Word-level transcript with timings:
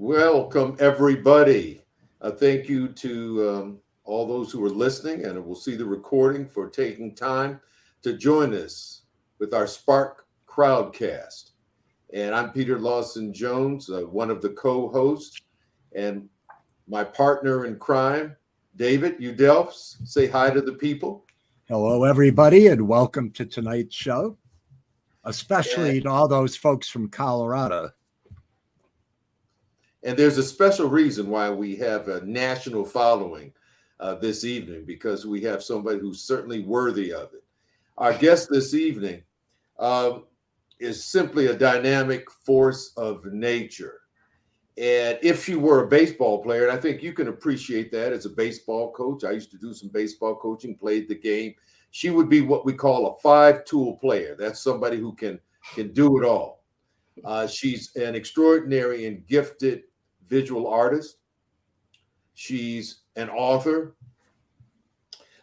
Welcome, 0.00 0.76
everybody. 0.78 1.82
Uh, 2.20 2.30
thank 2.30 2.68
you 2.68 2.86
to 2.86 3.50
um, 3.50 3.78
all 4.04 4.28
those 4.28 4.52
who 4.52 4.64
are 4.64 4.70
listening 4.70 5.24
and 5.24 5.44
will 5.44 5.56
see 5.56 5.74
the 5.74 5.84
recording 5.84 6.46
for 6.46 6.70
taking 6.70 7.16
time 7.16 7.60
to 8.02 8.12
join 8.16 8.54
us 8.54 9.02
with 9.40 9.52
our 9.52 9.66
Spark 9.66 10.28
Crowdcast. 10.46 11.50
And 12.14 12.32
I'm 12.32 12.52
Peter 12.52 12.78
Lawson 12.78 13.34
Jones, 13.34 13.90
uh, 13.90 14.02
one 14.02 14.30
of 14.30 14.40
the 14.40 14.50
co 14.50 14.88
hosts, 14.88 15.42
and 15.92 16.28
my 16.86 17.02
partner 17.02 17.64
in 17.64 17.76
crime, 17.76 18.36
David 18.76 19.18
Udelfs. 19.18 19.96
Say 20.06 20.28
hi 20.28 20.50
to 20.50 20.60
the 20.60 20.74
people. 20.74 21.24
Hello, 21.68 22.04
everybody, 22.04 22.68
and 22.68 22.86
welcome 22.86 23.32
to 23.32 23.44
tonight's 23.44 23.96
show, 23.96 24.38
especially 25.24 25.96
yeah. 25.96 26.02
to 26.02 26.08
all 26.08 26.28
those 26.28 26.54
folks 26.54 26.88
from 26.88 27.08
Colorado. 27.08 27.90
And 30.04 30.16
there's 30.16 30.38
a 30.38 30.42
special 30.42 30.88
reason 30.88 31.28
why 31.28 31.50
we 31.50 31.76
have 31.76 32.08
a 32.08 32.24
national 32.24 32.84
following 32.84 33.52
uh, 34.00 34.14
this 34.14 34.44
evening 34.44 34.84
because 34.86 35.26
we 35.26 35.40
have 35.42 35.62
somebody 35.62 35.98
who's 35.98 36.22
certainly 36.22 36.60
worthy 36.60 37.12
of 37.12 37.32
it. 37.34 37.42
Our 37.96 38.14
guest 38.14 38.48
this 38.50 38.74
evening 38.74 39.22
um, 39.78 40.24
is 40.78 41.04
simply 41.04 41.46
a 41.46 41.54
dynamic 41.54 42.30
force 42.30 42.92
of 42.96 43.24
nature. 43.26 44.00
And 44.76 45.18
if 45.22 45.44
she 45.44 45.56
were 45.56 45.84
a 45.84 45.88
baseball 45.88 46.40
player, 46.40 46.62
and 46.62 46.70
I 46.70 46.80
think 46.80 47.02
you 47.02 47.12
can 47.12 47.26
appreciate 47.26 47.90
that 47.90 48.12
as 48.12 48.26
a 48.26 48.30
baseball 48.30 48.92
coach, 48.92 49.24
I 49.24 49.32
used 49.32 49.50
to 49.50 49.58
do 49.58 49.74
some 49.74 49.88
baseball 49.88 50.36
coaching, 50.36 50.76
played 50.76 51.08
the 51.08 51.16
game. 51.16 51.54
She 51.90 52.10
would 52.10 52.28
be 52.28 52.42
what 52.42 52.64
we 52.64 52.74
call 52.74 53.08
a 53.08 53.18
five 53.18 53.64
tool 53.64 53.96
player. 53.96 54.36
That's 54.38 54.62
somebody 54.62 54.98
who 54.98 55.14
can 55.14 55.40
can 55.74 55.92
do 55.92 56.18
it 56.18 56.24
all. 56.24 56.62
Uh, 57.24 57.48
she's 57.48 57.94
an 57.96 58.14
extraordinary 58.14 59.06
and 59.06 59.26
gifted 59.26 59.82
visual 60.28 60.66
artist. 60.66 61.18
She's 62.34 63.00
an 63.16 63.28
author. 63.30 63.96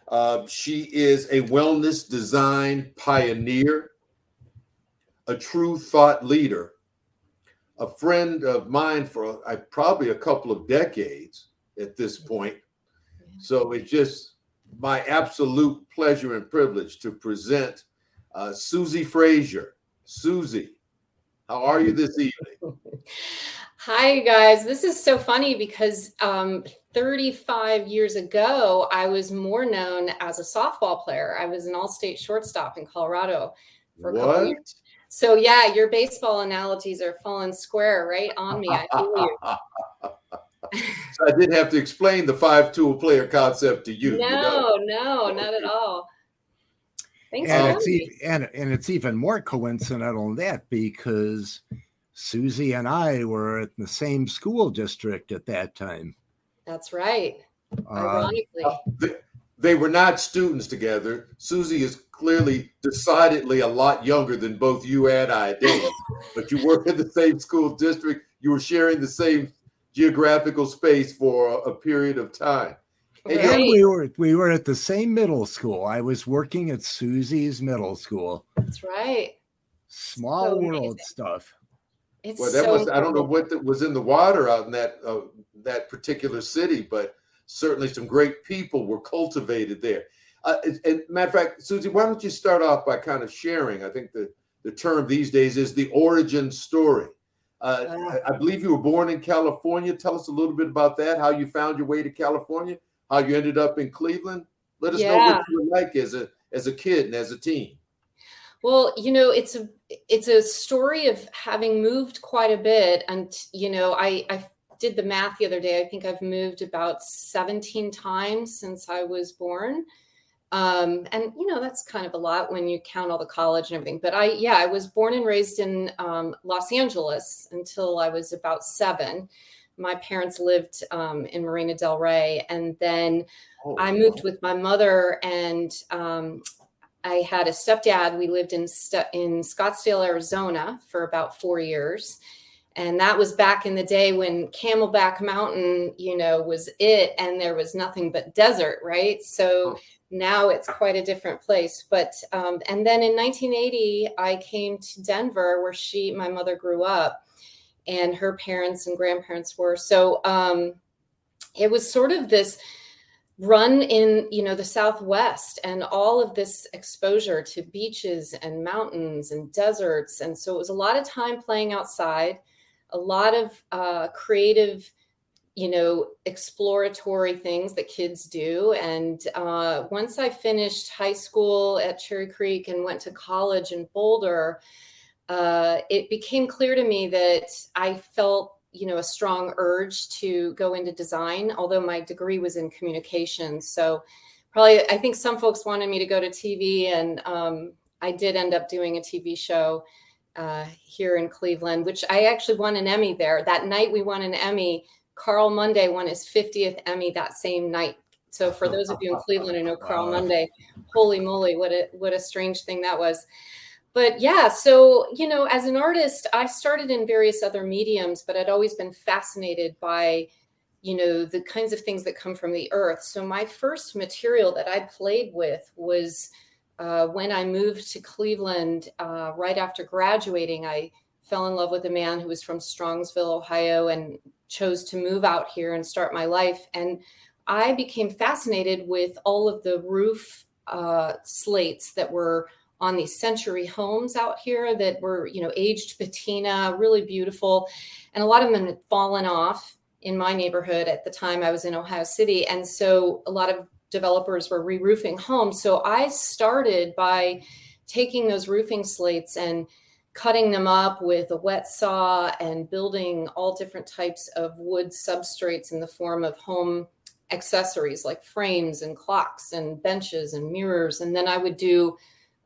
Uh, 0.08 0.46
she 0.46 0.82
is 0.92 1.26
a 1.30 1.42
wellness 1.42 2.08
design 2.08 2.92
pioneer, 2.96 3.90
a 5.26 5.36
true 5.36 5.78
thought 5.78 6.24
leader, 6.24 6.72
a 7.78 7.88
friend 7.88 8.44
of 8.44 8.70
mine 8.70 9.04
for 9.04 9.40
uh, 9.48 9.56
probably 9.70 10.10
a 10.10 10.14
couple 10.14 10.52
of 10.52 10.68
decades 10.68 11.48
at 11.78 11.96
this 11.96 12.18
point. 12.18 12.56
So 13.38 13.72
it's 13.72 13.90
just 13.90 14.34
my 14.78 15.00
absolute 15.02 15.84
pleasure 15.94 16.36
and 16.36 16.50
privilege 16.50 16.98
to 17.00 17.12
present 17.12 17.84
uh, 18.34 18.52
Susie 18.52 19.04
Frazier. 19.04 19.74
Susie, 20.04 20.70
how 21.48 21.64
are 21.64 21.80
you 21.80 21.92
this 21.92 22.18
evening? 22.18 22.78
Hi, 23.86 24.18
guys. 24.18 24.64
This 24.64 24.82
is 24.82 25.00
so 25.00 25.16
funny 25.16 25.54
because 25.54 26.16
um, 26.20 26.64
35 26.92 27.86
years 27.86 28.16
ago, 28.16 28.88
I 28.90 29.06
was 29.06 29.30
more 29.30 29.64
known 29.64 30.10
as 30.18 30.40
a 30.40 30.42
softball 30.42 31.04
player. 31.04 31.36
I 31.38 31.46
was 31.46 31.66
an 31.66 31.76
all 31.76 31.86
state 31.86 32.18
shortstop 32.18 32.78
in 32.78 32.84
Colorado 32.84 33.54
for 34.02 34.10
a 34.10 34.14
couple 34.14 34.46
years. 34.48 34.74
So, 35.06 35.36
yeah, 35.36 35.72
your 35.72 35.88
baseball 35.88 36.40
analogies 36.40 37.00
are 37.00 37.14
falling 37.22 37.52
square 37.52 38.08
right 38.10 38.32
on 38.36 38.58
me. 38.58 38.68
I 38.70 38.88
feel 38.90 39.12
you. 39.14 39.38
so 41.12 41.28
I 41.28 41.38
did 41.38 41.52
have 41.52 41.70
to 41.70 41.76
explain 41.76 42.26
the 42.26 42.34
five 42.34 42.72
tool 42.72 42.94
player 42.94 43.28
concept 43.28 43.84
to 43.84 43.94
you. 43.94 44.18
No, 44.18 44.26
you 44.26 44.32
know? 44.32 44.76
no, 44.80 45.32
not 45.32 45.54
at 45.54 45.62
all. 45.62 46.08
Thanks 47.30 47.52
and 47.52 47.76
it's, 47.76 47.86
even, 47.86 48.08
and, 48.24 48.50
and 48.52 48.72
it's 48.72 48.90
even 48.90 49.14
more 49.14 49.40
coincidental 49.40 50.26
than 50.26 50.36
that 50.38 50.68
because 50.70 51.60
Susie 52.18 52.72
and 52.72 52.88
I 52.88 53.24
were 53.24 53.60
at 53.60 53.76
the 53.76 53.86
same 53.86 54.26
school 54.26 54.70
district 54.70 55.32
at 55.32 55.44
that 55.44 55.74
time. 55.74 56.16
That's 56.66 56.90
right. 56.90 57.44
Uh, 57.90 57.92
Ironically. 57.92 58.64
Uh, 58.64 58.76
they, 58.98 59.14
they, 59.58 59.74
were 59.74 59.90
not 59.90 60.18
students 60.18 60.66
together. 60.66 61.28
Susie 61.36 61.82
is 61.82 62.04
clearly 62.12 62.72
decidedly 62.82 63.60
a 63.60 63.66
lot 63.66 64.06
younger 64.06 64.34
than 64.34 64.56
both 64.56 64.86
you 64.86 65.10
and 65.10 65.30
I, 65.30 65.52
Dave. 65.60 65.90
but 66.34 66.50
you 66.50 66.66
were 66.66 66.82
in 66.84 66.96
the 66.96 67.10
same 67.10 67.38
school 67.38 67.76
district. 67.76 68.22
You 68.40 68.50
were 68.50 68.60
sharing 68.60 68.98
the 68.98 69.06
same 69.06 69.52
geographical 69.92 70.64
space 70.64 71.14
for 71.14 71.50
a, 71.50 71.70
a 71.70 71.74
period 71.74 72.16
of 72.16 72.32
time. 72.32 72.76
And 73.28 73.38
right. 73.44 73.58
we 73.58 73.84
were 73.84 74.10
we 74.16 74.34
were 74.36 74.50
at 74.50 74.64
the 74.64 74.74
same 74.74 75.12
middle 75.12 75.44
school. 75.44 75.84
I 75.84 76.00
was 76.00 76.26
working 76.26 76.70
at 76.70 76.82
Susie's 76.82 77.60
middle 77.60 77.94
school. 77.94 78.46
That's 78.56 78.82
right. 78.82 79.32
Small 79.88 80.52
so 80.52 80.56
world 80.56 80.84
amazing. 80.84 80.98
stuff. 81.00 81.52
It's 82.26 82.40
well, 82.40 82.50
that 82.50 82.64
so 82.64 82.72
was 82.72 82.88
I 82.88 82.98
don't 82.98 83.14
know 83.14 83.22
what 83.22 83.48
the, 83.48 83.58
was 83.58 83.82
in 83.82 83.94
the 83.94 84.02
water 84.02 84.48
out 84.48 84.66
in 84.66 84.72
that 84.72 84.96
uh, 85.06 85.20
that 85.62 85.88
particular 85.88 86.40
city, 86.40 86.82
but 86.82 87.14
certainly 87.46 87.86
some 87.86 88.06
great 88.06 88.42
people 88.42 88.86
were 88.86 89.00
cultivated 89.00 89.80
there. 89.80 90.04
Uh, 90.42 90.56
and, 90.64 90.80
and, 90.84 91.02
matter 91.08 91.28
of 91.28 91.32
fact, 91.34 91.62
Susie, 91.62 91.88
why 91.88 92.04
don't 92.04 92.22
you 92.24 92.30
start 92.30 92.62
off 92.62 92.84
by 92.84 92.96
kind 92.96 93.22
of 93.22 93.32
sharing? 93.32 93.84
I 93.84 93.90
think 93.90 94.10
the 94.10 94.28
the 94.64 94.72
term 94.72 95.06
these 95.06 95.30
days 95.30 95.56
is 95.56 95.72
the 95.72 95.88
origin 95.90 96.50
story. 96.50 97.06
Uh, 97.60 97.84
uh, 97.88 98.20
I, 98.26 98.34
I 98.34 98.36
believe 98.36 98.60
you 98.60 98.72
were 98.72 98.82
born 98.82 99.08
in 99.08 99.20
California. 99.20 99.94
Tell 99.94 100.16
us 100.16 100.26
a 100.26 100.32
little 100.32 100.54
bit 100.54 100.66
about 100.66 100.96
that. 100.96 101.18
How 101.18 101.30
you 101.30 101.46
found 101.46 101.78
your 101.78 101.86
way 101.86 102.02
to 102.02 102.10
California. 102.10 102.76
How 103.08 103.18
you 103.18 103.36
ended 103.36 103.56
up 103.56 103.78
in 103.78 103.92
Cleveland. 103.92 104.46
Let 104.80 104.94
us 104.94 105.00
yeah. 105.00 105.10
know 105.10 105.18
what 105.18 105.44
you 105.48 105.62
were 105.62 105.80
like 105.80 105.94
as 105.94 106.14
a 106.14 106.28
as 106.52 106.66
a 106.66 106.72
kid 106.72 107.06
and 107.06 107.14
as 107.14 107.30
a 107.30 107.38
teen. 107.38 107.78
Well, 108.66 108.92
you 108.96 109.12
know, 109.12 109.30
it's 109.30 109.54
a 109.54 109.68
it's 110.08 110.26
a 110.26 110.42
story 110.42 111.06
of 111.06 111.28
having 111.30 111.80
moved 111.80 112.20
quite 112.20 112.50
a 112.50 112.60
bit, 112.60 113.04
and 113.06 113.32
you 113.52 113.70
know, 113.70 113.92
I 113.92 114.26
I 114.28 114.44
did 114.80 114.96
the 114.96 115.04
math 115.04 115.38
the 115.38 115.46
other 115.46 115.60
day. 115.60 115.80
I 115.80 115.88
think 115.88 116.04
I've 116.04 116.20
moved 116.20 116.62
about 116.62 117.00
17 117.00 117.92
times 117.92 118.58
since 118.58 118.88
I 118.88 119.04
was 119.04 119.30
born. 119.30 119.84
Um, 120.50 121.06
and 121.12 121.32
you 121.38 121.46
know, 121.46 121.60
that's 121.60 121.84
kind 121.84 122.06
of 122.06 122.14
a 122.14 122.18
lot 122.18 122.50
when 122.50 122.66
you 122.66 122.80
count 122.80 123.12
all 123.12 123.18
the 123.18 123.26
college 123.26 123.70
and 123.70 123.76
everything. 123.76 124.00
But 124.02 124.14
I, 124.14 124.32
yeah, 124.32 124.56
I 124.56 124.66
was 124.66 124.88
born 124.88 125.14
and 125.14 125.24
raised 125.24 125.60
in 125.60 125.92
um, 126.00 126.34
Los 126.42 126.72
Angeles 126.72 127.46
until 127.52 128.00
I 128.00 128.08
was 128.08 128.32
about 128.32 128.64
seven. 128.64 129.28
My 129.78 129.94
parents 129.94 130.40
lived 130.40 130.82
um, 130.90 131.24
in 131.26 131.42
Marina 131.42 131.76
Del 131.76 132.00
Rey, 132.00 132.44
and 132.48 132.76
then 132.80 133.26
oh, 133.64 133.76
I 133.78 133.92
moved 133.92 134.22
with 134.24 134.42
my 134.42 134.54
mother 134.54 135.20
and 135.22 135.70
um, 135.92 136.42
I 137.06 137.22
had 137.22 137.46
a 137.46 137.52
stepdad. 137.52 138.18
We 138.18 138.26
lived 138.26 138.52
in 138.52 138.62
in 139.12 139.40
Scottsdale, 139.40 140.04
Arizona, 140.04 140.80
for 140.88 141.04
about 141.04 141.40
four 141.40 141.60
years, 141.60 142.18
and 142.74 142.98
that 142.98 143.16
was 143.16 143.32
back 143.32 143.64
in 143.64 143.76
the 143.76 143.84
day 143.84 144.12
when 144.12 144.48
Camelback 144.48 145.20
Mountain, 145.20 145.94
you 145.98 146.16
know, 146.16 146.42
was 146.42 146.68
it, 146.80 147.12
and 147.18 147.40
there 147.40 147.54
was 147.54 147.76
nothing 147.76 148.10
but 148.10 148.34
desert, 148.34 148.80
right? 148.82 149.22
So 149.22 149.78
now 150.10 150.48
it's 150.48 150.68
quite 150.68 150.96
a 150.96 151.04
different 151.04 151.40
place. 151.40 151.84
But 151.88 152.12
um, 152.32 152.60
and 152.68 152.84
then 152.84 153.04
in 153.04 153.14
1980, 153.14 154.08
I 154.18 154.36
came 154.36 154.76
to 154.78 155.02
Denver, 155.04 155.62
where 155.62 155.72
she, 155.72 156.10
my 156.10 156.28
mother, 156.28 156.56
grew 156.56 156.82
up, 156.82 157.24
and 157.86 158.16
her 158.16 158.36
parents 158.36 158.88
and 158.88 158.96
grandparents 158.96 159.56
were. 159.56 159.76
So 159.76 160.20
um, 160.24 160.74
it 161.54 161.70
was 161.70 161.88
sort 161.88 162.10
of 162.10 162.28
this 162.28 162.58
run 163.38 163.82
in 163.82 164.26
you 164.30 164.42
know 164.42 164.54
the 164.54 164.64
southwest 164.64 165.58
and 165.62 165.82
all 165.82 166.22
of 166.22 166.34
this 166.34 166.66
exposure 166.72 167.42
to 167.42 167.62
beaches 167.62 168.32
and 168.34 168.64
mountains 168.64 169.30
and 169.32 169.52
deserts. 169.52 170.20
And 170.20 170.36
so 170.36 170.54
it 170.54 170.58
was 170.58 170.70
a 170.70 170.74
lot 170.74 170.96
of 170.96 171.04
time 171.04 171.42
playing 171.42 171.72
outside 171.72 172.38
a 172.90 172.98
lot 172.98 173.34
of 173.34 173.62
uh, 173.72 174.08
creative 174.08 174.90
you 175.54 175.70
know 175.70 176.08
exploratory 176.26 177.34
things 177.34 177.74
that 177.74 177.88
kids 177.88 178.24
do. 178.24 178.72
And 178.74 179.20
uh, 179.34 179.84
once 179.90 180.18
i 180.18 180.28
finished 180.28 180.90
high 180.90 181.14
school 181.14 181.78
at 181.78 181.98
cherry 181.98 182.28
creek 182.28 182.68
and 182.68 182.84
went 182.84 183.00
to 183.02 183.10
college 183.10 183.72
in 183.72 183.88
boulder 183.92 184.60
uh, 185.28 185.78
it 185.90 186.08
became 186.08 186.46
clear 186.46 186.74
to 186.74 186.84
me 186.84 187.08
that 187.08 187.48
i 187.74 187.94
felt 187.94 188.55
you 188.76 188.86
know 188.86 188.98
a 188.98 189.02
strong 189.02 189.52
urge 189.56 190.08
to 190.08 190.52
go 190.54 190.74
into 190.74 190.92
design 190.92 191.52
although 191.56 191.80
my 191.80 192.00
degree 192.00 192.38
was 192.38 192.56
in 192.56 192.70
communication. 192.70 193.60
So 193.60 194.02
probably 194.56 194.88
i 194.88 194.96
think 194.96 195.14
some 195.14 195.36
folks 195.36 195.66
wanted 195.66 195.86
me 195.86 195.98
to 195.98 196.06
go 196.06 196.18
to 196.18 196.30
tv 196.30 196.86
and 196.86 197.20
um, 197.26 197.74
i 198.00 198.10
did 198.10 198.36
end 198.36 198.54
up 198.54 198.66
doing 198.70 198.96
a 198.96 199.00
tv 199.00 199.36
show 199.36 199.84
uh, 200.36 200.64
here 200.82 201.16
in 201.16 201.28
cleveland 201.28 201.84
which 201.84 202.06
i 202.08 202.24
actually 202.24 202.56
won 202.56 202.74
an 202.76 202.86
emmy 202.86 203.12
there. 203.14 203.42
That 203.44 203.66
night 203.66 203.92
we 203.92 204.02
won 204.02 204.22
an 204.22 204.34
emmy. 204.34 204.86
Carl 205.14 205.50
monday 205.50 205.88
won 205.88 206.08
his 206.08 206.26
50th 206.26 206.80
emmy 206.86 207.10
that 207.12 207.34
same 207.34 207.70
night. 207.70 207.96
So 208.30 208.50
for 208.50 208.68
those 208.68 208.90
of 208.90 208.98
you 209.00 209.14
in 209.14 209.20
cleveland 209.20 209.58
who 209.58 209.64
know 209.64 209.76
carl 209.76 210.10
monday 210.16 210.48
holy 210.94 211.20
moly 211.20 211.56
what 211.56 211.72
a 211.72 211.88
what 211.92 212.14
a 212.14 212.20
strange 212.20 212.62
thing 212.62 212.80
that 212.80 212.98
was 212.98 213.26
but 213.96 214.20
yeah, 214.20 214.48
so, 214.48 215.06
you 215.14 215.26
know, 215.26 215.44
as 215.44 215.64
an 215.64 215.74
artist, 215.74 216.26
I 216.34 216.44
started 216.44 216.90
in 216.90 217.06
various 217.06 217.42
other 217.42 217.64
mediums, 217.64 218.22
but 218.26 218.36
I'd 218.36 218.50
always 218.50 218.74
been 218.74 218.92
fascinated 218.92 219.74
by, 219.80 220.28
you 220.82 220.98
know, 220.98 221.24
the 221.24 221.40
kinds 221.40 221.72
of 221.72 221.80
things 221.80 222.04
that 222.04 222.14
come 222.14 222.34
from 222.34 222.52
the 222.52 222.70
earth. 222.72 223.02
So 223.02 223.24
my 223.24 223.46
first 223.46 223.96
material 223.96 224.52
that 224.52 224.68
I 224.68 224.80
played 224.80 225.30
with 225.32 225.72
was 225.76 226.28
uh, 226.78 227.06
when 227.06 227.32
I 227.32 227.46
moved 227.46 227.90
to 227.92 228.00
Cleveland 228.00 228.90
uh, 228.98 229.32
right 229.34 229.56
after 229.56 229.82
graduating. 229.82 230.66
I 230.66 230.90
fell 231.22 231.46
in 231.46 231.54
love 231.54 231.70
with 231.70 231.86
a 231.86 231.90
man 231.90 232.20
who 232.20 232.28
was 232.28 232.42
from 232.42 232.58
Strongsville, 232.58 233.38
Ohio, 233.38 233.88
and 233.88 234.18
chose 234.48 234.84
to 234.90 235.02
move 235.02 235.24
out 235.24 235.48
here 235.54 235.72
and 235.72 235.86
start 235.86 236.12
my 236.12 236.26
life. 236.26 236.66
And 236.74 237.00
I 237.46 237.72
became 237.72 238.10
fascinated 238.10 238.86
with 238.86 239.16
all 239.24 239.48
of 239.48 239.62
the 239.62 239.78
roof 239.86 240.44
uh, 240.66 241.14
slates 241.24 241.94
that 241.94 242.12
were 242.12 242.50
on 242.80 242.96
these 242.96 243.18
century 243.18 243.66
homes 243.66 244.16
out 244.16 244.38
here 244.38 244.76
that 244.76 245.00
were, 245.00 245.26
you 245.26 245.42
know, 245.42 245.52
aged 245.56 245.98
patina, 245.98 246.74
really 246.78 247.02
beautiful. 247.02 247.68
And 248.14 248.22
a 248.22 248.26
lot 248.26 248.42
of 248.42 248.52
them 248.52 248.66
had 248.66 248.78
fallen 248.88 249.24
off 249.24 249.78
in 250.02 250.16
my 250.16 250.32
neighborhood 250.32 250.88
at 250.88 251.04
the 251.04 251.10
time 251.10 251.42
I 251.42 251.50
was 251.50 251.64
in 251.64 251.74
Ohio 251.74 252.04
City. 252.04 252.46
And 252.46 252.66
so 252.66 253.22
a 253.26 253.30
lot 253.30 253.50
of 253.50 253.66
developers 253.90 254.50
were 254.50 254.62
re 254.62 254.78
roofing 254.78 255.16
homes. 255.16 255.60
So 255.62 255.82
I 255.84 256.08
started 256.08 256.94
by 256.96 257.42
taking 257.86 258.28
those 258.28 258.48
roofing 258.48 258.84
slates 258.84 259.36
and 259.36 259.66
cutting 260.12 260.50
them 260.50 260.66
up 260.66 261.02
with 261.02 261.30
a 261.30 261.36
wet 261.36 261.66
saw 261.66 262.28
and 262.40 262.70
building 262.70 263.28
all 263.28 263.54
different 263.54 263.86
types 263.86 264.28
of 264.28 264.58
wood 264.58 264.88
substrates 264.88 265.72
in 265.72 265.80
the 265.80 265.86
form 265.86 266.24
of 266.24 266.36
home 266.38 266.86
accessories 267.30 268.04
like 268.04 268.24
frames 268.24 268.82
and 268.82 268.96
clocks 268.96 269.52
and 269.52 269.82
benches 269.82 270.32
and 270.32 270.50
mirrors. 270.50 271.00
And 271.00 271.14
then 271.14 271.28
I 271.28 271.36
would 271.36 271.56
do 271.56 271.96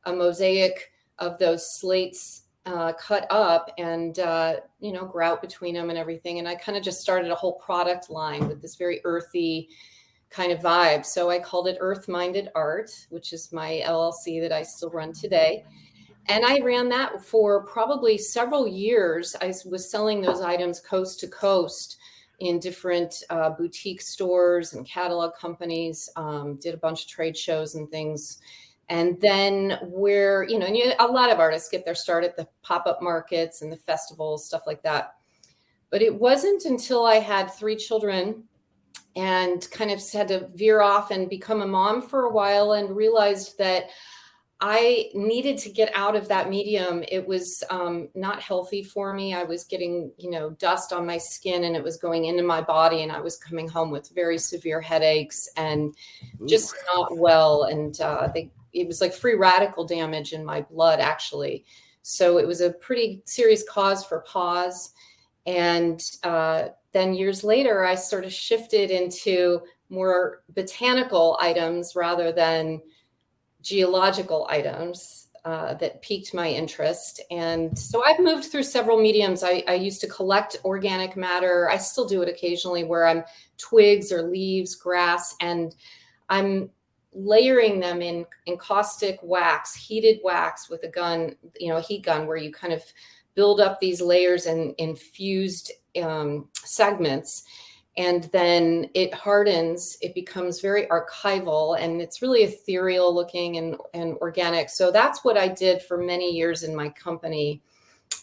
a 0.05 0.12
mosaic 0.12 0.93
of 1.19 1.38
those 1.38 1.79
slates 1.79 2.44
uh, 2.67 2.93
cut 2.93 3.26
up 3.31 3.70
and 3.79 4.19
uh, 4.19 4.56
you 4.81 4.93
know 4.93 5.05
grout 5.05 5.41
between 5.41 5.75
them 5.75 5.91
and 5.91 5.99
everything. 5.99 6.38
And 6.38 6.49
i 6.49 6.55
kind 6.55 6.76
of 6.76 6.85
just 6.85 7.00
started 7.00 7.31
a 7.31 7.35
whole 7.35 7.55
product 7.55 8.11
line 8.11 8.47
with 8.49 8.61
this 8.61 8.76
very 8.76 9.00
earthy 9.05 9.69
kind 10.31 10.52
of 10.52 10.61
vibe. 10.61 11.05
So 11.05 11.31
i 11.31 11.38
called 11.38 11.69
it 11.69 11.79
earth 11.81 12.08
minded 12.08 12.50
art 12.55 12.91
which 13.08 13.32
is 13.32 13.52
my 13.52 13.82
llc 13.85 14.41
that 14.41 14.52
i 14.52 14.62
still 14.62 14.91
run 14.91 15.12
today. 15.12 15.64
And 16.26 16.44
i 16.44 16.61
ran 16.61 16.88
that 16.91 17.25
for 17.25 17.64
probably 17.64 18.19
several 18.19 18.69
years. 18.69 19.35
I 19.41 19.53
was 19.69 19.91
selling 19.91 20.20
those 20.20 20.41
items 20.41 20.81
coast 20.81 21.20
to 21.20 21.29
coast 21.29 21.96
in 22.41 22.58
different 22.58 23.23
uh, 23.31 23.50
boutique 23.50 24.00
stores 24.00 24.73
and 24.73 24.87
catalog 24.87 25.35
companies 25.35 26.08
um, 26.17 26.56
did 26.56 26.75
a 26.75 26.79
bunch 26.79 27.03
of 27.03 27.08
trade 27.08 27.37
shows 27.37 27.75
and 27.75 27.91
things 27.91 28.38
and 28.91 29.19
then 29.21 29.79
we're 29.85 30.43
you 30.43 30.59
know 30.59 30.67
and 30.67 30.77
you, 30.77 30.93
a 30.99 31.07
lot 31.07 31.31
of 31.31 31.39
artists 31.39 31.71
get 31.71 31.85
their 31.85 31.95
start 31.95 32.25
at 32.25 32.37
the 32.37 32.47
pop-up 32.63 33.01
markets 33.01 33.63
and 33.63 33.73
the 33.73 33.77
festivals 33.77 34.47
stuff 34.47 34.63
like 34.67 34.83
that. 34.83 35.15
But 35.91 36.03
it 36.03 36.15
wasn't 36.15 36.67
until 36.67 37.07
i 37.07 37.17
had 37.17 37.47
three 37.47 37.77
children 37.77 38.45
and 39.17 39.69
kind 39.71 39.91
of 39.91 40.01
had 40.13 40.29
to 40.29 40.49
veer 40.55 40.83
off 40.83 41.11
and 41.11 41.31
become 41.31 41.63
a 41.63 41.67
mom 41.67 42.03
for 42.03 42.25
a 42.25 42.33
while 42.33 42.73
and 42.73 42.95
realized 42.95 43.59
that 43.59 43.85
i 44.61 45.09
needed 45.15 45.57
to 45.59 45.71
get 45.71 45.91
out 45.95 46.15
of 46.15 46.29
that 46.29 46.51
medium. 46.51 47.03
It 47.09 47.27
was 47.27 47.65
um, 47.71 48.09
not 48.15 48.43
healthy 48.43 48.83
for 48.83 49.15
me. 49.15 49.35
I 49.35 49.45
was 49.45 49.65
getting 49.65 50.13
you 50.19 50.31
know 50.31 50.51
dust 50.51 50.93
on 50.93 51.07
my 51.07 51.19
skin 51.19 51.65
and 51.65 51.77
it 51.77 51.83
was 51.83 51.97
going 51.97 52.25
into 52.25 52.43
my 52.43 52.61
body 52.61 53.03
and 53.03 53.13
i 53.13 53.21
was 53.21 53.37
coming 53.37 53.69
home 53.69 53.91
with 53.93 54.11
very 54.15 54.37
severe 54.37 54.81
headaches 54.81 55.49
and 55.57 55.95
just 56.49 56.75
not 56.93 57.17
well. 57.17 57.65
And 57.65 57.99
uh, 58.01 58.29
they 58.35 58.51
it 58.72 58.87
was 58.87 59.00
like 59.00 59.12
free 59.12 59.34
radical 59.34 59.84
damage 59.84 60.32
in 60.32 60.44
my 60.44 60.61
blood 60.61 61.00
actually 61.00 61.64
so 62.02 62.38
it 62.38 62.46
was 62.46 62.61
a 62.61 62.70
pretty 62.70 63.22
serious 63.25 63.64
cause 63.69 64.05
for 64.05 64.20
pause 64.20 64.93
and 65.46 66.02
uh, 66.22 66.69
then 66.93 67.14
years 67.14 67.44
later 67.44 67.84
i 67.84 67.94
sort 67.94 68.25
of 68.25 68.32
shifted 68.32 68.90
into 68.90 69.61
more 69.88 70.43
botanical 70.55 71.37
items 71.40 71.94
rather 71.96 72.32
than 72.32 72.81
geological 73.62 74.46
items 74.49 75.28
uh, 75.44 75.75
that 75.75 76.02
piqued 76.02 76.34
my 76.34 76.49
interest. 76.49 77.20
And 77.31 77.78
so 77.78 78.05
I've 78.05 78.20
moved 78.20 78.44
through 78.44 78.62
several 78.62 79.00
mediums. 79.00 79.43
I, 79.43 79.62
I, 79.67 79.75
used 79.75 80.02
to 80.02 80.06
collect 80.06 80.58
organic 80.64 81.17
matter. 81.17 81.70
I 81.70 81.78
still 81.78 82.06
do 82.06 82.20
it 82.20 82.28
occasionally 82.28 82.84
where 82.84 83.06
I'm 83.06 83.25
twigs 83.56 84.12
or 84.12 84.22
leaves, 84.22 84.75
grass, 84.75 85.34
and 85.40 85.75
I'm 86.28 86.69
layering 87.12 87.81
them 87.81 88.03
in 88.03 88.25
encaustic 88.47 89.19
wax, 89.23 89.75
heated 89.75 90.21
wax 90.23 90.71
with 90.71 90.83
a 90.85 90.89
gun, 90.89 91.35
you 91.59 91.69
know, 91.69 91.77
a 91.77 91.83
heat 91.83 92.05
gun 92.05 92.27
where 92.27 92.37
you 92.37 92.53
kind 92.53 92.73
of 92.73 92.83
build 93.35 93.61
up 93.61 93.81
these 93.81 94.01
layers 94.01 94.47
and 94.47 94.75
infused 94.79 95.73
um, 96.03 96.49
segments. 96.55 97.45
And 97.97 98.25
then 98.33 98.89
it 98.95 99.12
hardens, 99.12 99.99
it 100.01 100.15
becomes 100.15 100.61
very 100.61 100.87
archival 100.87 101.79
and 101.79 102.01
it's 102.01 102.23
really 102.23 102.43
ethereal 102.43 103.13
looking 103.13 103.56
and, 103.56 103.77
and 103.95 104.17
organic. 104.19 104.71
So 104.71 104.91
that's 104.91 105.25
what 105.25 105.37
I 105.37 105.49
did 105.49 105.83
for 105.83 105.99
many 105.99 106.31
years 106.31 106.63
in 106.63 106.75
my 106.75 106.89
company. 106.91 107.63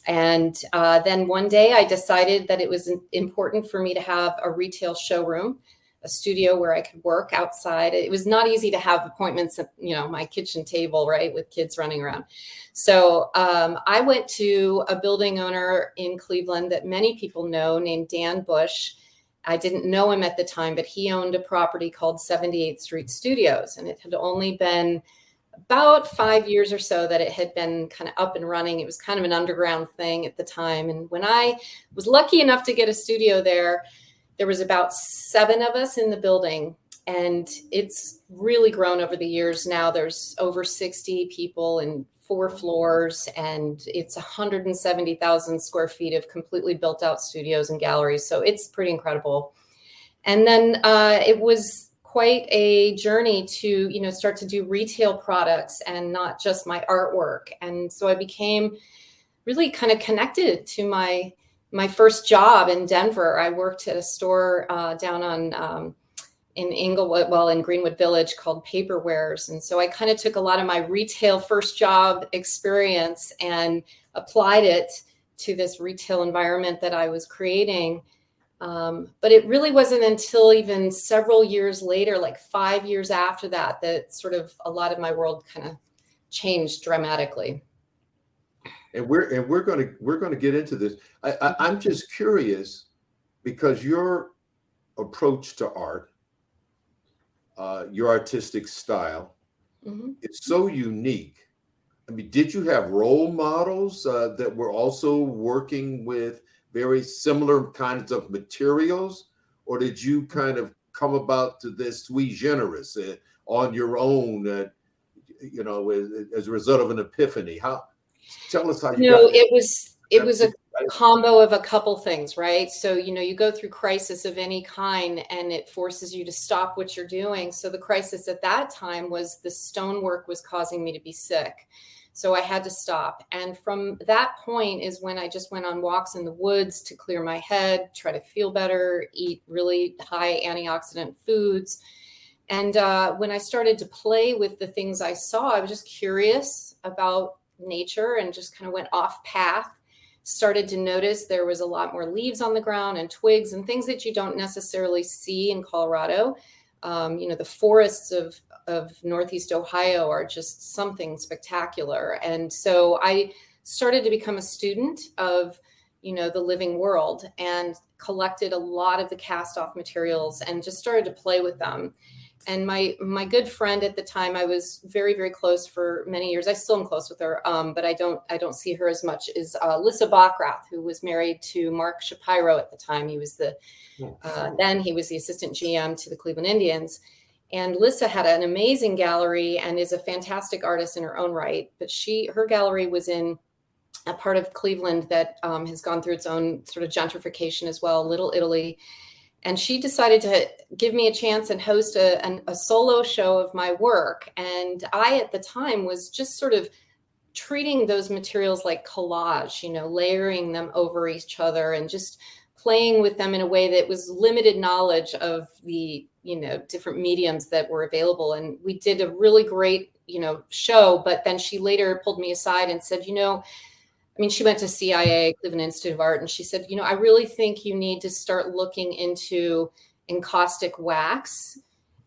And 0.07 0.57
uh, 0.71 0.99
then 1.01 1.27
one 1.27 1.49
day 1.49 1.73
I 1.73 1.83
decided 1.83 2.47
that 2.47 2.61
it 2.61 2.69
was 2.69 2.89
important 3.11 3.69
for 3.69 3.81
me 3.81 3.93
to 3.93 4.01
have 4.01 4.35
a 4.41 4.49
retail 4.49 4.95
showroom 4.95 5.59
a 6.03 6.09
studio 6.09 6.57
where 6.57 6.75
I 6.75 6.81
could 6.81 7.03
work 7.03 7.31
outside. 7.33 7.93
It 7.93 8.11
was 8.11 8.27
not 8.27 8.47
easy 8.47 8.69
to 8.71 8.77
have 8.79 9.05
appointments 9.05 9.57
at 9.59 9.71
you 9.77 9.95
know 9.95 10.07
my 10.07 10.25
kitchen 10.25 10.63
table, 10.63 11.07
right, 11.07 11.33
with 11.33 11.49
kids 11.49 11.77
running 11.77 12.01
around. 12.01 12.25
So 12.73 13.29
um, 13.35 13.79
I 13.87 14.01
went 14.01 14.27
to 14.29 14.83
a 14.87 14.95
building 14.95 15.39
owner 15.39 15.93
in 15.97 16.17
Cleveland 16.17 16.71
that 16.71 16.85
many 16.85 17.17
people 17.17 17.45
know, 17.45 17.79
named 17.79 18.09
Dan 18.09 18.41
Bush. 18.41 18.93
I 19.45 19.57
didn't 19.57 19.85
know 19.85 20.11
him 20.11 20.23
at 20.23 20.37
the 20.37 20.43
time, 20.43 20.75
but 20.75 20.85
he 20.85 21.11
owned 21.11 21.33
a 21.33 21.39
property 21.39 21.89
called 21.89 22.17
78th 22.17 22.81
Street 22.81 23.09
Studios, 23.09 23.77
and 23.77 23.87
it 23.87 23.99
had 23.99 24.13
only 24.13 24.57
been 24.57 25.01
about 25.57 26.07
five 26.07 26.47
years 26.47 26.71
or 26.71 26.79
so 26.79 27.07
that 27.07 27.21
it 27.21 27.31
had 27.31 27.53
been 27.55 27.89
kind 27.89 28.09
of 28.09 28.13
up 28.23 28.35
and 28.35 28.47
running. 28.47 28.79
It 28.79 28.85
was 28.85 28.97
kind 28.97 29.17
of 29.17 29.25
an 29.25 29.33
underground 29.33 29.87
thing 29.97 30.25
at 30.25 30.37
the 30.37 30.43
time. 30.43 30.89
And 30.89 31.09
when 31.09 31.23
I 31.23 31.55
was 31.95 32.07
lucky 32.07 32.41
enough 32.41 32.63
to 32.63 32.73
get 32.73 32.89
a 32.89 32.93
studio 32.93 33.41
there, 33.41 33.83
there 34.37 34.47
was 34.47 34.61
about 34.61 34.93
seven 34.93 35.61
of 35.61 35.75
us 35.75 35.97
in 35.97 36.09
the 36.09 36.17
building 36.17 36.75
and 37.07 37.49
it's 37.71 38.19
really 38.29 38.69
grown 38.69 38.99
over 38.99 39.15
the 39.15 39.25
years. 39.25 39.65
Now 39.65 39.89
there's 39.89 40.35
over 40.39 40.63
60 40.63 41.29
people 41.33 41.79
and 41.79 42.05
four 42.21 42.49
floors 42.49 43.29
and 43.37 43.81
it's 43.87 44.17
170,000 44.17 45.61
square 45.61 45.87
feet 45.87 46.13
of 46.13 46.27
completely 46.27 46.73
built 46.73 47.01
out 47.01 47.21
studios 47.21 47.69
and 47.69 47.79
galleries 47.79 48.27
so 48.27 48.41
it's 48.41 48.67
pretty 48.67 48.91
incredible. 48.91 49.53
And 50.25 50.45
then 50.45 50.81
uh, 50.83 51.19
it 51.25 51.39
was 51.39 51.91
quite 52.03 52.45
a 52.49 52.95
journey 52.95 53.45
to 53.45 53.67
you 53.67 54.01
know 54.01 54.09
start 54.09 54.35
to 54.37 54.45
do 54.45 54.65
retail 54.65 55.17
products 55.17 55.81
and 55.87 56.11
not 56.11 56.41
just 56.41 56.67
my 56.67 56.83
artwork. 56.89 57.47
And 57.61 57.91
so 57.91 58.07
i 58.07 58.15
became 58.15 58.75
really 59.45 59.71
kind 59.71 59.91
of 59.91 59.99
connected 59.99 60.67
to 60.67 60.87
my 60.87 61.31
my 61.71 61.87
first 61.87 62.27
job 62.27 62.69
in 62.69 62.85
Denver, 62.85 63.39
I 63.39 63.49
worked 63.49 63.87
at 63.87 63.97
a 63.97 64.01
store 64.01 64.65
uh, 64.69 64.95
down 64.95 65.21
on 65.21 65.53
um, 65.53 65.95
in 66.55 66.73
Englewood, 66.73 67.29
well, 67.29 67.49
in 67.49 67.61
Greenwood 67.61 67.97
Village 67.97 68.35
called 68.35 68.65
Paperwares. 68.65 69.49
And 69.49 69.61
so 69.61 69.79
I 69.79 69.87
kind 69.87 70.09
of 70.09 70.17
took 70.17 70.37
a 70.37 70.41
lot 70.41 70.59
of 70.59 70.65
my 70.65 70.79
retail 70.79 71.39
first 71.39 71.77
job 71.77 72.25
experience 72.31 73.31
and 73.39 73.83
applied 74.15 74.63
it 74.63 74.91
to 75.37 75.55
this 75.55 75.79
retail 75.79 76.23
environment 76.23 76.81
that 76.81 76.95
I 76.95 77.09
was 77.09 77.27
creating. 77.27 78.01
Um, 78.59 79.09
but 79.21 79.31
it 79.31 79.45
really 79.45 79.71
wasn't 79.71 80.03
until 80.03 80.51
even 80.51 80.89
several 80.89 81.43
years 81.43 81.83
later, 81.83 82.17
like 82.17 82.39
five 82.39 82.87
years 82.87 83.11
after 83.11 83.47
that, 83.49 83.79
that 83.81 84.11
sort 84.11 84.33
of 84.33 84.51
a 84.65 84.71
lot 84.71 84.91
of 84.91 84.97
my 84.97 85.11
world 85.11 85.43
kind 85.53 85.67
of 85.67 85.77
changed 86.31 86.83
dramatically 86.83 87.61
and 88.97 89.07
we're 89.07 89.33
and 89.33 89.47
we're 89.47 89.61
going 89.61 89.79
to 89.79 89.93
we're 90.01 90.17
going 90.17 90.31
to 90.31 90.37
get 90.37 90.55
into 90.55 90.75
this. 90.75 90.95
I, 91.23 91.33
I, 91.41 91.55
I'm 91.59 91.79
just 91.79 92.11
curious 92.13 92.85
because 93.43 93.83
your 93.83 94.31
approach 94.97 95.55
to 95.57 95.71
art, 95.73 96.11
uh, 97.57 97.85
your 97.91 98.09
artistic 98.09 98.67
style, 98.67 99.35
mm-hmm. 99.85 100.13
it's 100.21 100.45
so 100.45 100.67
unique. 100.67 101.37
I 102.09 102.13
mean, 102.13 102.29
did 102.29 102.53
you 102.53 102.63
have 102.63 102.89
role 102.89 103.31
models 103.31 104.05
uh, 104.05 104.33
that 104.37 104.53
were 104.53 104.71
also 104.71 105.19
working 105.19 106.03
with 106.03 106.41
very 106.73 107.03
similar 107.03 107.71
kinds 107.71 108.11
of 108.11 108.31
materials, 108.31 109.29
or 109.65 109.77
did 109.77 110.01
you 110.01 110.25
kind 110.25 110.57
of 110.57 110.73
come 110.93 111.13
about 111.13 111.59
to 111.61 111.69
this 111.69 112.05
sui 112.05 112.29
generis 112.29 112.97
uh, 112.97 113.15
on 113.45 113.73
your 113.73 113.97
own, 113.97 114.47
uh, 114.47 114.65
you 115.39 115.63
know, 115.63 115.91
as, 115.91 116.09
as, 116.35 116.47
a 116.47 116.51
result 116.51 116.81
of 116.81 116.91
an 116.91 116.99
epiphany? 116.99 117.57
How 117.57 117.83
Tell 118.49 118.69
us 118.69 118.81
how 118.81 118.91
you. 118.91 119.09
No, 119.09 119.29
it 119.31 119.51
was 119.51 119.97
it 120.09 120.23
was 120.23 120.41
a 120.41 120.51
combo 120.89 121.39
of 121.39 121.53
a 121.53 121.59
couple 121.59 121.97
things, 121.97 122.37
right? 122.37 122.69
So 122.69 122.93
you 122.93 123.13
know, 123.13 123.21
you 123.21 123.35
go 123.35 123.51
through 123.51 123.69
crisis 123.69 124.25
of 124.25 124.37
any 124.37 124.63
kind, 124.63 125.25
and 125.29 125.51
it 125.51 125.69
forces 125.69 126.13
you 126.13 126.23
to 126.25 126.31
stop 126.31 126.77
what 126.77 126.95
you're 126.95 127.07
doing. 127.07 127.51
So 127.51 127.69
the 127.69 127.77
crisis 127.77 128.27
at 128.27 128.41
that 128.41 128.69
time 128.69 129.09
was 129.09 129.39
the 129.39 129.51
stonework 129.51 130.27
was 130.27 130.41
causing 130.41 130.83
me 130.83 130.91
to 130.93 130.99
be 130.99 131.11
sick. 131.11 131.67
So 132.17 132.33
I 132.33 132.41
had 132.41 132.63
to 132.63 132.71
stop. 132.71 133.23
And 133.31 133.55
from 133.59 133.99
that 134.07 134.37
point 134.43 134.81
is 134.81 135.03
when 135.03 135.19
I 135.19 135.27
just 135.27 135.51
went 135.51 135.67
on 135.67 135.83
walks 135.83 136.15
in 136.15 136.25
the 136.25 136.31
woods 136.31 136.81
to 136.83 136.95
clear 136.95 137.21
my 137.21 137.37
head, 137.37 137.91
try 137.93 138.11
to 138.11 138.19
feel 138.19 138.51
better, 138.51 139.05
eat 139.13 139.43
really 139.47 139.95
high 140.01 140.41
antioxidant 140.43 141.15
foods. 141.27 141.79
And 142.49 142.75
uh, 142.75 143.13
when 143.13 143.29
I 143.29 143.37
started 143.37 143.77
to 143.77 143.85
play 143.85 144.33
with 144.33 144.57
the 144.57 144.65
things 144.65 144.99
I 144.99 145.13
saw, 145.13 145.51
I 145.51 145.59
was 145.59 145.69
just 145.69 145.87
curious 145.87 146.75
about 146.83 147.36
nature 147.59 148.17
and 148.19 148.33
just 148.33 148.55
kind 148.55 148.67
of 148.67 148.73
went 148.73 148.89
off 148.91 149.23
path 149.23 149.71
started 150.27 150.67
to 150.67 150.75
notice 150.75 151.25
there 151.25 151.45
was 151.45 151.61
a 151.61 151.65
lot 151.65 151.93
more 151.93 152.05
leaves 152.05 152.41
on 152.41 152.53
the 152.53 152.59
ground 152.59 152.97
and 152.97 153.09
twigs 153.09 153.53
and 153.53 153.65
things 153.65 153.85
that 153.85 154.03
you 154.03 154.13
don't 154.13 154.35
necessarily 154.35 155.01
see 155.01 155.51
in 155.51 155.63
Colorado. 155.63 156.35
Um, 156.83 157.17
you 157.17 157.29
know, 157.29 157.35
the 157.35 157.45
forests 157.45 158.11
of 158.11 158.37
of 158.67 158.91
Northeast 159.03 159.53
Ohio 159.53 160.09
are 160.09 160.25
just 160.25 160.73
something 160.73 161.17
spectacular, 161.17 162.19
and 162.21 162.51
so 162.51 162.99
I 163.01 163.31
started 163.63 164.03
to 164.03 164.09
become 164.09 164.35
a 164.35 164.41
student 164.41 164.99
of 165.17 165.57
you 166.01 166.13
know 166.13 166.29
the 166.29 166.41
living 166.41 166.77
world 166.77 167.23
and 167.37 167.75
collected 167.97 168.51
a 168.51 168.57
lot 168.57 168.99
of 168.99 169.09
the 169.09 169.15
cast 169.15 169.57
off 169.57 169.77
materials 169.77 170.41
and 170.41 170.61
just 170.61 170.77
started 170.77 171.05
to 171.05 171.11
play 171.11 171.39
with 171.39 171.57
them 171.57 171.93
and 172.47 172.65
my 172.65 172.95
my 172.99 173.25
good 173.25 173.47
friend 173.47 173.83
at 173.83 173.95
the 173.95 174.01
time 174.01 174.35
i 174.35 174.45
was 174.45 174.81
very 174.85 175.13
very 175.13 175.29
close 175.29 175.67
for 175.67 176.03
many 176.07 176.31
years. 176.31 176.47
I 176.47 176.53
still 176.53 176.79
am 176.79 176.85
close 176.85 177.09
with 177.09 177.19
her 177.19 177.45
um, 177.47 177.73
but 177.73 177.85
i 177.85 177.93
don't 177.93 178.19
i 178.29 178.37
don't 178.37 178.55
see 178.55 178.73
her 178.73 178.87
as 178.87 179.03
much 179.03 179.29
is 179.35 179.55
uh, 179.61 179.77
lissa 179.77 180.07
bockrath 180.07 180.63
who 180.71 180.81
was 180.81 181.03
married 181.03 181.41
to 181.43 181.71
mark 181.71 182.01
shapiro 182.01 182.57
at 182.57 182.71
the 182.71 182.77
time. 182.77 183.07
He 183.07 183.17
was 183.17 183.35
the 183.35 183.55
uh, 184.23 184.51
then 184.57 184.79
he 184.79 184.93
was 184.93 185.09
the 185.09 185.17
assistant 185.17 185.53
gm 185.53 186.01
to 186.01 186.09
the 186.09 186.15
cleveland 186.15 186.47
indians. 186.47 187.01
And 187.53 187.75
lissa 187.75 188.07
had 188.07 188.25
an 188.25 188.43
amazing 188.43 188.95
gallery 188.95 189.57
and 189.59 189.77
is 189.77 189.91
a 189.91 189.99
fantastic 189.99 190.63
artist 190.63 190.97
in 190.97 191.03
her 191.03 191.17
own 191.17 191.31
right 191.31 191.71
but 191.79 191.91
she 191.91 192.27
her 192.33 192.45
gallery 192.45 192.87
was 192.87 193.07
in 193.07 193.37
a 194.07 194.13
part 194.13 194.37
of 194.37 194.53
Cleveland 194.53 195.07
that 195.09 195.37
um, 195.43 195.65
has 195.65 195.81
gone 195.81 196.01
through 196.01 196.13
its 196.13 196.25
own 196.25 196.65
sort 196.65 196.85
of 196.85 196.89
gentrification 196.91 197.67
as 197.67 197.81
well, 197.81 198.07
Little 198.07 198.31
Italy. 198.35 198.77
And 199.47 199.57
she 199.57 199.79
decided 199.79 200.19
to 200.23 200.49
give 200.75 200.93
me 200.93 201.07
a 201.07 201.13
chance 201.13 201.51
and 201.51 201.61
host 201.61 201.95
a, 201.95 202.23
an, 202.25 202.41
a 202.47 202.53
solo 202.53 203.01
show 203.01 203.37
of 203.37 203.53
my 203.53 203.71
work. 203.71 204.29
And 204.35 204.83
I, 204.91 205.21
at 205.23 205.31
the 205.31 205.39
time, 205.39 205.85
was 205.85 206.09
just 206.09 206.37
sort 206.37 206.53
of 206.53 206.67
treating 207.33 207.87
those 207.87 208.09
materials 208.09 208.65
like 208.65 208.85
collage, 208.85 209.63
you 209.63 209.69
know, 209.69 209.87
layering 209.87 210.51
them 210.51 210.69
over 210.73 211.07
each 211.07 211.39
other 211.39 211.71
and 211.71 211.89
just 211.89 212.19
playing 212.57 213.01
with 213.01 213.17
them 213.17 213.33
in 213.33 213.39
a 213.39 213.47
way 213.47 213.71
that 213.71 213.87
was 213.87 214.09
limited 214.09 214.57
knowledge 214.57 215.13
of 215.13 215.47
the, 215.63 216.05
you 216.23 216.35
know, 216.35 216.61
different 216.67 216.99
mediums 216.99 217.47
that 217.47 217.69
were 217.69 217.83
available. 217.83 218.33
And 218.33 218.57
we 218.65 218.79
did 218.79 218.99
a 218.99 219.11
really 219.11 219.45
great, 219.45 219.93
you 220.07 220.19
know, 220.19 220.43
show. 220.49 221.01
But 221.05 221.23
then 221.23 221.37
she 221.37 221.57
later 221.57 222.01
pulled 222.03 222.19
me 222.19 222.33
aside 222.33 222.69
and 222.69 222.83
said, 222.83 223.05
you 223.05 223.13
know, 223.13 223.41
I 224.17 224.21
mean, 224.21 224.31
she 224.31 224.43
went 224.43 224.57
to 224.59 224.67
CIA, 224.67 225.33
Cleveland 225.33 225.61
Institute 225.61 225.93
of 225.93 225.99
Art, 225.99 226.21
and 226.21 226.29
she 226.29 226.43
said, 226.43 226.65
you 226.69 226.75
know, 226.75 226.83
I 226.83 226.93
really 226.93 227.27
think 227.27 227.63
you 227.63 227.75
need 227.75 228.01
to 228.01 228.09
start 228.09 228.55
looking 228.55 228.93
into 228.93 229.69
encaustic 230.09 230.79
wax. 230.79 231.59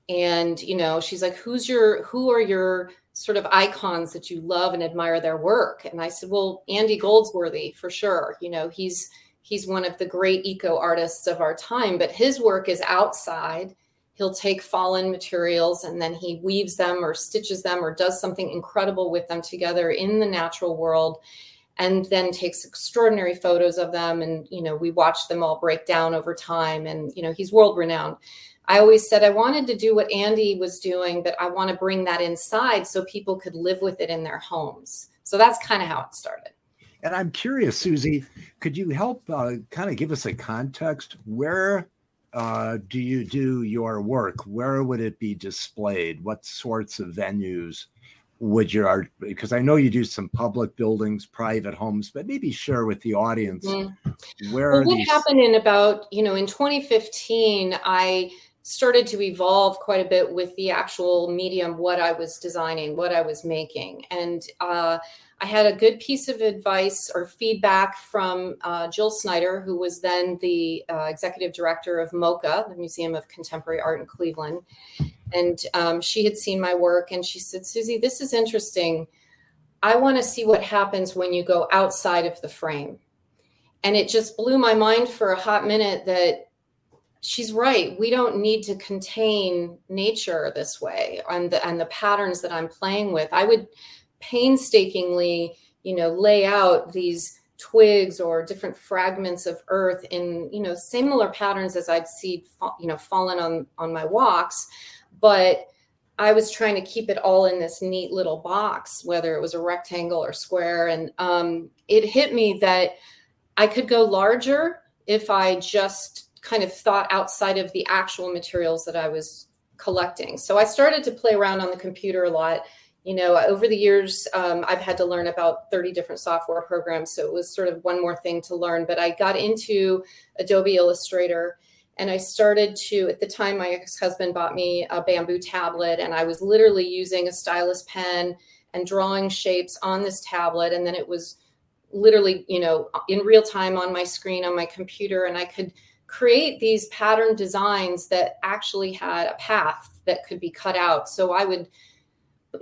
And, 0.09 0.61
you 0.61 0.77
know, 0.77 1.01
she's 1.01 1.23
like, 1.23 1.37
who's 1.37 1.69
your, 1.69 2.03
who 2.03 2.33
are 2.33 2.41
your 2.41 2.91
sort 3.13 3.37
of 3.37 3.47
icons 3.53 4.13
that 4.13 4.29
you 4.29 4.41
love 4.41 4.75
and 4.75 4.83
admire 4.83 5.21
their 5.21 5.37
work? 5.37 5.85
And 5.85 6.01
I 6.01 6.09
said, 6.09 6.31
well, 6.31 6.65
Andy 6.69 6.97
Goldsworthy, 6.97 7.73
for 7.79 7.91
sure. 7.91 8.37
You 8.41 8.51
know, 8.51 8.69
he's, 8.69 9.09
he's 9.43 9.69
one 9.69 9.85
of 9.85 9.97
the 9.99 10.07
great 10.07 10.45
eco 10.45 10.79
artists 10.79 11.29
of 11.29 11.41
our 11.41 11.55
time, 11.55 11.97
but 11.97 12.11
his 12.11 12.41
work 12.41 12.69
is 12.69 12.83
outside. 12.89 13.77
He'll 14.15 14.35
take 14.35 14.63
fallen 14.63 15.13
materials 15.13 15.85
and 15.85 16.03
then 16.03 16.15
he 16.15 16.41
weaves 16.43 16.77
them 16.77 17.05
or 17.05 17.15
stitches 17.15 17.63
them 17.63 17.79
or 17.79 17.95
does 17.95 18.21
something 18.21 18.51
incredible 18.51 19.13
with 19.13 19.29
them 19.29 19.43
together 19.43 19.91
in 19.91 20.19
the 20.19 20.27
natural 20.27 20.77
world 20.77 21.21
and 21.79 22.05
then 22.07 22.31
takes 22.31 22.65
extraordinary 22.65 23.35
photos 23.35 23.79
of 23.79 23.93
them. 23.93 24.23
And 24.23 24.47
you 24.51 24.63
know 24.63 24.77
we 24.77 24.91
watch 24.91 25.29
them 25.29 25.43
all 25.43 25.59
break 25.59 25.87
down 25.87 26.15
over 26.15 26.35
time. 26.35 26.87
And 26.87 27.13
you 27.15 27.23
know 27.23 27.33
he's 27.33 27.53
world 27.53 27.77
renowned. 27.77 28.17
I 28.67 28.79
always 28.79 29.09
said 29.09 29.25
i 29.25 29.31
wanted 29.31 29.67
to 29.67 29.77
do 29.77 29.97
what 29.97 30.13
andy 30.13 30.57
was 30.57 30.79
doing 30.79 31.25
but 31.25 31.35
i 31.41 31.49
want 31.49 31.71
to 31.71 31.77
bring 31.77 32.05
that 32.05 32.21
inside 32.21 32.87
so 32.87 33.05
people 33.07 33.35
could 33.35 33.57
live 33.57 33.83
with 33.83 34.01
it 34.01 34.11
in 34.11 34.23
their 34.23 34.39
homes. 34.39 35.09
So 35.25 35.37
that's 35.37 35.65
kind 35.67 35.83
of 35.83 35.89
how 35.89 36.03
it 36.03 36.15
started. 36.15 36.53
And 37.03 37.15
i'm 37.15 37.33
curious 37.33 37.77
susie 37.77 38.25
could 38.61 38.77
you 38.77 38.91
help 38.91 39.29
uh, 39.29 39.55
kind 39.71 39.91
of 39.91 39.97
give 39.97 40.13
us 40.13 40.27
a 40.27 40.35
context? 40.35 41.17
Where 41.25 41.89
uh, 42.33 42.79
do 42.89 43.01
you 43.01 43.25
do 43.25 43.63
your 43.63 44.03
work? 44.03 44.37
Where 44.47 44.83
would 44.85 45.01
it 45.01 45.19
be 45.19 45.35
displayed? 45.35 46.23
What 46.23 46.45
sorts 46.45 47.01
of 47.01 47.09
venues 47.09 47.87
would 48.41 48.73
your 48.73 48.89
art 48.89 49.11
because 49.21 49.53
i 49.53 49.61
know 49.61 49.77
you 49.77 49.91
do 49.91 50.03
some 50.03 50.29
public 50.31 50.75
buildings 50.75 51.27
private 51.27 51.75
homes 51.75 52.11
but 52.11 52.27
maybe 52.27 52.51
share 52.51 52.87
with 52.87 53.01
the 53.03 53.15
audience 53.15 53.67
mm-hmm. 53.67 54.53
where 54.53 54.73
well, 54.73 54.85
what 54.85 54.97
these... 54.97 55.09
happened 55.09 55.39
in 55.39 55.57
about 55.57 56.07
you 56.11 56.23
know 56.23 56.35
in 56.35 56.47
2015 56.47 57.79
i 57.85 58.31
started 58.63 59.07
to 59.07 59.21
evolve 59.21 59.79
quite 59.79 60.05
a 60.05 60.09
bit 60.09 60.31
with 60.33 60.57
the 60.57 60.71
actual 60.71 61.31
medium 61.31 61.77
what 61.77 62.01
i 62.01 62.13
was 62.13 62.39
designing 62.39 62.97
what 62.97 63.13
i 63.13 63.21
was 63.21 63.45
making 63.45 64.05
and 64.11 64.47
uh, 64.61 64.99
I 65.43 65.47
had 65.47 65.65
a 65.65 65.73
good 65.73 66.01
piece 66.01 66.29
of 66.29 66.43
advice 66.43 67.11
or 67.15 67.27
feedback 67.27 67.97
from 67.97 68.57
uh, 68.61 68.89
Jill 68.89 69.11
Snyder, 69.11 69.63
who 69.63 69.79
was 69.79 70.01
then 70.01 70.39
the 70.43 70.85
uh, 70.91 71.05
executive 71.05 71.55
director 71.55 71.99
of 71.99 72.11
MoCA, 72.11 72.69
the 72.69 72.77
Museum 72.77 73.15
of 73.15 73.27
Contemporary 73.27 73.81
Art 73.81 74.01
in 74.01 74.07
Cleveland. 74.07 74.61
And 75.33 75.61
um, 75.75 76.01
she 76.01 76.25
had 76.25 76.37
seen 76.37 76.61
my 76.61 76.75
work 76.75 77.13
and 77.13 77.25
she 77.25 77.39
said, 77.39 77.67
Susie, 77.67 77.99
this 77.99 78.21
is 78.21 78.33
interesting. 78.33 79.07
I 79.83 79.97
want 79.97 80.17
to 80.17 80.23
see 80.23 80.45
what 80.45 80.63
happens 80.63 81.17
when 81.17 81.33
you 81.33 81.45
go 81.45 81.69
outside 81.73 82.27
of 82.27 82.41
the 82.41 82.49
frame. 82.49 82.99
And 83.83 83.97
it 83.97 84.09
just 84.09 84.37
blew 84.37 84.59
my 84.59 84.75
mind 84.75 85.09
for 85.09 85.33
a 85.33 85.41
hot 85.41 85.67
minute 85.67 86.05
that 86.07 86.49
she's 87.23 87.53
right. 87.53 87.99
We 87.99 88.11
don't 88.11 88.39
need 88.39 88.63
to 88.65 88.77
contain 88.77 89.79
nature 89.89 90.53
this 90.55 90.81
way 90.81 91.23
and 91.31 91.51
the, 91.51 91.67
and 91.67 91.81
the 91.81 91.87
patterns 91.87 92.41
that 92.43 92.53
I'm 92.53 92.69
playing 92.69 93.13
with. 93.13 93.29
I 93.33 93.45
would 93.45 93.69
painstakingly, 94.21 95.55
you 95.83 95.97
know, 95.97 96.11
lay 96.11 96.45
out 96.45 96.93
these 96.93 97.41
twigs 97.61 98.21
or 98.21 98.45
different 98.45 98.77
fragments 98.77 99.47
of 99.47 99.63
earth 99.69 100.05
in, 100.11 100.49
you 100.53 100.61
know, 100.61 100.75
similar 100.75 101.29
patterns 101.29 101.77
as 101.77 101.89
I'd 101.89 102.09
see, 102.09 102.45
you 102.81 102.87
know, 102.87 102.97
fallen 102.97 103.39
on 103.39 103.67
on 103.79 103.93
my 103.93 104.05
walks, 104.05 104.67
but 105.21 105.67
I 106.19 106.33
was 106.33 106.51
trying 106.51 106.75
to 106.75 106.83
keep 106.83 107.09
it 107.09 107.19
all 107.19 107.47
in 107.47 107.59
this 107.59 107.81
neat 107.81 108.13
little 108.13 108.37
box, 108.37 109.05
whether 109.05 109.35
it 109.35 109.41
was 109.41 109.55
a 109.55 109.61
rectangle 109.61 110.23
or 110.23 110.33
square, 110.33 110.89
and 110.89 111.11
um, 111.19 111.71
it 111.89 112.05
hit 112.05 112.35
me 112.35 112.59
that 112.61 112.91
I 113.57 113.67
could 113.67 113.89
go 113.89 114.05
larger 114.05 114.81
if 115.07 115.31
I 115.31 115.59
just 115.61 116.29
kind 116.43 116.63
of 116.63 116.73
thought 116.73 117.07
outside 117.11 117.59
of 117.59 117.73
the 117.73 117.87
actual 117.89 118.33
materials 118.33 118.85
that 118.85 118.97
I 118.97 119.09
was 119.09 119.47
collecting. 119.79 120.37
So 120.37 120.59
I 120.59 120.65
started 120.65 121.03
to 121.05 121.11
play 121.11 121.33
around 121.33 121.61
on 121.61 121.71
the 121.71 121.77
computer 121.77 122.25
a 122.25 122.31
lot 122.31 122.63
you 123.05 123.15
know 123.15 123.37
over 123.37 123.67
the 123.67 123.77
years 123.77 124.29
um, 124.35 124.65
i've 124.69 124.81
had 124.81 124.97
to 124.97 125.05
learn 125.05 125.29
about 125.29 125.71
30 125.71 125.93
different 125.93 126.21
software 126.21 126.63
programs 126.63 127.11
so 127.13 127.25
it 127.25 127.33
was 127.33 127.55
sort 127.55 127.69
of 127.69 127.83
one 127.83 128.01
more 128.01 128.17
thing 128.17 128.43
to 128.43 128.55
learn 128.55 128.85
but 128.85 128.99
i 128.99 129.11
got 129.11 129.37
into 129.37 130.03
adobe 130.39 130.77
illustrator 130.77 131.59
and 132.01 132.11
i 132.11 132.17
started 132.17 132.75
to 132.75 133.09
at 133.09 133.21
the 133.21 133.27
time 133.27 133.57
my 133.57 133.69
ex-husband 133.69 134.35
bought 134.35 134.55
me 134.55 134.87
a 134.91 135.01
bamboo 135.03 135.39
tablet 135.39 136.01
and 136.01 136.13
i 136.13 136.25
was 136.25 136.43
literally 136.43 136.87
using 136.87 137.29
a 137.29 137.33
stylus 137.33 137.85
pen 137.85 138.37
and 138.75 138.87
drawing 138.87 139.29
shapes 139.29 139.79
on 139.83 140.03
this 140.03 140.23
tablet. 140.29 140.73
And 140.73 140.87
then 140.87 140.95
it 140.95 141.07
was 141.07 141.37
literally 141.93 142.45
you 142.49 142.61
know 142.61 142.89
in 143.09 143.19
real 143.21 143.43
time 143.43 143.77
on 143.77 143.93
my 143.93 144.05
screen 144.05 144.45
on 144.45 144.55
my 144.55 144.65
computer 144.65 145.25
and 145.25 145.37
i 145.37 145.45
could 145.45 145.73
create 146.07 146.61
these 146.61 146.87
pattern 146.87 147.35
designs 147.35 148.07
that 148.07 148.35
actually 148.45 148.93
had 148.93 149.27
a 149.27 149.35
path 149.41 149.91
that 150.07 150.25
could 150.25 150.39
be 150.39 150.51
cut 150.51 150.77
out. 150.77 151.09
So 151.09 151.33
i 151.33 151.45
would 151.45 151.69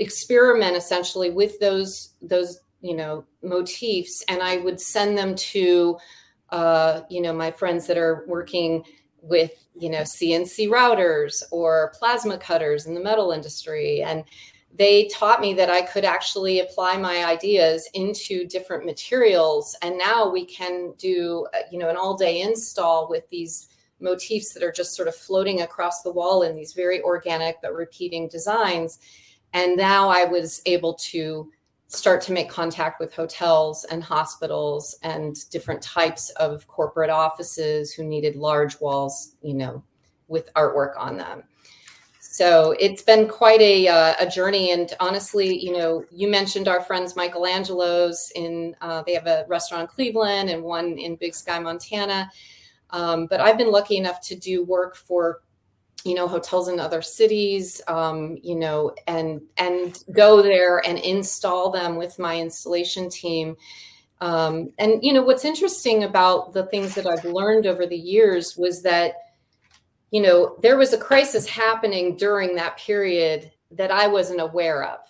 experiment 0.01 0.77
essentially 0.77 1.31
with 1.31 1.61
those 1.61 2.15
those 2.23 2.61
you 2.81 2.97
know 2.97 3.25
motifs 3.43 4.23
and 4.29 4.43
i 4.43 4.59
would 4.59 4.81
send 4.81 5.17
them 5.17 5.35
to 5.35 5.99
uh, 6.51 7.03
you 7.11 7.21
know 7.21 7.33
my 7.33 7.51
friends 7.51 7.87
that 7.87 7.99
are 7.99 8.25
working 8.27 8.83
with 9.23 9.53
you 9.75 9.91
know 9.91 10.03
cnc 10.03 10.69
routers 10.69 11.43
or 11.51 11.93
plasma 11.99 12.39
cutters 12.39 12.87
in 12.87 12.95
the 12.95 13.01
metal 13.01 13.33
industry. 13.33 14.03
And 14.03 14.25
they 14.75 15.09
taught 15.09 15.41
me 15.41 15.55
that 15.55 15.71
i 15.71 15.83
could 15.83 16.05
actually 16.05 16.61
apply 16.61 16.97
my 16.97 17.25
ideas 17.25 17.89
into 17.95 18.47
different 18.47 18.85
materials. 18.85 19.77
And 19.83 19.99
now 19.99 20.31
we 20.31 20.45
can 20.45 20.95
do 20.99 21.47
uh, 21.55 21.61
you 21.71 21.79
know 21.79 21.89
an 21.89 21.97
all 21.97 22.17
day 22.17 22.43
install 22.43 23.09
with 23.09 23.29
these 23.31 23.69
motifs 24.01 24.53
that 24.53 24.63
are 24.63 24.73
just 24.73 24.95
sort 24.95 25.09
of 25.09 25.15
floating 25.15 25.63
across 25.63 26.03
the 26.03 26.13
wall 26.13 26.43
in 26.43 26.55
these 26.55 26.73
very 26.73 27.03
organic 27.03 27.61
but 27.63 27.75
repeating 27.75 28.29
designs. 28.29 28.99
And 29.53 29.77
now 29.77 30.09
I 30.09 30.25
was 30.25 30.63
able 30.67 30.95
to 30.95 31.51
start 31.89 32.21
to 32.21 32.33
make 32.33 32.51
contact 32.51 33.01
with 33.01 33.15
hotels 33.15 33.85
and 33.85 34.03
hospitals 34.03 34.97
and 35.03 35.49
different 35.51 35.81
types 35.83 36.29
of 36.31 36.67
corporate 36.69 37.11
offices 37.11 37.93
who 37.93 38.05
needed 38.05 38.37
large 38.37 38.79
walls, 38.81 39.37
you 39.43 39.55
know, 39.55 39.83
with 40.29 40.53
artwork 40.55 40.93
on 40.99 41.17
them. 41.17 41.43
So 42.21 42.77
it's 42.79 43.03
been 43.03 43.27
quite 43.27 43.61
a, 43.61 43.89
uh, 43.89 44.15
a 44.21 44.29
journey. 44.29 44.71
And 44.71 44.95
honestly, 45.01 45.59
you 45.59 45.73
know, 45.73 46.05
you 46.11 46.29
mentioned 46.29 46.69
our 46.69 46.83
friends 46.83 47.17
Michelangelo's 47.17 48.31
in, 48.37 48.77
uh, 48.81 49.03
they 49.05 49.15
have 49.15 49.27
a 49.27 49.45
restaurant 49.49 49.83
in 49.83 49.89
Cleveland 49.89 50.51
and 50.51 50.63
one 50.63 50.99
in 50.99 51.17
Big 51.17 51.35
Sky, 51.35 51.59
Montana. 51.59 52.31
Um, 52.91 53.27
but 53.27 53.41
I've 53.41 53.59
been 53.59 53.73
lucky 53.73 53.97
enough 53.97 54.21
to 54.21 54.37
do 54.37 54.63
work 54.63 54.95
for 54.95 55.41
you 56.05 56.15
know 56.15 56.29
hotels 56.29 56.69
in 56.69 56.79
other 56.81 57.03
cities 57.03 57.81
um, 57.89 58.39
you 58.43 58.55
know 58.55 58.95
and 59.07 59.41
and 59.57 60.05
go 60.13 60.41
there 60.43 60.79
and 60.87 60.99
install 60.99 61.71
them 61.71 61.97
with 61.97 62.19
my 62.19 62.39
installation 62.39 63.11
team 63.11 63.57
Um, 64.21 64.73
and 64.79 65.03
you 65.03 65.13
know 65.13 65.23
what's 65.23 65.45
interesting 65.45 66.05
about 66.05 66.53
the 66.53 66.67
things 66.67 66.95
that 66.95 67.07
I've 67.07 67.25
learned 67.25 67.67
over 67.67 67.87
the 67.87 67.97
years 67.97 68.57
was 68.57 68.83
that 68.83 69.13
you 70.11 70.21
know 70.23 70.57
there 70.63 70.77
was 70.77 70.93
a 70.93 70.99
crisis 70.99 71.47
happening 71.49 72.17
during 72.17 72.57
that 72.57 72.79
period 72.79 73.53
that 73.71 73.91
I 73.91 74.09
wasn't 74.09 74.41
aware 74.41 74.85
of. 74.85 75.01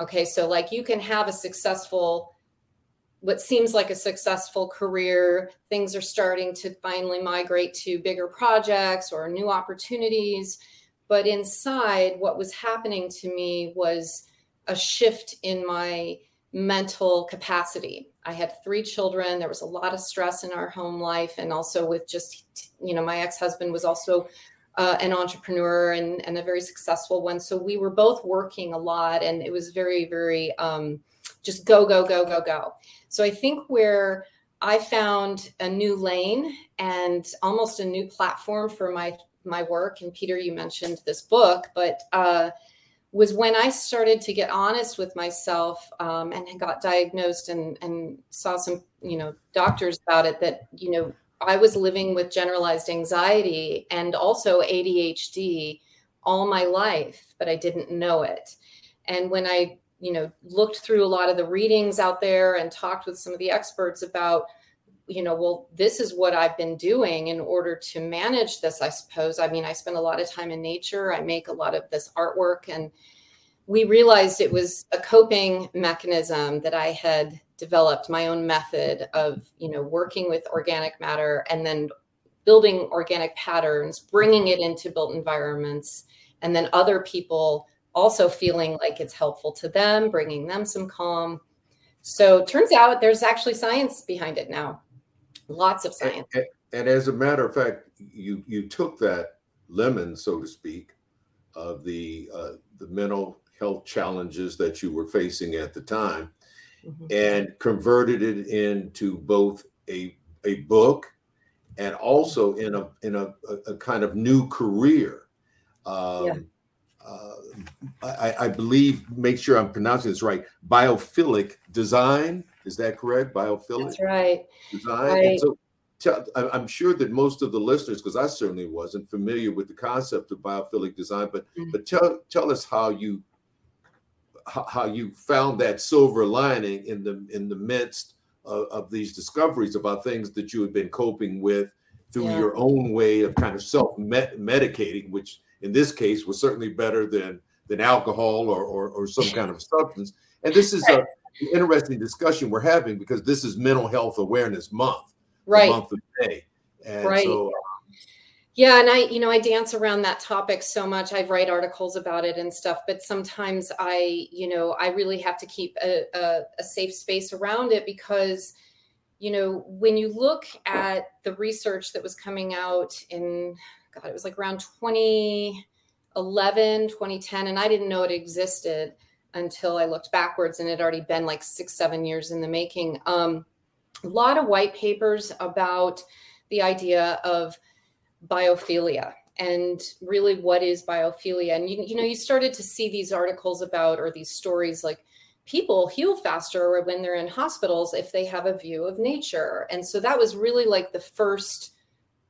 Okay, 0.00 0.24
so 0.24 0.48
like 0.48 0.72
you 0.72 0.82
can 0.82 1.00
have 1.00 1.28
a 1.28 1.32
successful 1.32 2.31
what 3.22 3.40
seems 3.40 3.72
like 3.72 3.90
a 3.90 3.94
successful 3.94 4.68
career, 4.68 5.50
things 5.70 5.94
are 5.94 6.00
starting 6.00 6.52
to 6.54 6.74
finally 6.82 7.22
migrate 7.22 7.72
to 7.72 8.00
bigger 8.00 8.26
projects 8.26 9.12
or 9.12 9.28
new 9.28 9.48
opportunities. 9.48 10.58
But 11.06 11.28
inside, 11.28 12.14
what 12.18 12.36
was 12.36 12.52
happening 12.52 13.08
to 13.20 13.32
me 13.32 13.72
was 13.76 14.24
a 14.66 14.74
shift 14.74 15.36
in 15.44 15.64
my 15.64 16.18
mental 16.52 17.24
capacity. 17.24 18.10
I 18.24 18.32
had 18.32 18.54
three 18.64 18.82
children. 18.82 19.38
There 19.38 19.48
was 19.48 19.62
a 19.62 19.66
lot 19.66 19.94
of 19.94 20.00
stress 20.00 20.42
in 20.42 20.52
our 20.52 20.68
home 20.68 21.00
life. 21.00 21.34
And 21.38 21.52
also, 21.52 21.86
with 21.86 22.08
just, 22.08 22.72
you 22.82 22.92
know, 22.92 23.04
my 23.04 23.18
ex 23.18 23.38
husband 23.38 23.72
was 23.72 23.84
also 23.84 24.28
uh, 24.78 24.96
an 25.00 25.12
entrepreneur 25.12 25.92
and, 25.92 26.26
and 26.26 26.38
a 26.38 26.42
very 26.42 26.60
successful 26.60 27.22
one. 27.22 27.38
So 27.38 27.56
we 27.56 27.76
were 27.76 27.90
both 27.90 28.24
working 28.24 28.74
a 28.74 28.78
lot, 28.78 29.22
and 29.22 29.42
it 29.42 29.52
was 29.52 29.70
very, 29.70 30.06
very 30.06 30.56
um, 30.58 30.98
just 31.42 31.64
go, 31.64 31.86
go, 31.86 32.06
go, 32.06 32.24
go, 32.24 32.40
go. 32.44 32.74
So 33.08 33.22
I 33.24 33.30
think 33.30 33.68
where 33.68 34.26
I 34.60 34.78
found 34.78 35.52
a 35.60 35.68
new 35.68 35.96
lane 35.96 36.56
and 36.78 37.26
almost 37.42 37.80
a 37.80 37.84
new 37.84 38.06
platform 38.06 38.68
for 38.68 38.90
my 38.92 39.16
my 39.44 39.64
work. 39.64 40.02
And 40.02 40.14
Peter, 40.14 40.38
you 40.38 40.52
mentioned 40.52 41.00
this 41.04 41.22
book, 41.22 41.66
but 41.74 42.00
uh, 42.12 42.50
was 43.10 43.34
when 43.34 43.56
I 43.56 43.70
started 43.70 44.20
to 44.22 44.32
get 44.32 44.50
honest 44.50 44.98
with 44.98 45.14
myself 45.16 45.90
um, 45.98 46.32
and 46.32 46.60
got 46.60 46.80
diagnosed 46.80 47.48
and 47.48 47.78
and 47.82 48.18
saw 48.30 48.56
some 48.56 48.82
you 49.02 49.16
know 49.16 49.34
doctors 49.52 49.98
about 50.06 50.26
it 50.26 50.40
that 50.40 50.68
you 50.76 50.90
know 50.90 51.12
I 51.40 51.56
was 51.56 51.76
living 51.76 52.14
with 52.14 52.30
generalized 52.30 52.88
anxiety 52.88 53.86
and 53.90 54.14
also 54.14 54.62
ADHD 54.62 55.80
all 56.22 56.46
my 56.46 56.64
life, 56.64 57.34
but 57.38 57.48
I 57.48 57.56
didn't 57.56 57.90
know 57.90 58.22
it. 58.22 58.56
And 59.06 59.30
when 59.30 59.46
I 59.46 59.78
you 60.02 60.12
know 60.12 60.30
looked 60.42 60.78
through 60.78 61.04
a 61.04 61.06
lot 61.06 61.30
of 61.30 61.36
the 61.36 61.46
readings 61.46 61.98
out 62.00 62.20
there 62.20 62.56
and 62.56 62.70
talked 62.70 63.06
with 63.06 63.16
some 63.16 63.32
of 63.32 63.38
the 63.38 63.50
experts 63.50 64.02
about 64.02 64.46
you 65.06 65.22
know 65.22 65.34
well 65.34 65.68
this 65.74 66.00
is 66.00 66.12
what 66.12 66.34
i've 66.34 66.56
been 66.56 66.76
doing 66.76 67.28
in 67.28 67.40
order 67.40 67.76
to 67.76 68.00
manage 68.00 68.60
this 68.60 68.82
i 68.82 68.88
suppose. 68.88 69.38
I 69.38 69.48
mean 69.48 69.64
i 69.64 69.72
spend 69.72 69.96
a 69.96 70.00
lot 70.00 70.20
of 70.20 70.30
time 70.30 70.50
in 70.50 70.60
nature. 70.60 71.14
I 71.14 71.20
make 71.20 71.48
a 71.48 71.52
lot 71.52 71.74
of 71.74 71.88
this 71.90 72.10
artwork. 72.16 72.68
And 72.68 72.90
we 73.66 73.84
realized 73.84 74.40
it 74.40 74.50
was 74.50 74.84
a 74.92 74.98
coping 74.98 75.68
mechanism 75.72 76.60
that 76.60 76.74
i 76.74 76.88
had 76.88 77.40
developed 77.56 78.10
my 78.10 78.26
own 78.26 78.44
method 78.44 79.08
of 79.14 79.40
you 79.58 79.70
know 79.70 79.82
working 79.82 80.28
with 80.28 80.44
organic 80.48 81.00
matter 81.00 81.44
and 81.48 81.64
then 81.64 81.88
building 82.44 82.88
organic 82.90 83.34
patterns 83.36 84.00
bringing 84.00 84.48
it 84.48 84.58
into 84.58 84.90
built 84.90 85.14
environments 85.14 86.06
and 86.42 86.56
then 86.56 86.68
other 86.72 87.00
people 87.02 87.68
also 87.94 88.28
feeling 88.28 88.78
like 88.80 89.00
it's 89.00 89.12
helpful 89.12 89.52
to 89.52 89.68
them, 89.68 90.10
bringing 90.10 90.46
them 90.46 90.64
some 90.64 90.88
calm. 90.88 91.40
So 92.00 92.44
turns 92.44 92.72
out 92.72 93.00
there's 93.00 93.22
actually 93.22 93.54
science 93.54 94.02
behind 94.02 94.38
it 94.38 94.50
now. 94.50 94.82
Lots 95.48 95.84
of 95.84 95.94
science. 95.94 96.26
And, 96.34 96.44
and 96.72 96.88
as 96.88 97.08
a 97.08 97.12
matter 97.12 97.46
of 97.46 97.54
fact, 97.54 97.88
you 97.98 98.42
you 98.46 98.68
took 98.68 98.98
that 98.98 99.38
lemon, 99.68 100.16
so 100.16 100.40
to 100.40 100.46
speak, 100.46 100.92
of 101.54 101.84
the 101.84 102.30
uh, 102.34 102.52
the 102.78 102.88
mental 102.88 103.38
health 103.58 103.84
challenges 103.84 104.56
that 104.56 104.82
you 104.82 104.92
were 104.92 105.06
facing 105.06 105.54
at 105.54 105.74
the 105.74 105.80
time, 105.80 106.30
mm-hmm. 106.84 107.06
and 107.10 107.56
converted 107.58 108.22
it 108.22 108.46
into 108.48 109.18
both 109.18 109.64
a 109.88 110.16
a 110.44 110.62
book 110.62 111.06
and 111.78 111.94
also 111.96 112.54
in 112.54 112.74
a 112.74 112.88
in 113.02 113.14
a, 113.14 113.34
a, 113.66 113.76
kind 113.76 114.02
of 114.02 114.16
new 114.16 114.48
career. 114.48 115.22
Um, 115.86 116.26
yeah 116.26 116.34
uh, 117.06 117.34
I, 118.02 118.34
I, 118.40 118.48
believe, 118.48 119.10
make 119.16 119.38
sure 119.38 119.58
I'm 119.58 119.72
pronouncing 119.72 120.10
this 120.10 120.22
right, 120.22 120.44
biophilic 120.68 121.56
design. 121.72 122.44
Is 122.64 122.76
that 122.76 122.96
correct? 122.96 123.34
Biophilic? 123.34 123.86
That's 123.86 124.00
right. 124.00 124.44
Design. 124.70 125.12
Right. 125.12 125.40
So 125.40 125.58
tell, 125.98 126.24
I'm 126.34 126.66
sure 126.66 126.94
that 126.94 127.10
most 127.10 127.42
of 127.42 127.52
the 127.52 127.60
listeners, 127.60 128.00
because 128.00 128.16
I 128.16 128.26
certainly 128.26 128.66
wasn't 128.66 129.08
familiar 129.08 129.52
with 129.52 129.68
the 129.68 129.74
concept 129.74 130.32
of 130.32 130.38
biophilic 130.38 130.96
design, 130.96 131.28
but 131.32 131.46
mm-hmm. 131.56 131.70
but 131.70 131.86
tell 131.86 132.20
tell 132.28 132.50
us 132.50 132.64
how 132.64 132.90
you 132.90 133.22
how, 134.46 134.86
you 134.86 135.12
found 135.12 135.60
that 135.60 135.80
silver 135.80 136.26
lining 136.26 136.84
in 136.86 137.04
the 137.04 137.24
in 137.30 137.48
the 137.48 137.56
midst 137.56 138.14
of, 138.44 138.66
of 138.70 138.90
these 138.90 139.14
discoveries 139.14 139.76
about 139.76 140.02
things 140.02 140.32
that 140.32 140.52
you 140.52 140.62
had 140.62 140.72
been 140.72 140.88
coping 140.88 141.40
with 141.40 141.70
through 142.12 142.24
yeah. 142.24 142.38
your 142.38 142.56
own 142.56 142.92
way 142.92 143.22
of 143.22 143.34
kind 143.36 143.54
of 143.54 143.62
self 143.62 143.96
medicating, 143.96 145.10
which 145.10 145.40
in 145.62 145.72
this 145.72 145.92
case 145.92 146.26
was 146.26 146.40
certainly 146.40 146.68
better 146.68 147.06
than 147.06 147.40
than 147.68 147.80
alcohol 147.80 148.48
or 148.48 148.64
or, 148.64 148.90
or 148.90 149.06
some 149.06 149.28
kind 149.30 149.50
of 149.50 149.62
substance. 149.62 150.12
And 150.44 150.52
this 150.52 150.72
is 150.72 150.86
a, 150.88 150.98
an 151.00 151.06
interesting 151.54 151.98
discussion 151.98 152.50
we're 152.50 152.60
having 152.60 152.98
because 152.98 153.22
this 153.22 153.44
is 153.44 153.56
Mental 153.56 153.88
Health 153.88 154.18
Awareness 154.18 154.72
Month, 154.72 155.14
right? 155.46 155.70
Month 155.70 155.92
of 155.92 156.00
May, 156.20 156.44
and 156.84 157.06
right. 157.06 157.24
so. 157.24 157.46
Um, 157.46 157.52
yeah, 158.54 158.80
and 158.80 158.90
I, 158.90 158.98
you 159.04 159.18
know, 159.18 159.30
I 159.30 159.38
dance 159.38 159.72
around 159.72 160.02
that 160.02 160.20
topic 160.20 160.62
so 160.62 160.86
much. 160.86 161.14
I 161.14 161.22
write 161.22 161.48
articles 161.48 161.96
about 161.96 162.26
it 162.26 162.36
and 162.36 162.52
stuff, 162.52 162.80
but 162.86 163.02
sometimes 163.02 163.72
I, 163.78 164.26
you 164.30 164.46
know, 164.46 164.72
I 164.78 164.88
really 164.88 165.18
have 165.20 165.38
to 165.38 165.46
keep 165.46 165.74
a, 165.82 166.02
a, 166.14 166.42
a 166.58 166.62
safe 166.62 166.92
space 166.92 167.32
around 167.32 167.72
it 167.72 167.86
because, 167.86 168.52
you 169.20 169.30
know, 169.30 169.64
when 169.66 169.96
you 169.96 170.12
look 170.12 170.44
at 170.66 171.04
the 171.24 171.32
research 171.36 171.94
that 171.94 172.02
was 172.02 172.14
coming 172.14 172.52
out 172.52 172.92
in 173.08 173.56
God, 173.94 174.06
it 174.06 174.12
was 174.12 174.24
like 174.24 174.38
around 174.38 174.60
2011, 174.80 176.88
2010, 176.88 177.46
and 177.46 177.58
I 177.58 177.68
didn't 177.68 177.88
know 177.88 178.02
it 178.02 178.10
existed 178.10 178.94
until 179.34 179.78
I 179.78 179.86
looked 179.86 180.12
backwards, 180.12 180.60
and 180.60 180.68
it 180.68 180.72
had 180.72 180.80
already 180.80 181.02
been 181.02 181.26
like 181.26 181.42
six, 181.42 181.74
seven 181.74 182.04
years 182.04 182.30
in 182.30 182.40
the 182.40 182.48
making. 182.48 183.00
Um, 183.06 183.44
a 184.04 184.08
lot 184.08 184.38
of 184.38 184.46
white 184.46 184.74
papers 184.74 185.32
about 185.40 186.02
the 186.50 186.62
idea 186.62 187.20
of 187.24 187.56
biophilia 188.26 189.12
and 189.38 189.80
really 190.02 190.36
what 190.36 190.62
is 190.62 190.84
biophilia 190.84 191.56
and 191.56 191.68
you, 191.68 191.82
you 191.86 191.96
know 191.96 192.02
you 192.02 192.14
started 192.14 192.52
to 192.52 192.62
see 192.62 192.90
these 192.90 193.12
articles 193.12 193.62
about 193.62 193.98
or 193.98 194.10
these 194.10 194.30
stories 194.30 194.84
like 194.84 194.98
people 195.46 195.88
heal 195.88 196.16
faster 196.16 196.80
when 196.82 197.02
they're 197.02 197.14
in 197.14 197.26
hospitals 197.26 197.94
if 197.94 198.12
they 198.12 198.24
have 198.24 198.46
a 198.46 198.58
view 198.58 198.84
of 198.84 198.98
nature 198.98 199.66
and 199.70 199.84
so 199.84 199.98
that 199.98 200.18
was 200.18 200.36
really 200.36 200.66
like 200.66 200.92
the 200.92 201.00
first 201.00 201.72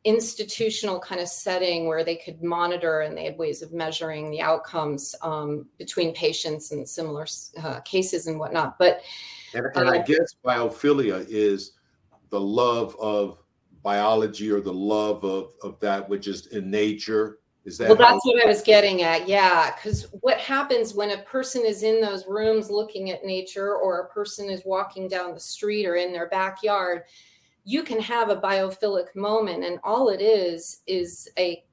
institutional 0.04 0.98
kind 0.98 1.20
of 1.20 1.28
setting 1.28 1.86
where 1.86 2.02
they 2.02 2.16
could 2.16 2.42
monitor 2.42 3.02
and 3.02 3.16
they 3.16 3.24
had 3.24 3.38
ways 3.38 3.62
of 3.62 3.72
measuring 3.72 4.30
the 4.30 4.40
outcomes 4.40 5.14
um, 5.22 5.66
between 5.78 6.12
patients 6.12 6.72
and 6.72 6.88
similar 6.88 7.26
uh, 7.62 7.80
cases 7.80 8.26
and 8.26 8.38
whatnot. 8.38 8.78
But 8.78 9.02
and, 9.54 9.66
and 9.76 9.88
uh, 9.88 9.92
I 9.92 9.98
guess 9.98 10.34
biophilia 10.44 11.24
is 11.28 11.72
the 12.30 12.40
love 12.40 12.96
of 12.98 13.38
biology 13.82 14.50
or 14.50 14.60
the 14.60 14.72
love 14.72 15.24
of, 15.24 15.52
of 15.62 15.78
that 15.80 16.08
which 16.08 16.26
is 16.26 16.46
in 16.48 16.70
nature. 16.70 17.38
Is 17.64 17.78
that 17.78 17.88
well? 17.88 17.96
That's 17.96 18.24
what 18.24 18.44
I 18.44 18.48
was 18.48 18.60
getting 18.60 19.02
at. 19.02 19.28
Yeah, 19.28 19.72
because 19.72 20.06
what 20.20 20.38
happens 20.38 20.94
when 20.94 21.12
a 21.12 21.18
person 21.18 21.64
is 21.64 21.84
in 21.84 22.00
those 22.00 22.26
rooms 22.26 22.70
looking 22.70 23.10
at 23.10 23.24
nature, 23.24 23.76
or 23.76 24.00
a 24.00 24.08
person 24.08 24.50
is 24.50 24.62
walking 24.64 25.06
down 25.06 25.32
the 25.32 25.38
street 25.38 25.86
or 25.86 25.94
in 25.94 26.12
their 26.12 26.28
backyard? 26.28 27.04
You 27.64 27.82
can 27.82 28.00
have 28.00 28.28
a 28.28 28.40
biophilic 28.40 29.14
moment 29.14 29.64
and 29.64 29.78
all 29.84 30.08
it 30.08 30.20
is 30.20 30.82
is 30.86 31.28
a 31.38 31.64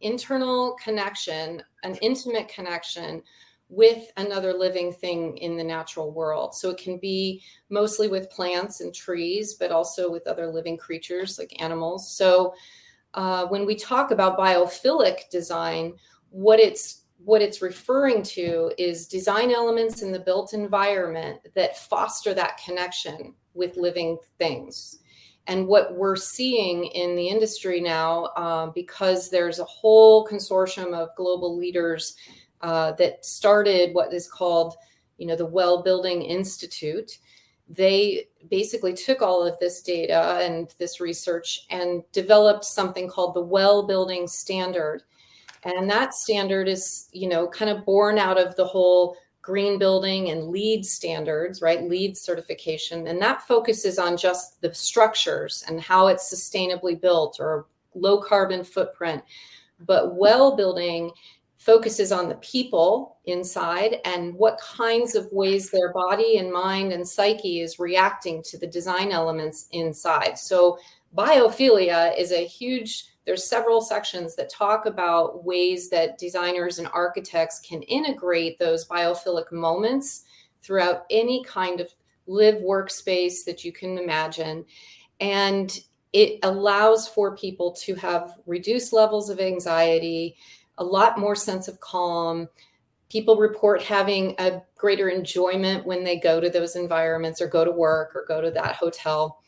internal 0.00 0.76
connection 0.82 1.62
an 1.84 1.94
intimate 1.96 2.48
connection 2.48 3.22
with 3.68 4.12
another 4.18 4.52
living 4.52 4.92
thing 4.92 5.34
in 5.38 5.56
the 5.56 5.64
natural 5.64 6.12
world. 6.12 6.54
So 6.54 6.68
it 6.68 6.76
can 6.76 6.98
be 6.98 7.42
mostly 7.70 8.06
with 8.06 8.28
plants 8.28 8.82
and 8.82 8.94
trees 8.94 9.54
but 9.54 9.72
also 9.72 10.10
with 10.10 10.26
other 10.26 10.46
living 10.46 10.76
creatures 10.76 11.38
like 11.38 11.60
animals. 11.62 12.14
So 12.14 12.52
uh, 13.14 13.46
when 13.46 13.64
we 13.64 13.74
talk 13.74 14.10
about 14.10 14.38
biophilic 14.38 15.30
design 15.30 15.94
what 16.30 16.60
it's 16.60 17.02
what 17.24 17.40
it's 17.40 17.62
referring 17.62 18.22
to 18.22 18.72
is 18.78 19.06
design 19.06 19.52
elements 19.52 20.02
in 20.02 20.10
the 20.10 20.18
built 20.18 20.54
environment 20.54 21.38
that 21.54 21.78
foster 21.78 22.34
that 22.34 22.60
connection 22.62 23.34
with 23.54 23.76
living 23.76 24.18
things 24.38 25.01
and 25.46 25.66
what 25.66 25.94
we're 25.94 26.16
seeing 26.16 26.84
in 26.86 27.16
the 27.16 27.28
industry 27.28 27.80
now, 27.80 28.24
uh, 28.36 28.66
because 28.68 29.28
there's 29.28 29.58
a 29.58 29.64
whole 29.64 30.26
consortium 30.26 30.94
of 30.94 31.14
global 31.16 31.56
leaders 31.56 32.16
uh, 32.60 32.92
that 32.92 33.24
started 33.24 33.92
what 33.92 34.12
is 34.12 34.30
called, 34.30 34.76
you 35.18 35.26
know, 35.26 35.34
the 35.36 35.46
Well 35.46 35.82
Building 35.82 36.22
Institute. 36.22 37.18
They 37.68 38.28
basically 38.50 38.92
took 38.92 39.20
all 39.20 39.44
of 39.44 39.58
this 39.58 39.82
data 39.82 40.38
and 40.42 40.72
this 40.78 41.00
research 41.00 41.66
and 41.70 42.02
developed 42.12 42.64
something 42.64 43.08
called 43.08 43.34
the 43.34 43.40
Well 43.40 43.86
Building 43.86 44.28
Standard. 44.28 45.02
And 45.64 45.90
that 45.90 46.14
standard 46.14 46.68
is, 46.68 47.08
you 47.12 47.28
know, 47.28 47.48
kind 47.48 47.70
of 47.70 47.84
born 47.84 48.18
out 48.18 48.38
of 48.38 48.54
the 48.56 48.66
whole 48.66 49.16
green 49.42 49.76
building 49.76 50.30
and 50.30 50.48
LEED 50.48 50.86
standards, 50.86 51.60
right? 51.60 51.82
LEED 51.88 52.16
certification. 52.16 53.08
And 53.08 53.20
that 53.20 53.42
focuses 53.42 53.98
on 53.98 54.16
just 54.16 54.60
the 54.62 54.72
structures 54.72 55.64
and 55.68 55.80
how 55.80 56.06
it's 56.06 56.32
sustainably 56.32 56.98
built 56.98 57.38
or 57.40 57.66
low 57.94 58.20
carbon 58.20 58.62
footprint. 58.62 59.22
But 59.80 60.14
well 60.14 60.56
building 60.56 61.10
focuses 61.56 62.12
on 62.12 62.28
the 62.28 62.36
people 62.36 63.18
inside 63.26 63.96
and 64.04 64.34
what 64.34 64.58
kinds 64.58 65.14
of 65.14 65.30
ways 65.32 65.70
their 65.70 65.92
body 65.92 66.38
and 66.38 66.52
mind 66.52 66.92
and 66.92 67.06
psyche 67.06 67.60
is 67.60 67.78
reacting 67.78 68.42
to 68.44 68.58
the 68.58 68.66
design 68.66 69.12
elements 69.12 69.68
inside. 69.72 70.38
So 70.38 70.78
biophilia 71.16 72.18
is 72.18 72.32
a 72.32 72.46
huge 72.46 73.11
there's 73.24 73.48
several 73.48 73.80
sections 73.80 74.34
that 74.36 74.50
talk 74.50 74.86
about 74.86 75.44
ways 75.44 75.88
that 75.90 76.18
designers 76.18 76.78
and 76.78 76.88
architects 76.92 77.60
can 77.60 77.82
integrate 77.82 78.58
those 78.58 78.86
biophilic 78.88 79.52
moments 79.52 80.24
throughout 80.60 81.04
any 81.10 81.44
kind 81.44 81.80
of 81.80 81.88
live 82.26 82.56
workspace 82.56 83.44
that 83.44 83.64
you 83.64 83.72
can 83.72 83.98
imagine. 83.98 84.64
And 85.20 85.78
it 86.12 86.40
allows 86.42 87.08
for 87.08 87.36
people 87.36 87.72
to 87.72 87.94
have 87.94 88.38
reduced 88.46 88.92
levels 88.92 89.30
of 89.30 89.40
anxiety 89.40 90.36
a 90.78 90.84
lot 90.84 91.18
more 91.18 91.36
sense 91.36 91.68
of 91.68 91.80
calm. 91.80 92.48
People 93.08 93.36
report 93.36 93.82
having 93.82 94.34
a 94.38 94.62
greater 94.76 95.08
enjoyment 95.08 95.86
when 95.86 96.02
they 96.02 96.18
go 96.18 96.40
to 96.40 96.50
those 96.50 96.76
environments 96.76 97.40
or 97.40 97.46
go 97.46 97.64
to 97.64 97.70
work 97.70 98.12
or 98.14 98.24
go 98.26 98.40
to 98.40 98.50
that 98.50 98.74
hotel 98.76 99.42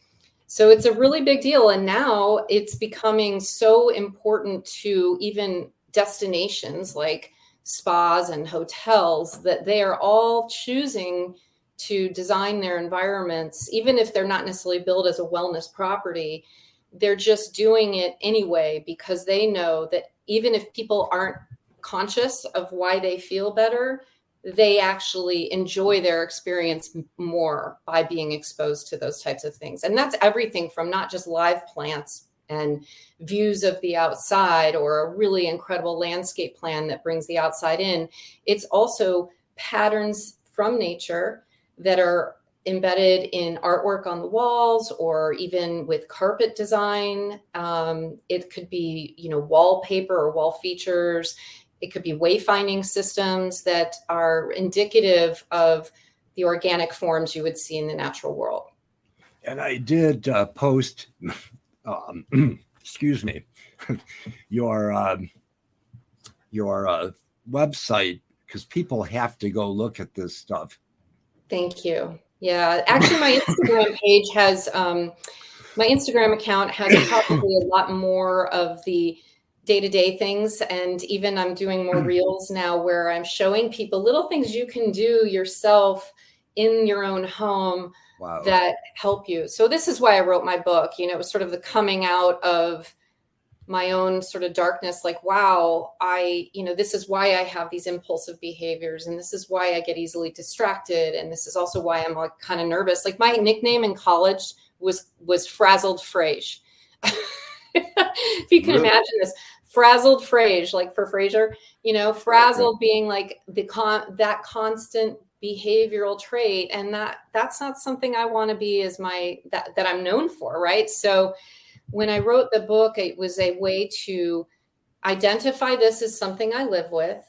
so 0.47 0.71
it's 0.71 0.85
a 0.85 0.93
really 0.93 1.23
big 1.23 1.41
deal. 1.41 1.71
And 1.71 1.85
now 1.87 2.45
it's 2.49 2.75
becoming 2.75 3.41
so 3.41 3.89
important 3.91 4.65
to 4.83 5.17
even 5.21 5.71
destinations 5.93 6.95
like 6.95 7.33
spas 7.63 8.29
and 8.29 8.47
hotels 8.47 9.43
that 9.43 9.65
they 9.65 9.83
are 9.83 9.99
all 9.99 10.49
choosing 10.49 11.35
to 11.77 12.09
design 12.11 12.61
their 12.61 12.79
environments, 12.79 13.73
even 13.73 13.99
if 13.99 14.13
they're 14.13 14.27
not 14.27 14.45
necessarily 14.45 14.83
built 14.83 15.07
as 15.07 15.19
a 15.19 15.25
wellness 15.25 15.73
property. 15.73 16.45
They're 16.93 17.17
just 17.17 17.55
doing 17.55 17.95
it 17.95 18.17
anyway 18.21 18.85
because 18.87 19.25
they 19.25 19.47
know 19.47 19.89
that 19.91 20.05
even 20.27 20.55
if 20.55 20.73
people 20.73 21.09
aren't 21.11 21.37
conscious 21.81 22.45
of 22.45 22.71
why 22.71 22.99
they 22.99 23.19
feel 23.19 23.51
better, 23.53 24.03
they 24.45 24.79
actually 24.79 25.51
enjoy 25.53 26.01
their 26.01 26.23
experience 26.23 26.97
more 27.17 27.79
by 27.87 28.03
being 28.03 28.33
exposed 28.33 28.89
to 28.89 28.97
those 28.97 29.23
types 29.23 29.45
of 29.45 29.55
things. 29.55 29.85
And 29.85 29.97
that's 29.97 30.17
everything 30.21 30.69
from 30.69 30.91
not 30.91 31.11
just 31.11 31.27
live 31.27 31.67
plants 31.67 32.27
and 32.51 32.85
views 33.21 33.63
of 33.63 33.81
the 33.81 33.97
outside 33.97 34.77
or 34.77 35.01
a 35.01 35.17
really 35.17 35.47
incredible 35.49 35.99
landscape 35.99 36.57
plan 36.57 36.87
that 36.89 37.03
brings 37.03 37.27
the 37.27 37.39
outside 37.39 37.81
in. 37.81 38.09
It's 38.45 38.67
also 38.67 39.31
patterns 39.57 40.39
from 40.53 40.79
nature 40.79 41.45
that 41.79 41.99
are 41.99 42.37
embedded 42.67 43.29
in 43.33 43.59
artwork 43.59 44.07
on 44.07 44.21
the 44.21 44.29
walls 44.29 44.91
or 44.93 45.35
even 45.35 45.87
with 45.87 46.09
carpet 46.09 46.57
design. 46.57 47.41
Um, 47.55 48.19
it 48.29 48.51
could 48.51 48.71
be, 48.71 49.15
you 49.19 49.29
know, 49.29 49.39
wallpaper 49.39 50.15
or 50.15 50.33
wall 50.33 50.53
features. 50.53 51.37
It 51.85 51.93
could 51.93 52.03
be 52.03 52.15
wayfinding 52.15 52.83
systems 52.83 53.63
that 53.65 53.95
are 54.09 54.53
indicative 54.53 55.45
of 55.51 55.93
the 56.35 56.45
organic 56.45 56.95
forms 56.95 57.37
you 57.37 57.43
would 57.43 57.59
see 57.59 57.77
in 57.77 57.87
the 57.87 57.95
natural 57.95 58.35
world. 58.35 58.69
And 59.43 59.61
I 59.61 59.77
did 59.77 60.27
uh, 60.31 60.47
post, 60.47 61.09
um, 61.85 62.25
excuse 62.81 63.23
me, 63.23 63.45
your 64.49 64.95
um, 64.95 65.29
your 66.51 66.89
uh, 66.89 67.11
website 67.51 68.23
because 68.47 68.65
people 68.65 69.03
have 69.03 69.37
to 69.41 69.51
go 69.51 69.71
look 69.71 70.01
at 70.01 70.15
this 70.15 70.35
stuff. 70.35 70.79
Thank 71.51 71.85
you. 71.85 72.19
Yeah, 72.41 72.83
actually, 72.87 73.21
my 73.21 73.39
Instagram 73.47 73.95
page 74.03 74.25
has 74.33 74.71
um, 74.73 75.13
my 75.77 75.87
Instagram 75.87 76.33
account 76.33 76.71
has 76.71 76.95
probably 77.09 77.59
a 77.63 77.67
lot 77.67 77.93
more 77.93 78.49
of 78.55 78.83
the 78.87 79.19
day-to-day 79.65 80.17
things 80.19 80.61
and 80.63 81.03
even 81.05 81.39
i'm 81.39 81.55
doing 81.55 81.85
more 81.85 82.01
hmm. 82.01 82.07
reels 82.07 82.51
now 82.51 82.77
where 82.77 83.11
i'm 83.11 83.25
showing 83.25 83.73
people 83.73 84.03
little 84.03 84.29
things 84.29 84.55
you 84.55 84.67
can 84.67 84.91
do 84.91 85.27
yourself 85.27 86.13
in 86.57 86.87
your 86.87 87.05
own 87.05 87.25
home 87.25 87.93
wow. 88.21 88.43
that 88.43 88.77
help 88.95 89.29
you 89.29 89.49
so 89.49 89.67
this 89.67 89.89
is 89.89 90.01
why 90.01 90.17
i 90.17 90.21
wrote 90.21 90.45
my 90.45 90.57
book 90.57 90.93
you 90.99 91.07
know 91.07 91.15
it 91.15 91.19
was 91.19 91.31
sort 91.31 91.43
of 91.43 91.51
the 91.51 91.59
coming 91.59 92.05
out 92.05 92.43
of 92.45 92.95
my 93.67 93.93
own 93.93 94.21
sort 94.21 94.45
of 94.45 94.53
darkness 94.53 95.05
like 95.05 95.23
wow 95.25 95.93
i 96.01 96.49
you 96.53 96.63
know 96.63 96.75
this 96.75 96.93
is 96.93 97.09
why 97.09 97.29
i 97.29 97.43
have 97.43 97.71
these 97.71 97.87
impulsive 97.87 98.39
behaviors 98.41 99.07
and 99.07 99.19
this 99.19 99.33
is 99.33 99.49
why 99.49 99.75
i 99.75 99.81
get 99.81 99.97
easily 99.97 100.31
distracted 100.31 101.15
and 101.15 101.33
this 101.33 101.47
is 101.47 101.57
also 101.57 101.81
why 101.81 102.05
i'm 102.05 102.15
like 102.15 102.39
kind 102.39 102.61
of 102.61 102.69
nervous 102.69 103.05
like 103.05 103.19
my 103.19 103.33
nickname 103.33 103.83
in 103.83 103.95
college 103.95 104.53
was 104.81 105.07
was 105.25 105.47
frazzled 105.47 105.99
frage 106.01 106.61
if 107.75 108.51
you 108.51 108.61
can 108.61 108.75
really? 108.75 108.89
imagine 108.89 109.15
this 109.21 109.33
frazzled 109.75 110.23
Frage, 110.23 110.73
like 110.73 110.95
for 110.95 111.11
Frasier, 111.11 111.53
you 111.83 111.93
know, 111.93 112.13
frazzled 112.13 112.79
being 112.79 113.09
like 113.09 113.41
the 113.49 113.65
con 113.65 114.15
that 114.17 114.43
constant 114.45 115.19
behavioral 115.43 116.19
trait. 116.19 116.71
And 116.73 116.95
that 116.95 117.19
that's 117.33 117.61
not 117.61 117.77
something 117.77 118.15
I 118.15 118.25
want 118.25 118.51
to 118.51 118.57
be 118.57 118.83
as 118.83 118.99
my 118.99 119.39
that, 119.51 119.71
that 119.77 119.87
I'm 119.87 120.05
known 120.05 120.29
for, 120.29 120.63
right? 120.63 120.89
So 120.89 121.35
when 121.91 122.09
I 122.09 122.21
wrote 122.21 122.51
the 122.53 122.61
book, 122.61 122.97
it 122.97 123.19
was 123.19 123.39
a 123.39 123.59
way 123.59 123.91
to 124.05 124.47
identify 125.05 125.77
this 125.77 126.01
as 126.01 126.17
something 126.17 126.55
I 126.55 126.65
live 126.65 126.91
with, 126.91 127.23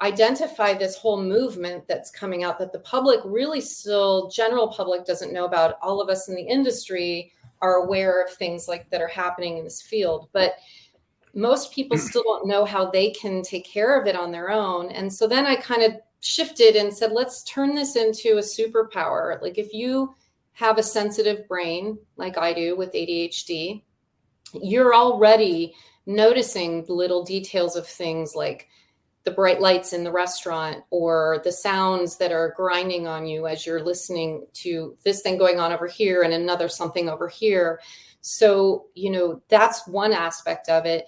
identify 0.00 0.72
this 0.72 0.96
whole 0.96 1.20
movement 1.20 1.86
that's 1.88 2.10
coming 2.10 2.44
out 2.44 2.58
that 2.58 2.72
the 2.72 2.78
public 2.80 3.20
really 3.24 3.60
still 3.60 4.30
general 4.30 4.68
public 4.68 5.04
doesn't 5.04 5.32
know 5.32 5.44
about. 5.44 5.78
All 5.82 6.00
of 6.00 6.08
us 6.08 6.28
in 6.28 6.36
the 6.36 6.42
industry 6.42 7.32
are 7.60 7.84
aware 7.84 8.22
of 8.22 8.32
things 8.32 8.68
like 8.68 8.88
that 8.90 9.02
are 9.02 9.08
happening 9.08 9.58
in 9.58 9.64
this 9.64 9.82
field, 9.82 10.28
but 10.32 10.54
most 11.38 11.72
people 11.72 11.96
still 11.98 12.24
don't 12.24 12.48
know 12.48 12.64
how 12.64 12.90
they 12.90 13.10
can 13.10 13.42
take 13.42 13.64
care 13.64 13.98
of 13.98 14.06
it 14.06 14.16
on 14.16 14.30
their 14.30 14.50
own. 14.50 14.90
And 14.90 15.12
so 15.12 15.26
then 15.26 15.46
I 15.46 15.56
kind 15.56 15.82
of 15.82 15.92
shifted 16.20 16.76
and 16.76 16.92
said, 16.92 17.12
let's 17.12 17.44
turn 17.44 17.74
this 17.74 17.96
into 17.96 18.38
a 18.38 18.42
superpower. 18.42 19.40
Like 19.40 19.56
if 19.56 19.72
you 19.72 20.14
have 20.52 20.78
a 20.78 20.82
sensitive 20.82 21.46
brain, 21.46 21.98
like 22.16 22.36
I 22.36 22.52
do 22.52 22.76
with 22.76 22.92
ADHD, 22.92 23.82
you're 24.60 24.94
already 24.94 25.74
noticing 26.06 26.84
little 26.88 27.22
details 27.22 27.76
of 27.76 27.86
things 27.86 28.34
like 28.34 28.66
the 29.24 29.30
bright 29.30 29.60
lights 29.60 29.92
in 29.92 30.04
the 30.04 30.10
restaurant 30.10 30.82
or 30.90 31.40
the 31.44 31.52
sounds 31.52 32.16
that 32.16 32.32
are 32.32 32.54
grinding 32.56 33.06
on 33.06 33.26
you 33.26 33.46
as 33.46 33.66
you're 33.66 33.84
listening 33.84 34.46
to 34.54 34.96
this 35.04 35.20
thing 35.20 35.36
going 35.36 35.60
on 35.60 35.70
over 35.70 35.86
here 35.86 36.22
and 36.22 36.32
another 36.32 36.68
something 36.68 37.08
over 37.08 37.28
here. 37.28 37.78
So, 38.22 38.86
you 38.94 39.10
know, 39.10 39.42
that's 39.48 39.86
one 39.86 40.12
aspect 40.12 40.68
of 40.68 40.86
it 40.86 41.06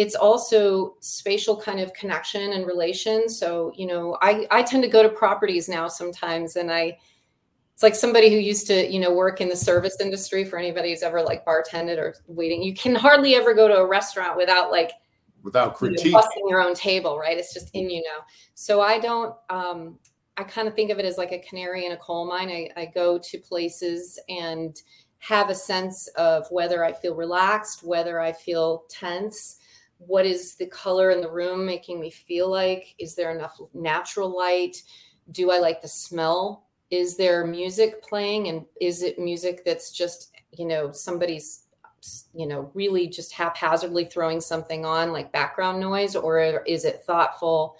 it's 0.00 0.14
also 0.14 0.94
spatial 1.00 1.60
kind 1.60 1.78
of 1.78 1.92
connection 1.92 2.54
and 2.54 2.66
relation. 2.66 3.28
So 3.28 3.70
you 3.76 3.86
know 3.86 4.16
i 4.22 4.46
i 4.50 4.62
tend 4.62 4.82
to 4.82 4.88
go 4.88 5.02
to 5.02 5.10
properties 5.10 5.68
now 5.68 5.88
sometimes 5.88 6.56
and 6.56 6.72
i 6.72 6.96
it's 7.74 7.82
like 7.82 7.94
somebody 7.94 8.30
who 8.30 8.36
used 8.36 8.66
to 8.68 8.90
you 8.90 8.98
know 8.98 9.12
work 9.12 9.42
in 9.42 9.48
the 9.50 9.56
service 9.56 9.98
industry 10.00 10.42
for 10.42 10.58
anybody 10.58 10.88
who's 10.90 11.02
ever 11.02 11.22
like 11.22 11.44
bartended 11.44 11.98
or 11.98 12.14
waiting. 12.26 12.62
You 12.62 12.74
can 12.74 12.94
hardly 12.94 13.34
ever 13.34 13.52
go 13.52 13.68
to 13.68 13.76
a 13.76 13.86
restaurant 13.86 14.38
without 14.38 14.70
like 14.70 14.92
without 15.42 15.74
critique 15.74 16.06
you 16.06 16.12
know, 16.12 16.48
your 16.48 16.62
own 16.62 16.74
table 16.74 17.18
right? 17.18 17.36
It's 17.36 17.52
just 17.52 17.70
in 17.74 17.90
you 17.90 18.02
now 18.02 18.24
so 18.54 18.80
i 18.80 18.98
don't 18.98 19.34
um 19.50 19.98
i 20.38 20.42
kind 20.42 20.66
of 20.66 20.74
think 20.74 20.90
of 20.90 20.98
it 20.98 21.04
as 21.04 21.18
like 21.18 21.32
a 21.32 21.40
canary 21.40 21.84
in 21.84 21.92
a 21.92 21.96
coal 21.98 22.26
mine. 22.26 22.48
I, 22.48 22.70
I 22.74 22.86
go 22.86 23.18
to 23.18 23.38
places 23.38 24.18
and 24.30 24.80
have 25.18 25.50
a 25.50 25.54
sense 25.54 26.08
of 26.16 26.46
whether 26.50 26.82
i 26.82 26.92
feel 26.92 27.14
relaxed 27.14 27.82
whether 27.82 28.18
i 28.20 28.32
feel 28.32 28.84
tense 28.88 29.59
what 30.06 30.24
is 30.24 30.54
the 30.54 30.66
color 30.66 31.10
in 31.10 31.20
the 31.20 31.30
room 31.30 31.64
making 31.64 32.00
me 32.00 32.10
feel 32.10 32.50
like? 32.50 32.94
Is 32.98 33.14
there 33.14 33.30
enough 33.30 33.60
natural 33.74 34.34
light? 34.34 34.82
Do 35.30 35.50
i 35.50 35.58
like 35.58 35.82
the 35.82 35.88
smell? 35.88 36.66
Is 36.90 37.16
there 37.16 37.46
music 37.46 38.02
playing? 38.02 38.48
And 38.48 38.64
is 38.80 39.02
it 39.02 39.18
music 39.18 39.62
that's 39.64 39.92
just 39.92 40.32
you 40.52 40.66
know 40.66 40.90
somebody's 40.90 41.64
you 42.32 42.46
know 42.46 42.70
really 42.72 43.06
just 43.08 43.32
haphazardly 43.32 44.06
throwing 44.06 44.40
something 44.40 44.86
on 44.86 45.12
like 45.12 45.32
background 45.32 45.80
noise? 45.80 46.16
Or 46.16 46.64
is 46.64 46.86
it 46.86 47.02
thoughtful 47.04 47.76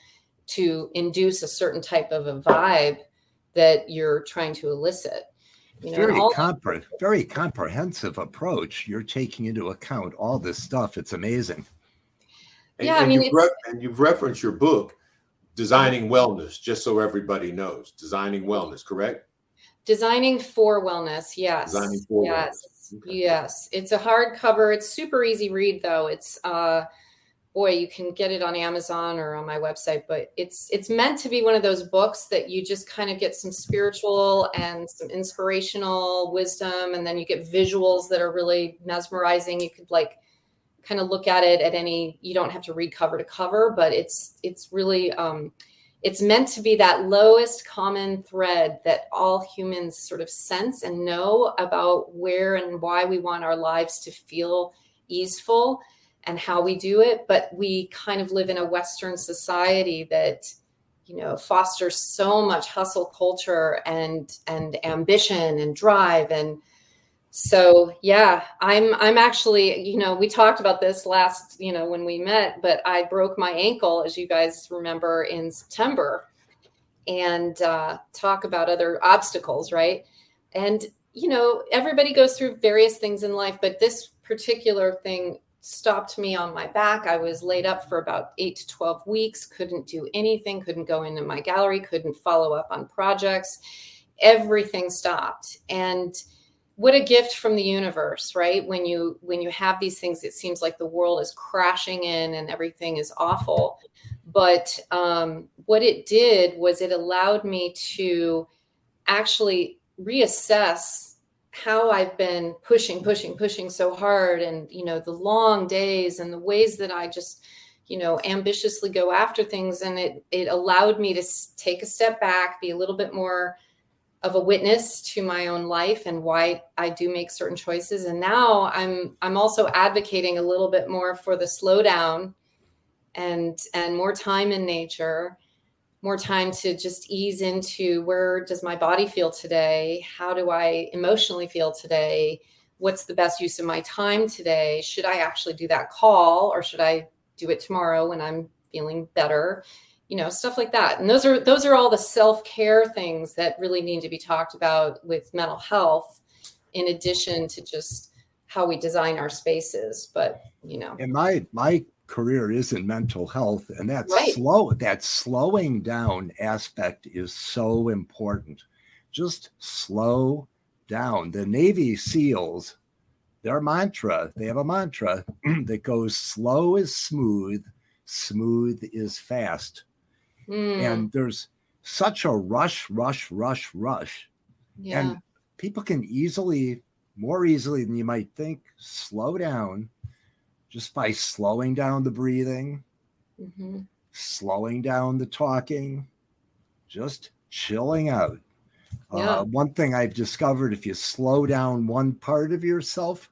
to 0.49 0.91
induce 0.95 1.43
a 1.43 1.49
certain 1.49 1.81
type 1.81 2.13
of 2.13 2.27
a 2.27 2.41
vibe 2.41 2.99
that 3.55 3.89
you're 3.89 4.23
trying 4.25 4.53
to 4.55 4.69
elicit? 4.69 5.25
You 5.81 5.93
know, 5.93 5.97
very 5.97 6.21
compre- 6.35 6.85
very 7.01 7.25
comprehensive 7.25 8.19
approach. 8.19 8.87
You're 8.87 9.03
taking 9.03 9.47
into 9.47 9.71
account 9.71 10.13
all 10.15 10.39
this 10.39 10.63
stuff. 10.63 10.99
It's 10.99 11.15
amazing 11.15 11.65
and, 12.81 12.87
yeah, 12.87 12.97
I 12.97 13.07
mean, 13.07 13.23
you've 13.23 13.33
re- 13.33 13.51
and 13.67 13.83
you've 13.83 14.01
referenced 14.01 14.43
your 14.43 14.53
book, 14.53 14.97
Designing 15.55 16.09
Wellness, 16.09 16.61
just 16.61 16.83
so 16.83 16.99
everybody 16.99 17.53
knows. 17.53 17.93
Designing 17.93 18.45
Wellness, 18.45 18.85
correct? 18.85 19.29
Designing 19.85 20.39
for 20.39 20.85
Wellness, 20.85 21.37
yes. 21.37 21.73
Designing 21.73 22.01
for 22.09 22.25
yes. 22.25 22.61
Wellness. 22.93 22.99
Okay. 22.99 23.17
Yes. 23.19 23.69
It's 23.71 23.93
a 23.93 23.99
hardcover. 23.99 24.75
It's 24.75 24.89
super 24.89 25.23
easy 25.23 25.51
read 25.51 25.81
though. 25.83 26.09
It's 26.09 26.39
uh 26.45 26.85
boy, 27.53 27.71
you 27.71 27.89
can 27.89 28.13
get 28.13 28.31
it 28.31 28.43
on 28.43 28.55
Amazon 28.55 29.19
or 29.19 29.35
on 29.35 29.45
my 29.45 29.57
website, 29.57 30.05
but 30.09 30.33
it's 30.37 30.69
it's 30.73 30.89
meant 30.89 31.19
to 31.19 31.29
be 31.29 31.43
one 31.43 31.55
of 31.55 31.63
those 31.63 31.83
books 31.83 32.27
that 32.27 32.49
you 32.49 32.65
just 32.65 32.89
kind 32.89 33.11
of 33.11 33.19
get 33.19 33.35
some 33.35 33.53
spiritual 33.53 34.49
and 34.55 34.89
some 34.89 35.11
inspirational 35.11 36.33
wisdom 36.33 36.95
and 36.95 37.07
then 37.07 37.19
you 37.19 37.27
get 37.27 37.51
visuals 37.51 38.09
that 38.09 38.21
are 38.21 38.33
really 38.33 38.79
mesmerizing. 38.85 39.61
You 39.61 39.71
could 39.71 39.91
like 39.91 40.19
kind 40.83 41.01
of 41.01 41.09
look 41.09 41.29
at 41.29 41.45
it 41.45 41.61
at 41.61 41.75
any 41.75 42.19
you 42.21 42.35
don't 42.35 42.51
have 42.51 42.63
to 42.63 42.75
read 42.75 42.95
cover 42.95 43.19
to 43.19 43.25
cover, 43.25 43.73
but 43.77 43.93
it's 43.93 44.35
it's 44.43 44.69
really 44.73 45.13
um 45.13 45.53
it's 46.03 46.23
meant 46.23 46.49
to 46.49 46.63
be 46.63 46.77
that 46.77 47.09
lowest 47.09 47.67
common 47.67 48.23
thread 48.23 48.81
that 48.85 49.03
all 49.13 49.47
humans 49.55 49.99
sort 49.99 50.23
of 50.23 50.31
sense 50.31 50.83
and 50.83 51.05
know 51.05 51.55
about 51.59 52.15
where 52.15 52.55
and 52.55 52.81
why 52.81 53.05
we 53.05 53.19
want 53.19 53.45
our 53.45 53.57
lives 53.57 54.01
to 54.01 54.11
feel 54.11 54.73
easeful 55.09 55.81
and 56.25 56.39
how 56.39 56.63
we 56.63 56.77
do 56.77 57.03
it. 57.03 57.27
But 57.29 57.51
we 57.53 57.89
kind 57.89 58.21
of 58.21 58.33
live 58.33 58.49
in 58.49 58.59
a 58.59 58.65
western 58.65 59.17
society 59.17 60.05
that 60.11 60.53
you 61.07 61.17
know 61.17 61.37
fosters 61.37 61.97
so 61.97 62.47
much 62.47 62.69
hustle 62.69 63.07
culture 63.07 63.81
and 63.85 64.39
and 64.47 64.83
ambition 64.87 65.59
and 65.59 65.75
drive 65.75 66.31
and 66.31 66.63
so 67.31 67.93
yeah 68.03 68.43
i'm 68.61 68.93
i'm 68.97 69.17
actually 69.17 69.89
you 69.89 69.97
know 69.97 70.15
we 70.15 70.29
talked 70.29 70.59
about 70.59 70.81
this 70.81 71.07
last 71.07 71.61
you 71.61 71.73
know 71.73 71.89
when 71.89 72.05
we 72.05 72.19
met 72.19 72.61
but 72.61 72.81
i 72.85 73.05
broke 73.05 73.39
my 73.39 73.51
ankle 73.53 74.03
as 74.05 74.19
you 74.19 74.27
guys 74.27 74.67
remember 74.71 75.23
in 75.25 75.51
september 75.51 76.27
and 77.07 77.63
uh, 77.63 77.99
talk 78.13 78.45
about 78.45 78.69
other 78.69 79.03
obstacles 79.03 79.73
right 79.73 80.05
and 80.55 80.87
you 81.13 81.29
know 81.29 81.63
everybody 81.71 82.13
goes 82.13 82.37
through 82.37 82.57
various 82.57 82.99
things 82.99 83.23
in 83.23 83.33
life 83.33 83.59
but 83.63 83.79
this 83.79 84.09
particular 84.25 84.99
thing 85.05 85.39
stopped 85.61 86.19
me 86.19 86.35
on 86.35 86.55
my 86.55 86.67
back. 86.67 87.07
I 87.07 87.17
was 87.17 87.43
laid 87.43 87.67
up 87.67 87.89
for 87.89 87.99
about 87.99 88.33
eight 88.39 88.57
to 88.57 88.67
12 88.67 89.07
weeks, 89.07 89.45
couldn't 89.45 89.87
do 89.87 90.09
anything, 90.15 90.61
couldn't 90.61 90.87
go 90.87 91.03
into 91.03 91.23
my 91.23 91.41
gallery, 91.41 91.81
couldn't 91.81 92.17
follow 92.17 92.55
up 92.55 92.69
on 92.71 92.87
projects. 92.87 93.59
Everything 94.21 94.89
stopped. 94.89 95.59
And 95.69 96.15
what 96.81 96.95
a 96.95 97.01
gift 97.01 97.37
from 97.37 97.57
the 97.57 97.63
universe, 97.63 98.35
right? 98.35 98.67
When 98.67 98.87
you 98.87 99.19
when 99.21 99.43
you 99.43 99.51
have 99.51 99.79
these 99.79 99.99
things, 100.01 100.25
it 100.25 100.33
seems 100.33 100.63
like 100.63 100.79
the 100.79 100.87
world 100.87 101.21
is 101.21 101.35
crashing 101.37 102.05
in 102.05 102.33
and 102.33 102.49
everything 102.49 102.97
is 102.97 103.13
awful. 103.19 103.79
But 104.33 104.81
um, 104.91 105.49
what 105.67 105.83
it 105.83 106.07
did 106.07 106.59
was 106.59 106.81
it 106.81 106.91
allowed 106.91 107.45
me 107.45 107.75
to 107.97 108.49
actually 109.09 109.79
reassess 110.03 111.17
how 111.51 111.91
I've 111.91 112.17
been 112.17 112.55
pushing, 112.63 113.03
pushing, 113.03 113.37
pushing 113.37 113.69
so 113.69 113.95
hard, 113.95 114.41
and 114.41 114.67
you 114.71 114.87
know 114.87 115.01
the 115.01 115.11
long 115.11 115.67
days 115.67 116.19
and 116.19 116.33
the 116.33 116.39
ways 116.39 116.79
that 116.79 116.91
I 116.91 117.09
just, 117.09 117.45
you 117.89 117.99
know, 117.99 118.19
ambitiously 118.25 118.89
go 118.89 119.13
after 119.13 119.45
things, 119.45 119.83
and 119.83 119.99
it 119.99 120.25
it 120.31 120.49
allowed 120.49 120.99
me 120.99 121.13
to 121.13 121.23
take 121.59 121.83
a 121.83 121.87
step 121.87 122.19
back, 122.23 122.59
be 122.59 122.71
a 122.71 122.77
little 122.79 122.97
bit 122.97 123.13
more 123.13 123.59
of 124.23 124.35
a 124.35 124.41
witness 124.41 125.01
to 125.01 125.23
my 125.23 125.47
own 125.47 125.65
life 125.65 126.05
and 126.05 126.23
why 126.23 126.63
I 126.77 126.91
do 126.91 127.11
make 127.11 127.31
certain 127.31 127.57
choices. 127.57 128.05
And 128.05 128.21
now 128.21 128.71
I'm 128.75 129.17
I'm 129.23 129.37
also 129.37 129.69
advocating 129.69 130.39
a 130.39 130.43
little 130.43 130.71
bit 130.71 130.89
more 130.89 131.15
for 131.15 131.37
the 131.37 131.47
slowdown 131.47 132.35
and 133.15 133.59
and 133.75 133.97
more 133.97 134.15
time 134.15 134.53
in 134.53 134.67
nature 134.67 135.39
more 136.03 136.17
time 136.17 136.51
to 136.51 136.77
just 136.77 137.11
ease 137.11 137.43
into 137.43 138.03
where 138.03 138.45
does 138.45 138.63
my 138.63 138.75
body 138.75 139.07
feel 139.07 139.31
today? 139.31 140.05
How 140.17 140.33
do 140.33 140.51
I 140.51 140.89
emotionally 140.93 141.47
feel 141.47 141.73
today? 141.73 142.41
What's 142.79 143.05
the 143.05 143.15
best 143.15 143.41
use 143.41 143.59
of 143.59 143.67
my 143.67 143.83
time 143.83 144.27
today? 144.27 144.81
Should 144.83 145.05
I 145.05 145.19
actually 145.19 145.55
do 145.55 145.69
that 145.69 145.91
call 145.91 146.51
or 146.55 146.63
should 146.63 146.81
I 146.81 147.09
do 147.37 147.51
it 147.51 147.61
tomorrow 147.61 148.09
when 148.09 148.21
I'm 148.21 148.49
feeling 148.73 149.09
better? 149.15 149.65
You 150.11 150.17
know, 150.17 150.29
stuff 150.29 150.59
like 150.59 150.73
that. 150.73 151.01
And 151.01 151.09
those 151.09 151.25
are 151.25 151.41
those 151.41 151.65
are 151.65 151.75
all 151.75 151.89
the 151.89 151.97
self-care 151.97 152.87
things 152.87 153.33
that 153.35 153.57
really 153.59 153.81
need 153.81 154.03
to 154.03 154.09
be 154.09 154.19
talked 154.19 154.55
about 154.55 154.99
with 155.07 155.33
mental 155.33 155.59
health 155.59 156.21
in 156.75 156.89
addition 156.89 157.49
to 157.49 157.65
just 157.65 158.11
how 158.47 158.67
we 158.67 158.77
design 158.77 159.17
our 159.17 159.29
spaces. 159.29 160.11
But, 160.13 160.43
you 160.63 160.79
know. 160.79 160.97
And 160.99 161.13
my 161.13 161.47
my 161.53 161.85
career 162.11 162.51
is 162.51 162.73
in 162.73 162.85
mental 162.85 163.27
health 163.27 163.71
and 163.79 163.89
that 163.89 164.05
right. 164.11 164.35
slow 164.35 164.73
that 164.73 165.03
slowing 165.03 165.81
down 165.81 166.33
aspect 166.41 167.07
is 167.07 167.33
so 167.33 167.89
important 167.89 168.65
just 169.13 169.51
slow 169.61 170.49
down 170.89 171.31
the 171.31 171.47
navy 171.47 171.95
seals 171.95 172.79
their 173.43 173.61
mantra 173.61 174.33
they 174.35 174.47
have 174.47 174.57
a 174.57 174.65
mantra 174.65 175.25
that 175.67 175.85
goes 175.85 176.17
slow 176.17 176.75
is 176.75 176.97
smooth 176.97 177.65
smooth 178.07 178.81
is 178.93 179.17
fast 179.17 179.85
mm. 180.51 180.81
and 180.81 181.13
there's 181.13 181.49
such 181.83 182.25
a 182.25 182.31
rush 182.31 182.91
rush 182.91 183.31
rush 183.31 183.71
rush 183.75 184.29
yeah. 184.83 185.01
and 185.01 185.19
people 185.57 185.83
can 185.83 186.05
easily 186.05 186.83
more 187.17 187.45
easily 187.45 187.85
than 187.85 187.97
you 187.97 188.05
might 188.05 188.29
think 188.35 188.61
slow 188.79 189.39
down 189.39 189.89
just 190.71 190.95
by 190.95 191.11
slowing 191.11 191.75
down 191.75 192.05
the 192.05 192.11
breathing, 192.11 192.83
mm-hmm. 193.41 193.81
slowing 194.13 194.81
down 194.81 195.19
the 195.19 195.27
talking, 195.27 196.07
just 196.89 197.31
chilling 197.51 198.09
out. 198.09 198.39
Yeah. 199.13 199.41
Uh, 199.41 199.45
one 199.45 199.75
thing 199.75 199.95
I've 199.95 200.15
discovered 200.15 200.73
if 200.73 200.87
you 200.87 200.95
slow 200.95 201.45
down 201.45 201.87
one 201.87 202.13
part 202.15 202.53
of 202.53 202.63
yourself, 202.63 203.29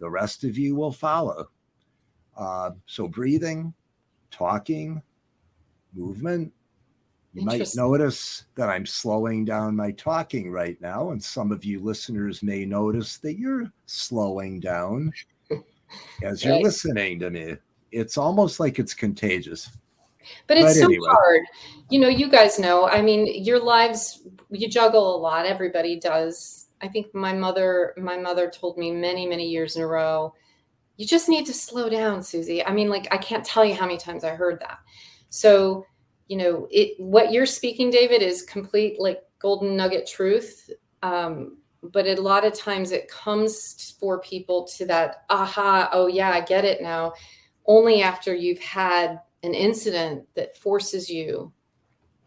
the 0.00 0.10
rest 0.10 0.42
of 0.42 0.58
you 0.58 0.74
will 0.74 0.92
follow. 0.92 1.48
Uh, 2.36 2.72
so, 2.86 3.06
breathing, 3.06 3.72
talking, 4.32 5.00
movement. 5.94 6.52
You 7.32 7.42
might 7.42 7.68
notice 7.76 8.44
that 8.56 8.68
I'm 8.68 8.84
slowing 8.84 9.44
down 9.44 9.76
my 9.76 9.92
talking 9.92 10.50
right 10.50 10.80
now, 10.80 11.10
and 11.10 11.22
some 11.22 11.52
of 11.52 11.64
you 11.64 11.80
listeners 11.80 12.42
may 12.42 12.64
notice 12.64 13.18
that 13.18 13.38
you're 13.38 13.70
slowing 13.86 14.58
down 14.58 15.12
as 16.24 16.44
you're 16.44 16.54
right. 16.54 16.64
listening 16.64 17.20
to 17.20 17.30
me. 17.30 17.56
It's 17.92 18.18
almost 18.18 18.58
like 18.58 18.80
it's 18.80 18.94
contagious. 18.94 19.70
But 20.48 20.58
it's 20.58 20.80
but 20.80 20.90
so 20.90 21.06
hard. 21.06 21.42
You 21.88 22.00
know, 22.00 22.08
you 22.08 22.28
guys 22.28 22.58
know. 22.58 22.88
I 22.88 23.00
mean, 23.00 23.44
your 23.44 23.62
lives 23.62 24.22
you 24.50 24.68
juggle 24.68 25.16
a 25.16 25.18
lot. 25.18 25.46
Everybody 25.46 25.98
does. 25.98 26.66
I 26.82 26.88
think 26.88 27.14
my 27.14 27.32
mother 27.32 27.94
my 27.96 28.16
mother 28.16 28.50
told 28.50 28.76
me 28.76 28.90
many, 28.90 29.26
many 29.26 29.48
years 29.48 29.76
in 29.76 29.82
a 29.82 29.86
row, 29.86 30.34
you 30.96 31.06
just 31.06 31.28
need 31.28 31.46
to 31.46 31.54
slow 31.54 31.88
down, 31.88 32.22
Susie. 32.22 32.64
I 32.64 32.72
mean, 32.72 32.90
like 32.90 33.08
I 33.10 33.16
can't 33.16 33.44
tell 33.44 33.64
you 33.64 33.74
how 33.74 33.86
many 33.86 33.98
times 33.98 34.24
I 34.24 34.34
heard 34.34 34.60
that. 34.60 34.78
So, 35.30 35.86
you 36.30 36.36
know, 36.36 36.68
it 36.70 36.94
what 36.98 37.32
you're 37.32 37.44
speaking, 37.44 37.90
David, 37.90 38.22
is 38.22 38.42
complete 38.42 39.00
like 39.00 39.20
golden 39.40 39.76
nugget 39.76 40.06
truth. 40.06 40.70
Um, 41.02 41.58
but 41.82 42.06
a 42.06 42.14
lot 42.20 42.44
of 42.44 42.54
times 42.54 42.92
it 42.92 43.08
comes 43.08 43.96
for 43.98 44.20
people 44.20 44.64
to 44.64 44.84
that 44.84 45.24
aha 45.30 45.88
oh 45.92 46.06
yeah 46.06 46.30
i 46.30 46.40
get 46.40 46.64
it 46.64 46.82
now 46.82 47.12
only 47.66 48.02
after 48.02 48.34
you've 48.34 48.58
had 48.58 49.18
an 49.42 49.54
incident 49.54 50.22
that 50.34 50.56
forces 50.56 51.08
you 51.08 51.50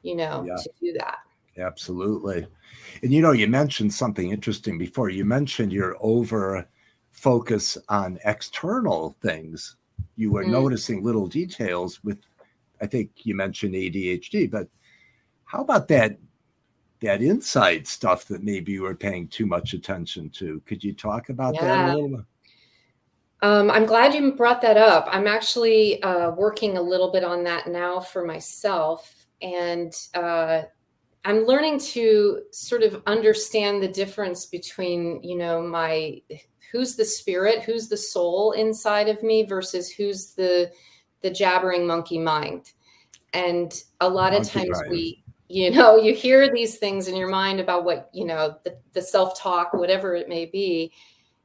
you 0.02 0.16
know 0.16 0.44
yeah. 0.44 0.56
to 0.56 0.70
do 0.82 0.94
that 0.94 1.20
absolutely 1.60 2.48
and 3.04 3.14
you 3.14 3.22
know 3.22 3.32
you 3.32 3.48
mentioned 3.48 3.94
something 3.94 4.32
interesting 4.32 4.78
before 4.78 5.10
you 5.10 5.24
mentioned 5.24 5.72
your 5.72 5.96
over 6.00 6.68
focus 7.12 7.78
on 7.90 8.18
external 8.26 9.16
things 9.22 9.76
you 10.16 10.32
were 10.32 10.44
mm. 10.44 10.50
noticing 10.50 11.04
little 11.04 11.28
details 11.28 12.04
with 12.04 12.18
i 12.84 12.86
think 12.86 13.10
you 13.24 13.34
mentioned 13.34 13.74
adhd 13.74 14.52
but 14.52 14.68
how 15.46 15.62
about 15.62 15.88
that 15.88 16.18
that 17.04 17.22
inside 17.22 17.86
stuff 17.86 18.26
that 18.26 18.44
maybe 18.44 18.72
you 18.72 18.82
were 18.82 18.96
paying 18.96 19.28
too 19.28 19.46
much 19.46 19.74
attention 19.74 20.30
to. 20.30 20.62
Could 20.66 20.84
you 20.84 20.94
talk 20.94 21.28
about 21.30 21.54
yeah. 21.54 21.62
that 21.62 21.90
a 21.90 21.94
little 21.94 22.18
bit? 22.18 22.26
Um, 23.42 23.70
I'm 23.70 23.86
glad 23.86 24.14
you 24.14 24.32
brought 24.32 24.62
that 24.62 24.78
up. 24.78 25.06
I'm 25.12 25.28
actually 25.28 26.02
uh, 26.02 26.32
working 26.32 26.78
a 26.78 26.82
little 26.82 27.12
bit 27.12 27.26
on 27.26 27.44
that 27.44 27.68
now 27.68 28.00
for 28.00 28.26
myself. 28.26 29.28
And 29.42 29.94
uh, 30.14 30.62
I'm 31.26 31.46
learning 31.46 31.80
to 31.80 32.44
sort 32.52 32.84
of 32.84 33.04
understand 33.06 33.84
the 33.84 33.90
difference 33.90 34.46
between, 34.46 35.22
you 35.24 35.38
know, 35.38 35.62
my 35.62 36.22
who's 36.72 36.96
the 36.96 37.04
spirit, 37.04 37.64
who's 37.64 37.90
the 37.90 37.98
soul 37.98 38.54
inside 38.54 39.10
of 39.10 39.22
me 39.24 39.44
versus 39.44 39.92
who's 39.92 40.34
the 40.34 40.72
the 41.24 41.32
jabbering 41.32 41.88
monkey 41.88 42.20
mind. 42.20 42.74
And 43.34 43.74
a 44.00 44.08
lot 44.08 44.34
monkey 44.34 44.48
of 44.48 44.54
times 44.54 44.80
mind. 44.80 44.92
we 44.92 45.24
you 45.48 45.72
know 45.72 45.96
you 46.02 46.14
hear 46.14 46.52
these 46.52 46.78
things 46.78 47.08
in 47.08 47.16
your 47.16 47.30
mind 47.30 47.60
about 47.60 47.86
what 47.86 48.10
you 48.14 48.26
know 48.26 48.56
the, 48.64 48.78
the 48.94 49.02
self-talk 49.02 49.74
whatever 49.74 50.16
it 50.16 50.30
may 50.30 50.46
be 50.46 50.92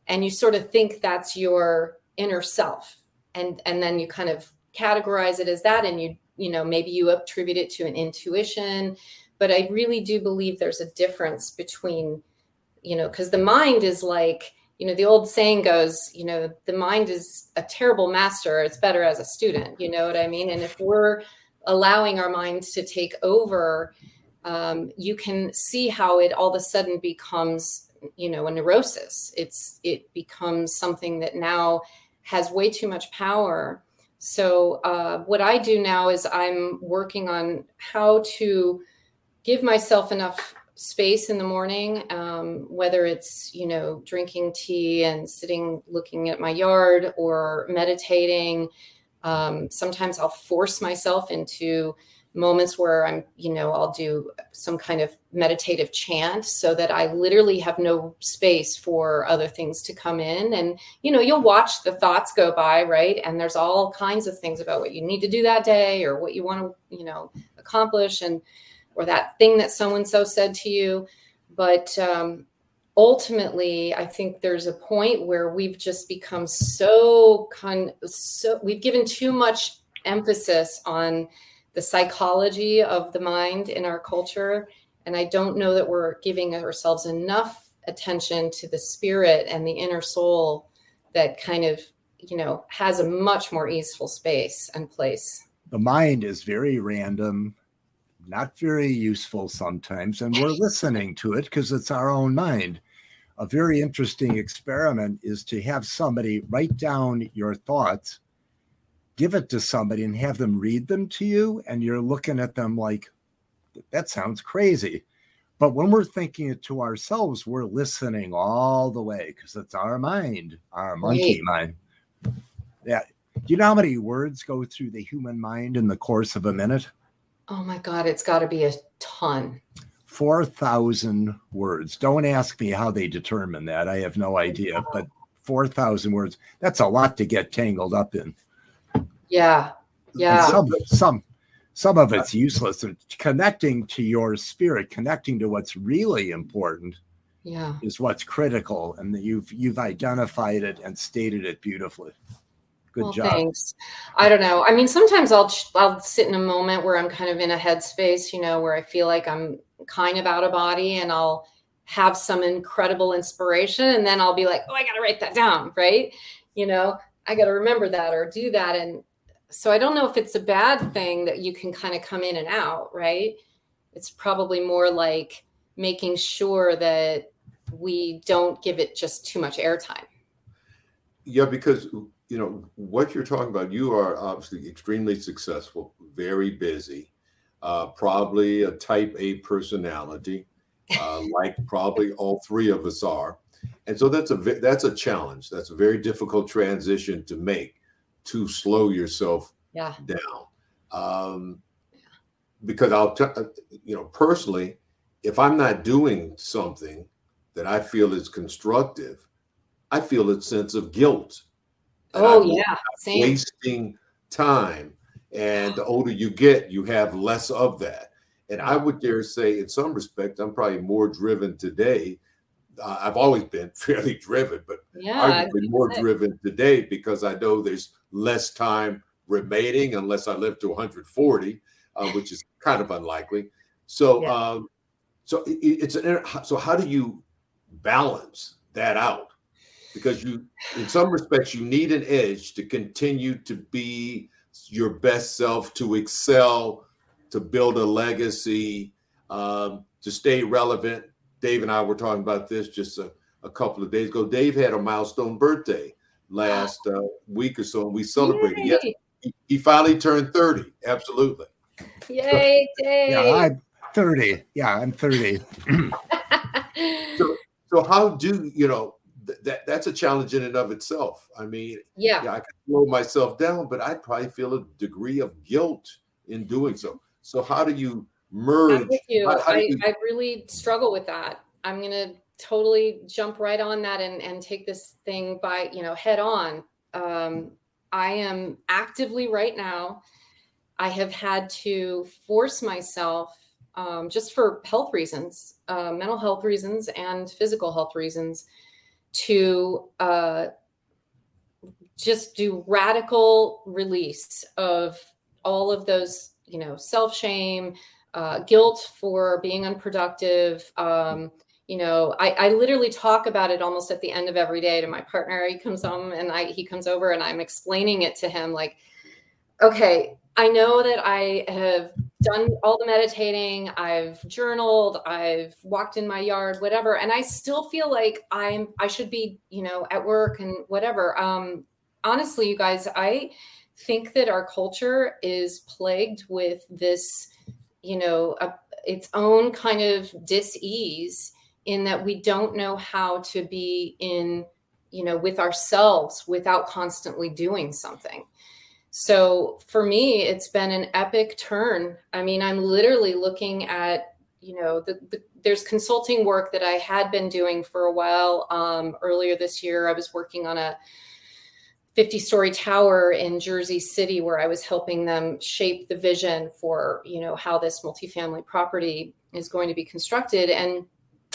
and 0.06 0.24
you 0.24 0.30
sort 0.30 0.54
of 0.54 0.70
think 0.70 1.00
that's 1.00 1.36
your 1.36 1.98
inner 2.16 2.42
self 2.42 2.96
and 3.34 3.60
and 3.66 3.82
then 3.82 3.98
you 3.98 4.08
kind 4.08 4.28
of 4.28 4.50
categorize 4.74 5.40
it 5.40 5.48
as 5.48 5.62
that 5.62 5.84
and 5.84 6.00
you 6.00 6.16
you 6.36 6.50
know 6.50 6.64
maybe 6.64 6.90
you 6.90 7.10
attribute 7.10 7.56
it 7.56 7.70
to 7.70 7.84
an 7.86 7.94
intuition 7.94 8.96
but 9.38 9.50
i 9.50 9.68
really 9.70 10.00
do 10.00 10.20
believe 10.20 10.58
there's 10.58 10.80
a 10.80 10.90
difference 10.92 11.50
between 11.50 12.22
you 12.82 12.96
know 12.96 13.08
because 13.08 13.30
the 13.30 13.38
mind 13.38 13.84
is 13.84 14.02
like 14.02 14.52
you 14.78 14.86
know 14.86 14.94
the 14.94 15.04
old 15.04 15.28
saying 15.28 15.62
goes 15.62 16.10
you 16.14 16.24
know 16.24 16.50
the 16.66 16.72
mind 16.72 17.10
is 17.10 17.48
a 17.56 17.62
terrible 17.62 18.10
master 18.10 18.60
it's 18.60 18.76
better 18.76 19.02
as 19.02 19.18
a 19.18 19.24
student 19.24 19.80
you 19.80 19.90
know 19.90 20.06
what 20.06 20.16
i 20.16 20.26
mean? 20.26 20.50
And 20.50 20.62
if 20.62 20.78
we're 20.80 21.22
allowing 21.66 22.18
our 22.18 22.30
minds 22.30 22.70
to 22.72 22.84
take 22.84 23.14
over 23.22 23.92
um, 24.44 24.90
you 24.96 25.16
can 25.16 25.52
see 25.52 25.88
how 25.88 26.20
it 26.20 26.32
all 26.32 26.48
of 26.48 26.54
a 26.54 26.60
sudden 26.60 26.98
becomes 27.00 27.90
you 28.16 28.30
know 28.30 28.46
a 28.46 28.50
neurosis. 28.50 29.32
It's 29.36 29.80
it 29.82 30.12
becomes 30.14 30.76
something 30.76 31.20
that 31.20 31.34
now 31.34 31.82
has 32.22 32.50
way 32.50 32.70
too 32.70 32.88
much 32.88 33.10
power. 33.10 33.82
So 34.18 34.80
uh, 34.84 35.18
what 35.24 35.40
i 35.40 35.58
do 35.58 35.80
now 35.80 36.08
is 36.08 36.26
i'm 36.32 36.80
working 36.82 37.28
on 37.28 37.64
how 37.76 38.24
to 38.38 38.82
give 39.44 39.62
myself 39.62 40.10
enough 40.10 40.54
space 40.80 41.28
in 41.28 41.38
the 41.38 41.44
morning 41.44 42.04
um, 42.10 42.64
whether 42.70 43.04
it's 43.04 43.52
you 43.52 43.66
know 43.66 44.00
drinking 44.06 44.52
tea 44.54 45.02
and 45.02 45.28
sitting 45.28 45.82
looking 45.88 46.28
at 46.28 46.38
my 46.38 46.50
yard 46.50 47.12
or 47.16 47.66
meditating 47.68 48.68
um, 49.24 49.68
sometimes 49.72 50.20
i'll 50.20 50.28
force 50.28 50.80
myself 50.80 51.32
into 51.32 51.96
moments 52.32 52.78
where 52.78 53.04
i'm 53.04 53.24
you 53.36 53.52
know 53.52 53.72
i'll 53.72 53.90
do 53.90 54.30
some 54.52 54.78
kind 54.78 55.00
of 55.00 55.10
meditative 55.32 55.90
chant 55.90 56.44
so 56.44 56.76
that 56.76 56.92
i 56.92 57.12
literally 57.12 57.58
have 57.58 57.80
no 57.80 58.14
space 58.20 58.76
for 58.76 59.26
other 59.26 59.48
things 59.48 59.82
to 59.82 59.92
come 59.92 60.20
in. 60.20 60.54
And 60.54 60.78
you 61.02 61.10
know 61.10 61.20
you'll 61.20 61.42
watch 61.42 61.82
the 61.82 61.96
thoughts 61.96 62.32
go 62.36 62.54
by 62.54 62.84
right? 62.84 63.20
And 63.24 63.40
there's 63.40 63.56
all 63.56 63.90
kinds 63.90 64.28
of 64.28 64.38
things 64.38 64.60
about 64.60 64.78
what 64.78 64.92
you 64.92 65.02
need 65.02 65.22
to 65.22 65.28
do 65.28 65.42
that 65.42 65.64
day 65.64 66.04
or 66.04 66.20
what 66.20 66.34
you 66.34 66.44
want 66.44 66.60
to 66.60 66.96
you 66.96 67.04
know 67.04 67.32
accomplish. 67.58 68.22
And 68.22 68.40
or 68.98 69.06
that 69.06 69.38
thing 69.38 69.56
that 69.56 69.70
so 69.70 69.94
and 69.94 70.06
so 70.06 70.24
said 70.24 70.52
to 70.52 70.68
you. 70.68 71.06
But 71.56 71.96
um, 71.98 72.46
ultimately, 72.96 73.94
I 73.94 74.04
think 74.04 74.40
there's 74.40 74.66
a 74.66 74.72
point 74.72 75.26
where 75.26 75.54
we've 75.54 75.78
just 75.78 76.08
become 76.08 76.46
so 76.46 77.48
con 77.52 77.92
so 78.04 78.60
we've 78.62 78.82
given 78.82 79.06
too 79.06 79.32
much 79.32 79.78
emphasis 80.04 80.82
on 80.84 81.28
the 81.74 81.80
psychology 81.80 82.82
of 82.82 83.12
the 83.12 83.20
mind 83.20 83.68
in 83.68 83.84
our 83.84 84.00
culture. 84.00 84.68
And 85.06 85.16
I 85.16 85.24
don't 85.26 85.56
know 85.56 85.74
that 85.74 85.88
we're 85.88 86.18
giving 86.20 86.54
ourselves 86.56 87.06
enough 87.06 87.68
attention 87.86 88.50
to 88.50 88.68
the 88.68 88.78
spirit 88.78 89.46
and 89.48 89.66
the 89.66 89.72
inner 89.72 90.02
soul 90.02 90.70
that 91.14 91.40
kind 91.40 91.64
of, 91.64 91.80
you 92.18 92.36
know, 92.36 92.64
has 92.68 92.98
a 92.98 93.08
much 93.08 93.52
more 93.52 93.68
easeful 93.68 94.08
space 94.08 94.70
and 94.74 94.90
place. 94.90 95.46
The 95.70 95.78
mind 95.78 96.24
is 96.24 96.42
very 96.42 96.80
random 96.80 97.54
not 98.28 98.58
very 98.58 98.92
useful 98.92 99.48
sometimes, 99.48 100.20
and 100.20 100.36
we're 100.38 100.48
listening 100.48 101.14
to 101.16 101.32
it 101.32 101.44
because 101.44 101.72
it's 101.72 101.90
our 101.90 102.10
own 102.10 102.34
mind. 102.34 102.80
A 103.38 103.46
very 103.46 103.80
interesting 103.80 104.36
experiment 104.36 105.20
is 105.22 105.44
to 105.44 105.62
have 105.62 105.86
somebody 105.86 106.42
write 106.50 106.76
down 106.76 107.30
your 107.32 107.54
thoughts, 107.54 108.20
give 109.16 109.34
it 109.34 109.48
to 109.48 109.60
somebody, 109.60 110.04
and 110.04 110.14
have 110.16 110.36
them 110.36 110.58
read 110.58 110.86
them 110.88 111.08
to 111.08 111.24
you. 111.24 111.62
And 111.66 111.82
you're 111.82 112.02
looking 112.02 112.38
at 112.38 112.54
them 112.54 112.76
like, 112.76 113.08
that 113.90 114.10
sounds 114.10 114.42
crazy. 114.42 115.04
But 115.58 115.74
when 115.74 115.90
we're 115.90 116.04
thinking 116.04 116.50
it 116.50 116.62
to 116.64 116.82
ourselves, 116.82 117.46
we're 117.46 117.64
listening 117.64 118.32
all 118.34 118.90
the 118.90 119.02
way 119.02 119.32
because 119.34 119.56
it's 119.56 119.74
our 119.74 119.98
mind, 119.98 120.58
our 120.72 120.96
monkey 120.96 121.40
right. 121.48 121.72
mind. 122.24 122.34
Yeah. 122.86 123.02
Do 123.34 123.42
you 123.46 123.56
know 123.56 123.64
how 123.64 123.74
many 123.74 123.98
words 123.98 124.42
go 124.42 124.64
through 124.64 124.90
the 124.90 125.02
human 125.02 125.40
mind 125.40 125.76
in 125.76 125.88
the 125.88 125.96
course 125.96 126.36
of 126.36 126.46
a 126.46 126.52
minute? 126.52 126.88
Oh 127.50 127.64
my 127.64 127.78
God, 127.78 128.06
it's 128.06 128.22
got 128.22 128.40
to 128.40 128.46
be 128.46 128.64
a 128.64 128.72
ton. 128.98 129.60
4,000 130.06 131.34
words. 131.52 131.96
Don't 131.96 132.24
ask 132.24 132.60
me 132.60 132.70
how 132.70 132.90
they 132.90 133.06
determine 133.06 133.64
that. 133.66 133.88
I 133.88 133.98
have 133.98 134.16
no 134.16 134.36
idea, 134.36 134.84
but 134.92 135.06
4,000 135.42 136.12
words. 136.12 136.38
That's 136.60 136.80
a 136.80 136.86
lot 136.86 137.16
to 137.18 137.24
get 137.24 137.52
tangled 137.52 137.94
up 137.94 138.14
in. 138.14 138.34
Yeah. 139.28 139.72
Yeah. 140.14 140.44
And 140.44 140.50
some, 140.50 140.68
some, 140.86 141.22
some 141.74 141.98
of 141.98 142.12
it's 142.12 142.34
useless. 142.34 142.82
And 142.82 142.96
connecting 143.18 143.86
to 143.86 144.02
your 144.02 144.36
spirit, 144.36 144.90
connecting 144.90 145.38
to 145.38 145.48
what's 145.48 145.76
really 145.76 146.32
important 146.32 146.96
yeah. 147.44 147.74
is 147.82 148.00
what's 148.00 148.24
critical. 148.24 148.94
And 148.98 149.16
you've, 149.22 149.50
you've 149.52 149.78
identified 149.78 150.64
it 150.64 150.80
and 150.84 150.98
stated 150.98 151.46
it 151.46 151.62
beautifully. 151.62 152.12
Good 152.98 153.04
well, 153.04 153.12
job. 153.12 153.30
Thanks. 153.30 153.74
I 154.16 154.28
don't 154.28 154.40
know. 154.40 154.64
I 154.64 154.74
mean, 154.74 154.88
sometimes 154.88 155.30
I'll 155.30 155.54
I'll 155.76 156.00
sit 156.00 156.26
in 156.26 156.34
a 156.34 156.38
moment 156.40 156.84
where 156.84 156.98
I'm 156.98 157.08
kind 157.08 157.30
of 157.30 157.38
in 157.38 157.52
a 157.52 157.56
headspace, 157.56 158.32
you 158.32 158.40
know, 158.40 158.60
where 158.60 158.74
I 158.74 158.82
feel 158.82 159.06
like 159.06 159.28
I'm 159.28 159.60
kind 159.86 160.18
of 160.18 160.26
out 160.26 160.42
of 160.42 160.50
body, 160.50 160.96
and 160.96 161.12
I'll 161.12 161.46
have 161.84 162.16
some 162.16 162.42
incredible 162.42 163.12
inspiration, 163.12 163.86
and 163.86 164.04
then 164.04 164.20
I'll 164.20 164.34
be 164.34 164.46
like, 164.46 164.62
oh, 164.68 164.74
I 164.74 164.82
got 164.82 164.94
to 164.94 165.00
write 165.00 165.20
that 165.20 165.32
down, 165.32 165.72
right? 165.76 166.12
You 166.56 166.66
know, 166.66 166.98
I 167.28 167.36
got 167.36 167.44
to 167.44 167.52
remember 167.52 167.88
that 167.88 168.12
or 168.12 168.28
do 168.28 168.50
that, 168.50 168.74
and 168.74 169.04
so 169.48 169.70
I 169.70 169.78
don't 169.78 169.94
know 169.94 170.08
if 170.08 170.16
it's 170.16 170.34
a 170.34 170.40
bad 170.40 170.92
thing 170.92 171.24
that 171.26 171.38
you 171.38 171.54
can 171.54 171.72
kind 171.72 171.94
of 171.94 172.02
come 172.02 172.24
in 172.24 172.34
and 172.34 172.48
out, 172.48 172.92
right? 172.92 173.34
It's 173.92 174.10
probably 174.10 174.58
more 174.58 174.90
like 174.90 175.44
making 175.76 176.16
sure 176.16 176.74
that 176.74 177.30
we 177.72 178.22
don't 178.26 178.60
give 178.60 178.80
it 178.80 178.96
just 178.96 179.24
too 179.24 179.38
much 179.38 179.58
airtime. 179.58 180.04
Yeah, 181.24 181.44
because 181.44 181.86
you 182.28 182.38
know 182.38 182.64
what 182.76 183.14
you're 183.14 183.24
talking 183.24 183.48
about 183.48 183.72
you 183.72 183.92
are 183.92 184.18
obviously 184.18 184.68
extremely 184.68 185.18
successful 185.18 185.94
very 186.14 186.50
busy 186.50 187.10
uh, 187.62 187.86
probably 187.86 188.62
a 188.62 188.70
type 188.72 189.14
a 189.18 189.36
personality 189.36 190.46
uh, 190.98 191.22
like 191.34 191.56
probably 191.66 192.12
all 192.12 192.40
three 192.46 192.70
of 192.70 192.86
us 192.86 193.02
are. 193.02 193.38
And 193.86 193.98
so 193.98 194.08
that's 194.08 194.30
a 194.30 194.36
that's 194.36 194.84
a 194.84 194.94
challenge. 194.94 195.50
That's 195.50 195.70
a 195.70 195.74
very 195.74 195.98
difficult 195.98 196.48
transition 196.48 197.24
to 197.24 197.36
make 197.36 197.76
to 198.24 198.46
slow 198.46 198.90
yourself 198.90 199.52
yeah. 199.72 199.94
down. 200.06 200.46
Um, 200.92 201.62
because 202.64 202.92
i'll 202.92 203.14
tell 203.14 203.32
uh, 203.36 203.44
you 203.84 203.94
know 203.94 204.04
personally 204.06 204.78
if 205.22 205.38
i'm 205.38 205.56
not 205.56 205.84
doing 205.84 206.34
something 206.36 207.06
that 207.54 207.66
i 207.68 207.78
feel 207.78 208.12
is 208.12 208.28
constructive 208.28 209.26
i 209.92 210.00
feel 210.00 210.30
a 210.30 210.42
sense 210.42 210.74
of 210.74 210.90
guilt 210.90 211.42
Oh 212.18 212.42
yeah, 212.42 212.76
Same. 212.98 213.20
wasting 213.20 213.98
time. 214.30 214.92
And 215.32 215.74
the 215.74 215.84
older 215.84 216.10
you 216.10 216.30
get, 216.30 216.70
you 216.70 216.84
have 216.84 217.14
less 217.14 217.50
of 217.50 217.78
that. 217.80 218.12
And 218.50 218.62
I 218.62 218.76
would 218.76 219.00
dare 219.00 219.22
say, 219.22 219.58
in 219.58 219.68
some 219.68 219.92
respect, 219.92 220.38
I'm 220.38 220.54
probably 220.54 220.80
more 220.80 221.06
driven 221.08 221.58
today. 221.58 222.18
Uh, 222.82 222.98
I've 223.00 223.16
always 223.16 223.44
been 223.44 223.70
fairly 223.74 224.14
driven, 224.14 224.62
but 224.66 224.78
yeah, 224.94 225.46
arguably 225.46 225.68
more 225.68 225.88
driven 225.88 226.38
today 226.44 226.82
because 226.82 227.24
I 227.24 227.34
know 227.34 227.60
there's 227.60 227.92
less 228.10 228.54
time 228.54 229.02
remaining 229.26 229.96
unless 229.96 230.28
I 230.28 230.34
live 230.34 230.58
to 230.60 230.68
140, 230.68 231.60
uh, 231.96 232.08
which 232.12 232.32
is 232.32 232.42
kind 232.60 232.80
of 232.80 232.90
unlikely. 232.90 233.48
So, 233.86 234.22
yeah. 234.22 234.32
um, 234.32 234.68
so 235.24 235.42
it, 235.42 235.58
it's 235.60 235.94
an 235.94 236.20
so 236.42 236.56
how 236.56 236.74
do 236.74 236.88
you 236.88 237.22
balance 237.82 238.54
that 238.72 238.96
out? 238.96 239.28
Because 239.98 240.22
you, 240.22 240.44
in 240.76 240.88
some 240.88 241.10
respects, 241.10 241.54
you 241.54 241.64
need 241.64 241.92
an 241.92 242.04
edge 242.06 242.54
to 242.54 242.64
continue 242.64 243.36
to 243.38 243.56
be 243.70 244.30
your 244.66 244.90
best 244.90 245.36
self, 245.36 245.74
to 245.74 245.94
excel, 245.94 246.86
to 247.30 247.40
build 247.40 247.76
a 247.76 247.84
legacy, 247.84 248.92
um, 249.30 249.84
to 250.02 250.10
stay 250.10 250.42
relevant. 250.42 251.04
Dave 251.40 251.62
and 251.62 251.70
I 251.70 251.82
were 251.82 251.94
talking 251.94 252.22
about 252.22 252.48
this 252.48 252.68
just 252.68 252.98
a, 252.98 253.12
a 253.42 253.50
couple 253.50 253.82
of 253.82 253.90
days 253.90 254.08
ago. 254.08 254.26
Dave 254.26 254.54
had 254.54 254.72
a 254.72 254.78
milestone 254.78 255.38
birthday 255.38 255.94
last 256.30 256.80
uh, 256.86 257.00
week 257.26 257.58
or 257.58 257.64
so, 257.64 257.82
and 257.82 257.94
we 257.94 258.02
celebrated. 258.02 258.64
Yes, 258.64 258.82
he, 258.82 259.34
he, 259.46 259.58
finally 259.58 259.98
turned 259.98 260.32
30. 260.32 260.72
Absolutely. 260.86 261.46
Yay, 262.08 262.68
Dave. 262.78 263.10
Yeah, 263.10 263.34
I'm 263.34 263.62
30. 263.94 264.42
Yeah, 264.54 264.76
I'm 264.78 264.92
30. 264.92 265.40
so, 267.16 267.36
so 267.66 267.84
how 267.84 268.10
do 268.16 268.50
you 268.54 268.68
know 268.68 268.97
that 269.42 269.66
that's 269.66 269.86
a 269.86 269.92
challenge 269.92 270.34
in 270.34 270.44
and 270.44 270.56
of 270.56 270.70
itself. 270.70 271.28
I 271.38 271.44
mean, 271.46 271.78
yeah, 271.96 272.22
yeah 272.24 272.32
I 272.32 272.40
can 272.40 272.54
slow 272.66 272.86
myself 272.86 273.38
down, 273.38 273.68
but 273.68 273.80
I'd 273.80 274.02
probably 274.02 274.28
feel 274.28 274.54
a 274.54 274.64
degree 274.78 275.20
of 275.20 275.42
guilt 275.44 275.88
in 276.28 276.44
doing 276.44 276.76
so. 276.76 277.00
So 277.22 277.42
how 277.42 277.64
do 277.64 277.74
you 277.74 278.06
merge? 278.30 278.82
I'm 278.82 278.88
with 278.88 279.00
you. 279.08 279.28
How, 279.28 279.40
how 279.40 279.52
I, 279.52 279.58
you... 279.58 279.78
I 279.84 279.94
really 280.02 280.44
struggle 280.48 280.92
with 280.92 281.06
that. 281.06 281.40
I'm 281.64 281.80
gonna 281.82 282.14
totally 282.38 283.00
jump 283.06 283.38
right 283.38 283.60
on 283.60 283.82
that 283.82 284.00
and 284.00 284.22
and 284.22 284.42
take 284.42 284.66
this 284.66 284.96
thing 285.04 285.38
by 285.42 285.70
you 285.72 285.82
know 285.82 285.94
head 285.94 286.18
on. 286.18 286.64
Um, 286.94 287.52
I 287.92 288.12
am 288.12 288.58
actively 288.68 289.28
right 289.28 289.56
now. 289.56 290.02
I 290.78 290.88
have 290.88 291.12
had 291.12 291.50
to 291.50 292.06
force 292.26 292.62
myself 292.62 293.36
um, 293.74 294.08
just 294.08 294.32
for 294.34 294.60
health 294.64 294.90
reasons, 294.92 295.54
uh, 295.68 295.92
mental 295.92 296.18
health 296.18 296.44
reasons, 296.44 296.88
and 296.88 297.30
physical 297.30 297.72
health 297.72 297.94
reasons 297.94 298.46
to 299.12 299.88
uh, 300.00 300.46
just 301.96 302.36
do 302.36 302.64
radical 302.66 303.62
release 303.66 304.44
of 304.56 304.98
all 305.44 305.72
of 305.72 305.86
those, 305.86 306.30
you 306.46 306.58
know, 306.58 306.76
self 306.76 307.14
shame, 307.16 307.74
uh, 308.14 308.40
guilt 308.40 308.90
for 308.98 309.40
being 309.42 309.66
unproductive, 309.66 310.70
um, 310.76 311.30
you 311.68 311.76
know 311.76 312.14
I, 312.18 312.30
I 312.30 312.48
literally 312.48 312.90
talk 312.90 313.26
about 313.26 313.50
it 313.50 313.62
almost 313.62 313.90
at 313.90 314.00
the 314.00 314.10
end 314.10 314.28
of 314.28 314.36
every 314.36 314.60
day 314.60 314.80
to 314.80 314.86
my 314.86 315.02
partner. 315.02 315.46
He 315.48 315.58
comes 315.58 315.84
home 315.84 316.12
and 316.12 316.32
i 316.32 316.44
he 316.44 316.64
comes 316.64 316.86
over 316.86 317.12
and 317.12 317.22
i'm 317.22 317.40
explaining 317.40 318.02
it 318.02 318.16
to 318.16 318.28
him 318.28 318.52
like 318.52 318.76
okay 319.62 320.16
i 320.36 320.48
know 320.48 320.82
that 320.82 320.98
i 321.06 321.44
have 321.46 321.92
done 322.22 322.48
all 322.64 322.76
the 322.78 322.86
meditating 322.86 323.68
i've 323.76 324.26
journaled 324.26 324.98
i've 325.06 325.54
walked 325.62 325.96
in 325.96 326.06
my 326.06 326.18
yard 326.18 326.56
whatever 326.58 326.98
and 326.98 327.12
i 327.12 327.20
still 327.20 327.68
feel 327.68 327.90
like 327.90 328.24
i'm 328.32 328.68
i 328.80 328.88
should 328.88 329.10
be 329.10 329.38
you 329.50 329.62
know 329.62 329.86
at 329.90 330.04
work 330.04 330.40
and 330.40 330.64
whatever. 330.68 331.18
Um 331.18 331.64
honestly 332.04 332.48
you 332.48 332.56
guys 332.56 332.88
i 332.96 333.30
think 333.86 334.12
that 334.14 334.28
our 334.28 334.46
culture 334.46 335.14
is 335.22 335.60
plagued 335.60 336.24
with 336.28 336.64
this 336.70 337.28
you 337.82 337.98
know 337.98 338.36
a, 338.40 338.54
its 338.84 339.08
own 339.14 339.52
kind 339.52 339.80
of 339.80 340.12
dis-ease 340.26 341.32
in 341.66 341.84
that 341.84 342.02
we 342.02 342.20
don't 342.20 342.56
know 342.56 342.76
how 342.76 343.18
to 343.20 343.44
be 343.44 343.96
in 344.00 344.44
you 344.90 345.04
know 345.04 345.16
with 345.16 345.38
ourselves 345.38 346.24
without 346.26 346.66
constantly 346.66 347.28
doing 347.28 347.72
something 347.72 348.24
so 349.00 349.60
for 349.68 349.86
me 349.86 350.22
it's 350.22 350.48
been 350.48 350.72
an 350.72 350.88
epic 350.92 351.38
turn. 351.38 351.96
I 352.12 352.24
mean 352.24 352.42
i'm 352.42 352.58
literally 352.58 353.14
looking 353.14 353.68
at 353.68 354.16
you 354.40 354.60
know 354.60 354.80
the, 354.80 354.98
the 355.10 355.22
there's 355.44 355.62
consulting 355.62 356.24
work 356.24 356.50
that 356.50 356.64
i 356.64 356.72
had 356.72 357.12
been 357.12 357.28
doing 357.28 357.62
for 357.62 357.82
a 357.82 357.92
while. 357.92 358.48
Um, 358.50 358.96
earlier 359.00 359.36
this 359.36 359.62
year 359.62 359.88
i 359.88 359.92
was 359.92 360.12
working 360.12 360.48
on 360.48 360.58
a 360.58 360.76
50 361.94 362.18
story 362.18 362.50
tower 362.50 363.12
in 363.12 363.38
Jersey 363.40 363.80
City 363.80 364.20
where 364.20 364.38
I 364.38 364.46
was 364.46 364.62
helping 364.62 365.04
them 365.04 365.40
shape 365.40 365.88
the 365.88 365.96
vision 365.96 366.48
for, 366.60 367.02
you 367.04 367.20
know, 367.20 367.34
how 367.34 367.58
this 367.58 367.82
multifamily 367.82 368.46
property 368.46 369.14
is 369.32 369.48
going 369.48 369.68
to 369.68 369.74
be 369.74 369.84
constructed. 369.84 370.48
And 370.48 370.86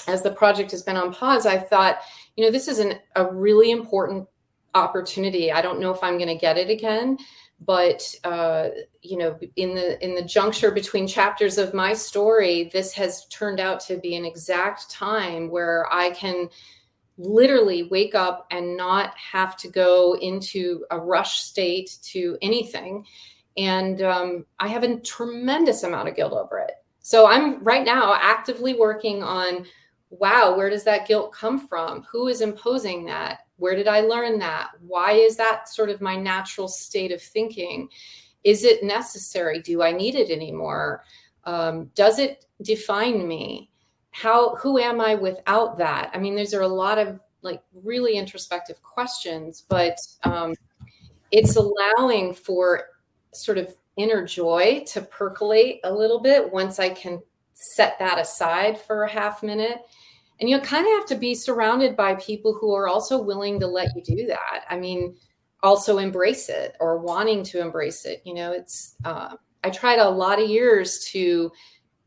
as 0.08 0.24
the 0.24 0.32
project 0.32 0.72
has 0.72 0.82
been 0.82 0.96
on 0.96 1.14
pause, 1.14 1.46
I 1.46 1.58
thought, 1.58 1.98
you 2.38 2.46
know, 2.46 2.52
this 2.52 2.70
is 2.70 2.80
an, 2.80 2.94
a 3.18 3.26
really 3.26 3.72
important 3.72 4.26
opportunity. 4.76 5.52
I 5.52 5.62
don't 5.62 5.80
know 5.80 5.92
if 5.92 6.04
I'm 6.04 6.18
going 6.18 6.30
to 6.30 6.36
get 6.36 6.58
it 6.58 6.70
again, 6.70 7.18
but 7.66 8.04
uh, 8.24 8.70
you 9.02 9.18
know, 9.18 9.38
in 9.56 9.76
the 9.76 10.04
in 10.04 10.16
the 10.16 10.24
juncture 10.24 10.72
between 10.72 11.08
chapters 11.08 11.58
of 11.58 11.74
my 11.74 11.94
story, 11.94 12.70
this 12.74 12.94
has 12.94 13.26
turned 13.28 13.60
out 13.60 13.80
to 13.82 13.98
be 13.98 14.16
an 14.16 14.26
exact 14.26 14.90
time 14.90 15.50
where 15.50 15.88
I 15.92 16.12
can 16.12 16.50
literally 17.18 17.84
wake 17.84 18.16
up 18.16 18.48
and 18.52 18.76
not 18.76 19.14
have 19.18 19.56
to 19.58 19.68
go 19.68 20.18
into 20.20 20.84
a 20.92 21.00
rush 21.00 21.42
state 21.42 21.98
to 22.02 22.38
anything. 22.42 23.06
And 23.56 24.02
um, 24.02 24.46
I 24.60 24.68
have 24.70 24.84
a 24.84 25.00
tremendous 25.00 25.84
amount 25.84 26.10
of 26.10 26.16
guilt 26.16 26.34
over 26.34 26.60
it. 26.60 26.72
So 27.02 27.28
I'm 27.28 27.64
right 27.64 27.86
now 27.86 28.18
actively 28.20 28.74
working 28.74 29.22
on 29.22 29.66
wow, 30.20 30.56
where 30.56 30.70
does 30.70 30.84
that 30.84 31.08
guilt 31.08 31.34
come 31.34 31.68
from? 31.68 32.06
Who 32.12 32.28
is 32.28 32.42
imposing 32.42 33.06
that? 33.06 33.40
Where 33.64 33.76
did 33.76 33.88
I 33.88 34.02
learn 34.02 34.38
that? 34.40 34.72
Why 34.86 35.14
is 35.14 35.38
that 35.38 35.70
sort 35.70 35.90
of 35.90 36.02
my 36.02 36.16
natural 36.16 36.68
state 36.68 37.12
of 37.12 37.22
thinking? 37.22 37.90
Is 38.44 38.64
it 38.64 38.84
necessary? 38.84 39.62
Do 39.62 39.82
I 39.82 39.92
need 39.92 40.16
it 40.16 40.30
anymore? 40.30 41.04
Um, 41.46 41.90
does 41.96 42.20
it 42.20 42.46
define 42.62 43.28
me? 43.28 43.70
how 44.14 44.56
who 44.58 44.78
am 44.78 45.02
i 45.02 45.16
without 45.16 45.76
that 45.76 46.10
i 46.14 46.20
mean 46.20 46.36
these 46.36 46.54
are 46.54 46.62
a 46.62 46.68
lot 46.68 47.00
of 47.00 47.20
like 47.42 47.62
really 47.84 48.14
introspective 48.14 48.82
questions 48.82 49.66
but 49.68 49.98
um, 50.24 50.54
it's 51.32 51.58
allowing 51.58 52.34
for 52.34 52.86
sort 53.34 53.58
of 53.58 53.76
inner 53.98 54.26
joy 54.26 54.84
to 54.86 55.02
percolate 55.02 55.80
a 55.84 55.92
little 55.92 56.20
bit 56.20 56.54
once 56.54 56.80
i 56.80 56.88
can 56.88 57.20
set 57.56 57.98
that 57.98 58.20
aside 58.20 58.80
for 58.80 59.04
a 59.04 59.10
half 59.10 59.42
minute 59.42 59.80
and 60.40 60.50
you 60.50 60.60
kind 60.60 60.86
of 60.86 60.94
have 60.94 61.06
to 61.08 61.16
be 61.16 61.36
surrounded 61.36 61.96
by 61.96 62.16
people 62.16 62.54
who 62.54 62.74
are 62.74 62.88
also 62.88 63.22
willing 63.22 63.60
to 63.60 63.68
let 63.68 63.90
you 63.96 64.04
do 64.04 64.28
that. 64.28 64.64
I 64.70 64.78
mean 64.78 65.16
also 65.62 65.98
embrace 65.98 66.50
it 66.50 66.76
or 66.82 66.98
wanting 66.98 67.42
to 67.42 67.62
embrace 67.62 68.04
it 68.04 68.22
you 68.26 68.34
know 68.34 68.52
it's 68.52 68.98
uh, 69.06 69.34
i 69.64 69.70
tried 69.70 69.98
a 69.98 70.10
lot 70.10 70.38
of 70.38 70.50
years 70.50 71.06
to 71.06 71.50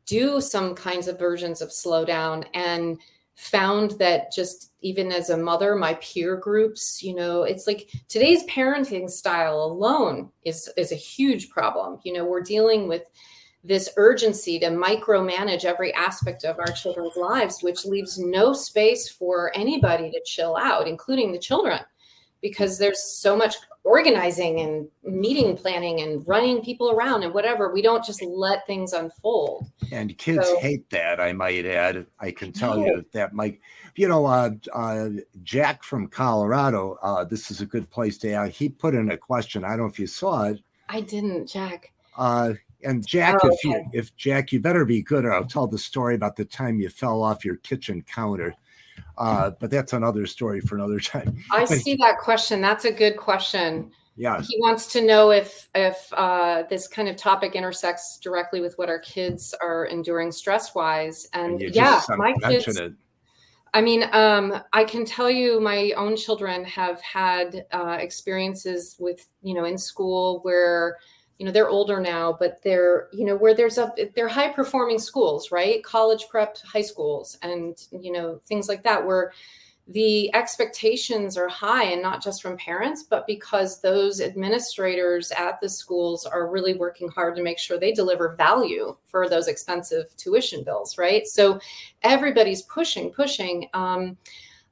do 0.05 0.41
some 0.41 0.74
kinds 0.74 1.09
of 1.09 1.18
versions 1.18 1.62
of 1.62 1.72
slow 1.72 2.05
down 2.05 2.45
and 2.53 2.99
found 3.35 3.93
that 3.93 4.33
just 4.33 4.72
even 4.81 5.12
as 5.12 5.31
a 5.31 5.37
mother 5.37 5.74
my 5.74 5.95
peer 5.95 6.37
groups 6.37 7.03
you 7.03 7.14
know 7.14 7.43
it's 7.43 7.66
like 7.66 7.91
today's 8.09 8.45
parenting 8.45 9.11
style 9.11 9.62
alone 9.62 10.31
is 10.45 10.70
is 10.77 10.91
a 10.91 10.97
huge 10.97 11.51
problem. 11.51 12.01
You 12.03 12.14
know 12.14 12.24
we're 12.24 12.41
dealing 12.41 12.89
with 12.89 13.03
this 13.66 13.90
urgency 13.96 14.58
to 14.58 14.66
micromanage 14.66 15.64
every 15.64 15.92
aspect 15.94 16.44
of 16.44 16.58
our 16.58 16.72
children's 16.72 17.16
lives 17.16 17.62
which 17.62 17.84
leaves 17.84 18.18
no 18.18 18.52
space 18.52 19.08
for 19.08 19.50
anybody 19.54 20.10
to 20.10 20.20
chill 20.24 20.56
out 20.56 20.86
including 20.86 21.32
the 21.32 21.38
children 21.38 21.80
because 22.42 22.78
there's 22.78 23.02
so 23.02 23.36
much 23.36 23.56
organizing 23.86 24.60
and 24.60 24.88
meeting 25.04 25.56
planning 25.56 26.00
and 26.00 26.26
running 26.26 26.60
people 26.60 26.90
around 26.90 27.22
and 27.22 27.32
whatever. 27.32 27.72
We 27.72 27.82
don't 27.82 28.04
just 28.04 28.20
let 28.22 28.66
things 28.66 28.92
unfold. 28.92 29.70
And 29.92 30.16
kids 30.18 30.46
so, 30.46 30.58
hate 30.58 30.90
that, 30.90 31.20
I 31.20 31.32
might 31.32 31.64
add. 31.64 32.06
I 32.18 32.32
can 32.32 32.52
tell 32.52 32.78
you 32.78 33.04
that, 33.12 33.32
Mike. 33.32 33.60
You 33.94 34.08
know, 34.08 34.26
uh, 34.26 34.50
uh, 34.74 35.08
Jack 35.44 35.84
from 35.84 36.08
Colorado, 36.08 36.98
uh, 37.00 37.24
this 37.24 37.50
is 37.50 37.60
a 37.60 37.66
good 37.66 37.88
place 37.88 38.18
to 38.18 38.32
ask. 38.32 38.52
He 38.52 38.68
put 38.68 38.94
in 38.94 39.12
a 39.12 39.16
question. 39.16 39.64
I 39.64 39.70
don't 39.70 39.78
know 39.78 39.86
if 39.86 39.98
you 39.98 40.08
saw 40.08 40.44
it. 40.44 40.60
I 40.88 41.00
didn't, 41.00 41.46
Jack. 41.46 41.92
Uh, 42.16 42.54
and 42.85 43.07
Jack, 43.07 43.37
oh, 43.43 43.49
if 43.49 43.64
you 43.64 43.85
if 43.93 44.16
Jack, 44.16 44.53
you 44.53 44.61
better 44.61 44.85
be 44.85 45.03
good, 45.03 45.24
or 45.24 45.33
I'll 45.33 45.45
tell 45.45 45.66
the 45.66 45.79
story 45.79 46.14
about 46.14 46.37
the 46.37 46.45
time 46.45 46.79
you 46.79 46.89
fell 46.89 47.22
off 47.22 47.45
your 47.45 47.57
kitchen 47.57 48.03
counter. 48.03 48.55
Uh, 49.18 49.51
but 49.61 49.70
that's 49.70 49.93
another 49.93 50.27
story 50.27 50.61
for 50.61 50.77
another 50.77 51.01
time. 51.01 51.37
I 51.51 51.61
but, 51.61 51.79
see 51.79 51.97
that 51.97 52.18
question. 52.18 52.61
That's 52.61 52.85
a 52.85 52.93
good 52.93 53.16
question. 53.16 53.91
Yeah. 54.16 54.41
He 54.41 54.57
wants 54.61 54.87
to 54.93 55.03
know 55.03 55.31
if 55.31 55.68
if 55.74 56.11
uh, 56.14 56.64
this 56.70 56.89
kind 56.89 57.09
of 57.09 57.16
topic 57.16 57.55
intersects 57.55 58.18
directly 58.18 58.61
with 58.61 58.77
what 58.79 58.89
our 58.89 58.99
kids 58.99 59.55
are 59.61 59.87
enduring 59.87 60.33
stress 60.33 60.74
wise. 60.74 61.29
And, 61.33 61.61
and 61.61 61.74
yeah, 61.74 62.01
my 62.16 62.33
kids. 62.43 62.66
It. 62.66 62.95
I 63.74 63.83
mean, 63.83 64.05
um, 64.12 64.62
I 64.72 64.85
can 64.85 65.05
tell 65.05 65.31
you, 65.31 65.61
my 65.61 65.93
own 65.99 66.16
children 66.16 66.64
have 66.64 66.99
had 67.03 67.66
uh, 67.72 67.99
experiences 68.01 68.97
with 68.99 69.27
you 69.43 69.55
know 69.55 69.64
in 69.64 69.77
school 69.77 70.41
where 70.43 70.97
you 71.39 71.45
know 71.45 71.53
they're 71.53 71.68
older 71.68 72.01
now 72.01 72.37
but 72.39 72.62
they're 72.62 73.09
you 73.12 73.24
know 73.24 73.37
where 73.37 73.55
there's 73.55 73.78
a 73.78 73.93
they're 74.14 74.28
high 74.28 74.49
performing 74.49 74.99
schools 74.99 75.51
right? 75.51 75.82
College 75.82 76.26
prep 76.28 76.57
high 76.59 76.82
schools 76.82 77.39
and 77.43 77.87
you 77.91 78.12
know 78.12 78.41
things 78.47 78.68
like 78.68 78.82
that 78.82 79.05
where 79.05 79.32
the 79.89 80.34
expectations 80.34 81.37
are 81.37 81.47
high 81.47 81.84
and 81.84 82.03
not 82.03 82.22
just 82.22 82.43
from 82.43 82.57
parents 82.57 83.05
but 83.05 83.26
because 83.26 83.80
those 83.80 84.20
administrators 84.20 85.30
at 85.32 85.61
the 85.61 85.68
schools 85.68 86.26
are 86.26 86.51
really 86.51 86.74
working 86.74 87.09
hard 87.09 87.37
to 87.37 87.43
make 87.43 87.59
sure 87.59 87.78
they 87.78 87.93
deliver 87.93 88.34
value 88.34 88.97
for 89.05 89.28
those 89.28 89.47
expensive 89.47 90.07
tuition 90.16 90.64
bills 90.64 90.99
right? 90.99 91.26
So 91.26 91.61
everybody's 92.03 92.62
pushing 92.62 93.11
pushing. 93.11 93.68
Um, 93.74 94.16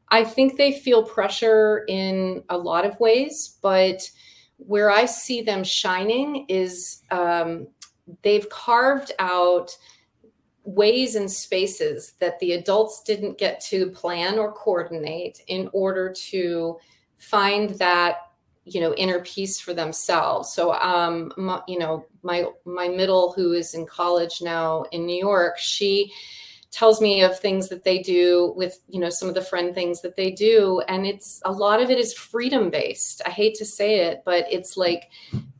i 0.08 0.22
think 0.22 0.56
they 0.56 0.72
feel 0.72 1.02
pressure 1.02 1.84
in 1.88 2.42
a 2.50 2.58
lot 2.58 2.84
of 2.84 2.98
ways 3.00 3.58
but 3.62 4.02
where 4.58 4.90
I 4.90 5.04
see 5.04 5.42
them 5.42 5.64
shining 5.64 6.46
is 6.48 7.02
um, 7.10 7.66
they've 8.22 8.48
carved 8.48 9.12
out 9.18 9.76
ways 10.64 11.14
and 11.14 11.30
spaces 11.30 12.14
that 12.20 12.38
the 12.38 12.52
adults 12.52 13.02
didn't 13.02 13.38
get 13.38 13.60
to 13.60 13.90
plan 13.90 14.38
or 14.38 14.52
coordinate 14.52 15.42
in 15.46 15.68
order 15.72 16.10
to 16.10 16.78
find 17.18 17.70
that 17.78 18.16
you 18.64 18.80
know 18.80 18.94
inner 18.94 19.20
peace 19.20 19.60
for 19.60 19.74
themselves. 19.74 20.52
So 20.52 20.72
um 20.72 21.32
my, 21.36 21.60
you 21.68 21.78
know 21.78 22.06
my 22.22 22.46
my 22.64 22.88
middle 22.88 23.32
who 23.32 23.52
is 23.52 23.74
in 23.74 23.86
college 23.86 24.40
now 24.40 24.84
in 24.90 25.06
new 25.06 25.18
york 25.18 25.58
she 25.58 26.10
tells 26.74 27.00
me 27.00 27.22
of 27.22 27.38
things 27.38 27.68
that 27.68 27.84
they 27.84 28.00
do 28.00 28.52
with 28.56 28.80
you 28.88 28.98
know 28.98 29.08
some 29.08 29.28
of 29.28 29.34
the 29.34 29.40
friend 29.40 29.74
things 29.74 30.02
that 30.02 30.16
they 30.16 30.30
do. 30.30 30.82
And 30.88 31.06
it's 31.06 31.40
a 31.44 31.52
lot 31.52 31.80
of 31.80 31.88
it 31.88 31.98
is 31.98 32.12
freedom 32.12 32.68
based 32.68 33.22
i 33.26 33.30
hate 33.30 33.54
to 33.54 33.64
say 33.64 34.00
it 34.00 34.22
but 34.24 34.44
it's 34.50 34.76
like 34.76 35.10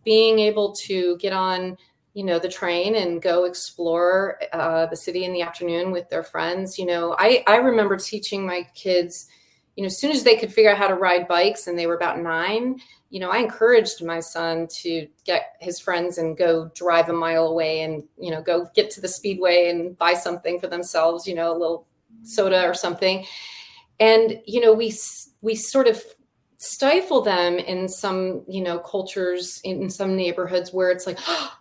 being 0.05 0.39
able 0.39 0.73
to 0.73 1.17
get 1.19 1.33
on 1.33 1.77
you 2.15 2.25
know 2.25 2.39
the 2.39 2.49
train 2.49 2.97
and 2.97 3.23
go 3.23 3.45
explore 3.45 4.39
uh, 4.53 4.87
the 4.87 4.97
city 4.97 5.25
in 5.25 5.33
the 5.33 5.43
afternoon 5.43 5.91
with 5.91 6.09
their 6.09 6.23
friends 6.23 6.79
you 6.79 6.87
know. 6.87 7.15
I 7.19 7.45
i 7.47 7.57
remember 7.57 7.97
teaching 7.97 8.47
my 8.47 8.67
kids 8.75 9.29
you 9.77 9.83
know 9.83 9.87
as 9.87 9.99
soon 9.99 10.11
as 10.11 10.23
they 10.25 10.37
could 10.37 10.53
figure 10.53 10.71
out 10.71 10.79
how 10.79 10.89
to 10.89 10.95
ride 10.95 11.29
bikes 11.29 11.67
and 11.67 11.79
they 11.79 11.87
were 11.87 11.97
about 11.97 12.21
nine 12.21 12.81
you 13.15 13.21
know, 13.21 13.31
I 13.31 13.39
encouraged 13.39 14.03
my 14.03 14.19
son 14.19 14.67
to 14.83 15.07
get 15.25 15.55
his 15.61 15.79
friends 15.79 16.19
and 16.19 16.37
go 16.37 16.69
drive 16.75 17.09
a 17.09 17.13
mile 17.13 17.47
away 17.47 17.83
and, 17.83 18.03
you 18.19 18.33
know, 18.33 18.43
go 18.43 18.69
get 18.75 18.91
to 18.91 19.01
the 19.01 19.07
speedway 19.07 19.71
and 19.71 19.97
buy 19.97 20.15
something 20.15 20.59
for 20.59 20.67
themselves, 20.67 21.25
you 21.25 21.37
know, 21.37 21.53
a 21.53 21.57
little 21.57 21.87
soda 22.25 22.69
or 22.69 22.75
something. 22.75 23.25
And, 24.01 24.43
you 24.47 24.61
know, 24.61 24.73
we, 24.73 24.93
we 25.43 25.55
sort 25.55 25.87
of 25.87 26.03
stifle 26.59 27.21
them 27.21 27.61
in 27.61 27.89
some, 27.89 28.43
you 28.49 28.65
know, 28.65 28.81
cultures, 28.81 29.61
in 29.63 29.91
some 29.91 30.17
neighborhoods 30.17 30.73
where 30.73 30.91
it's 30.91 31.07
like, 31.07 31.21
oh, 31.29 31.57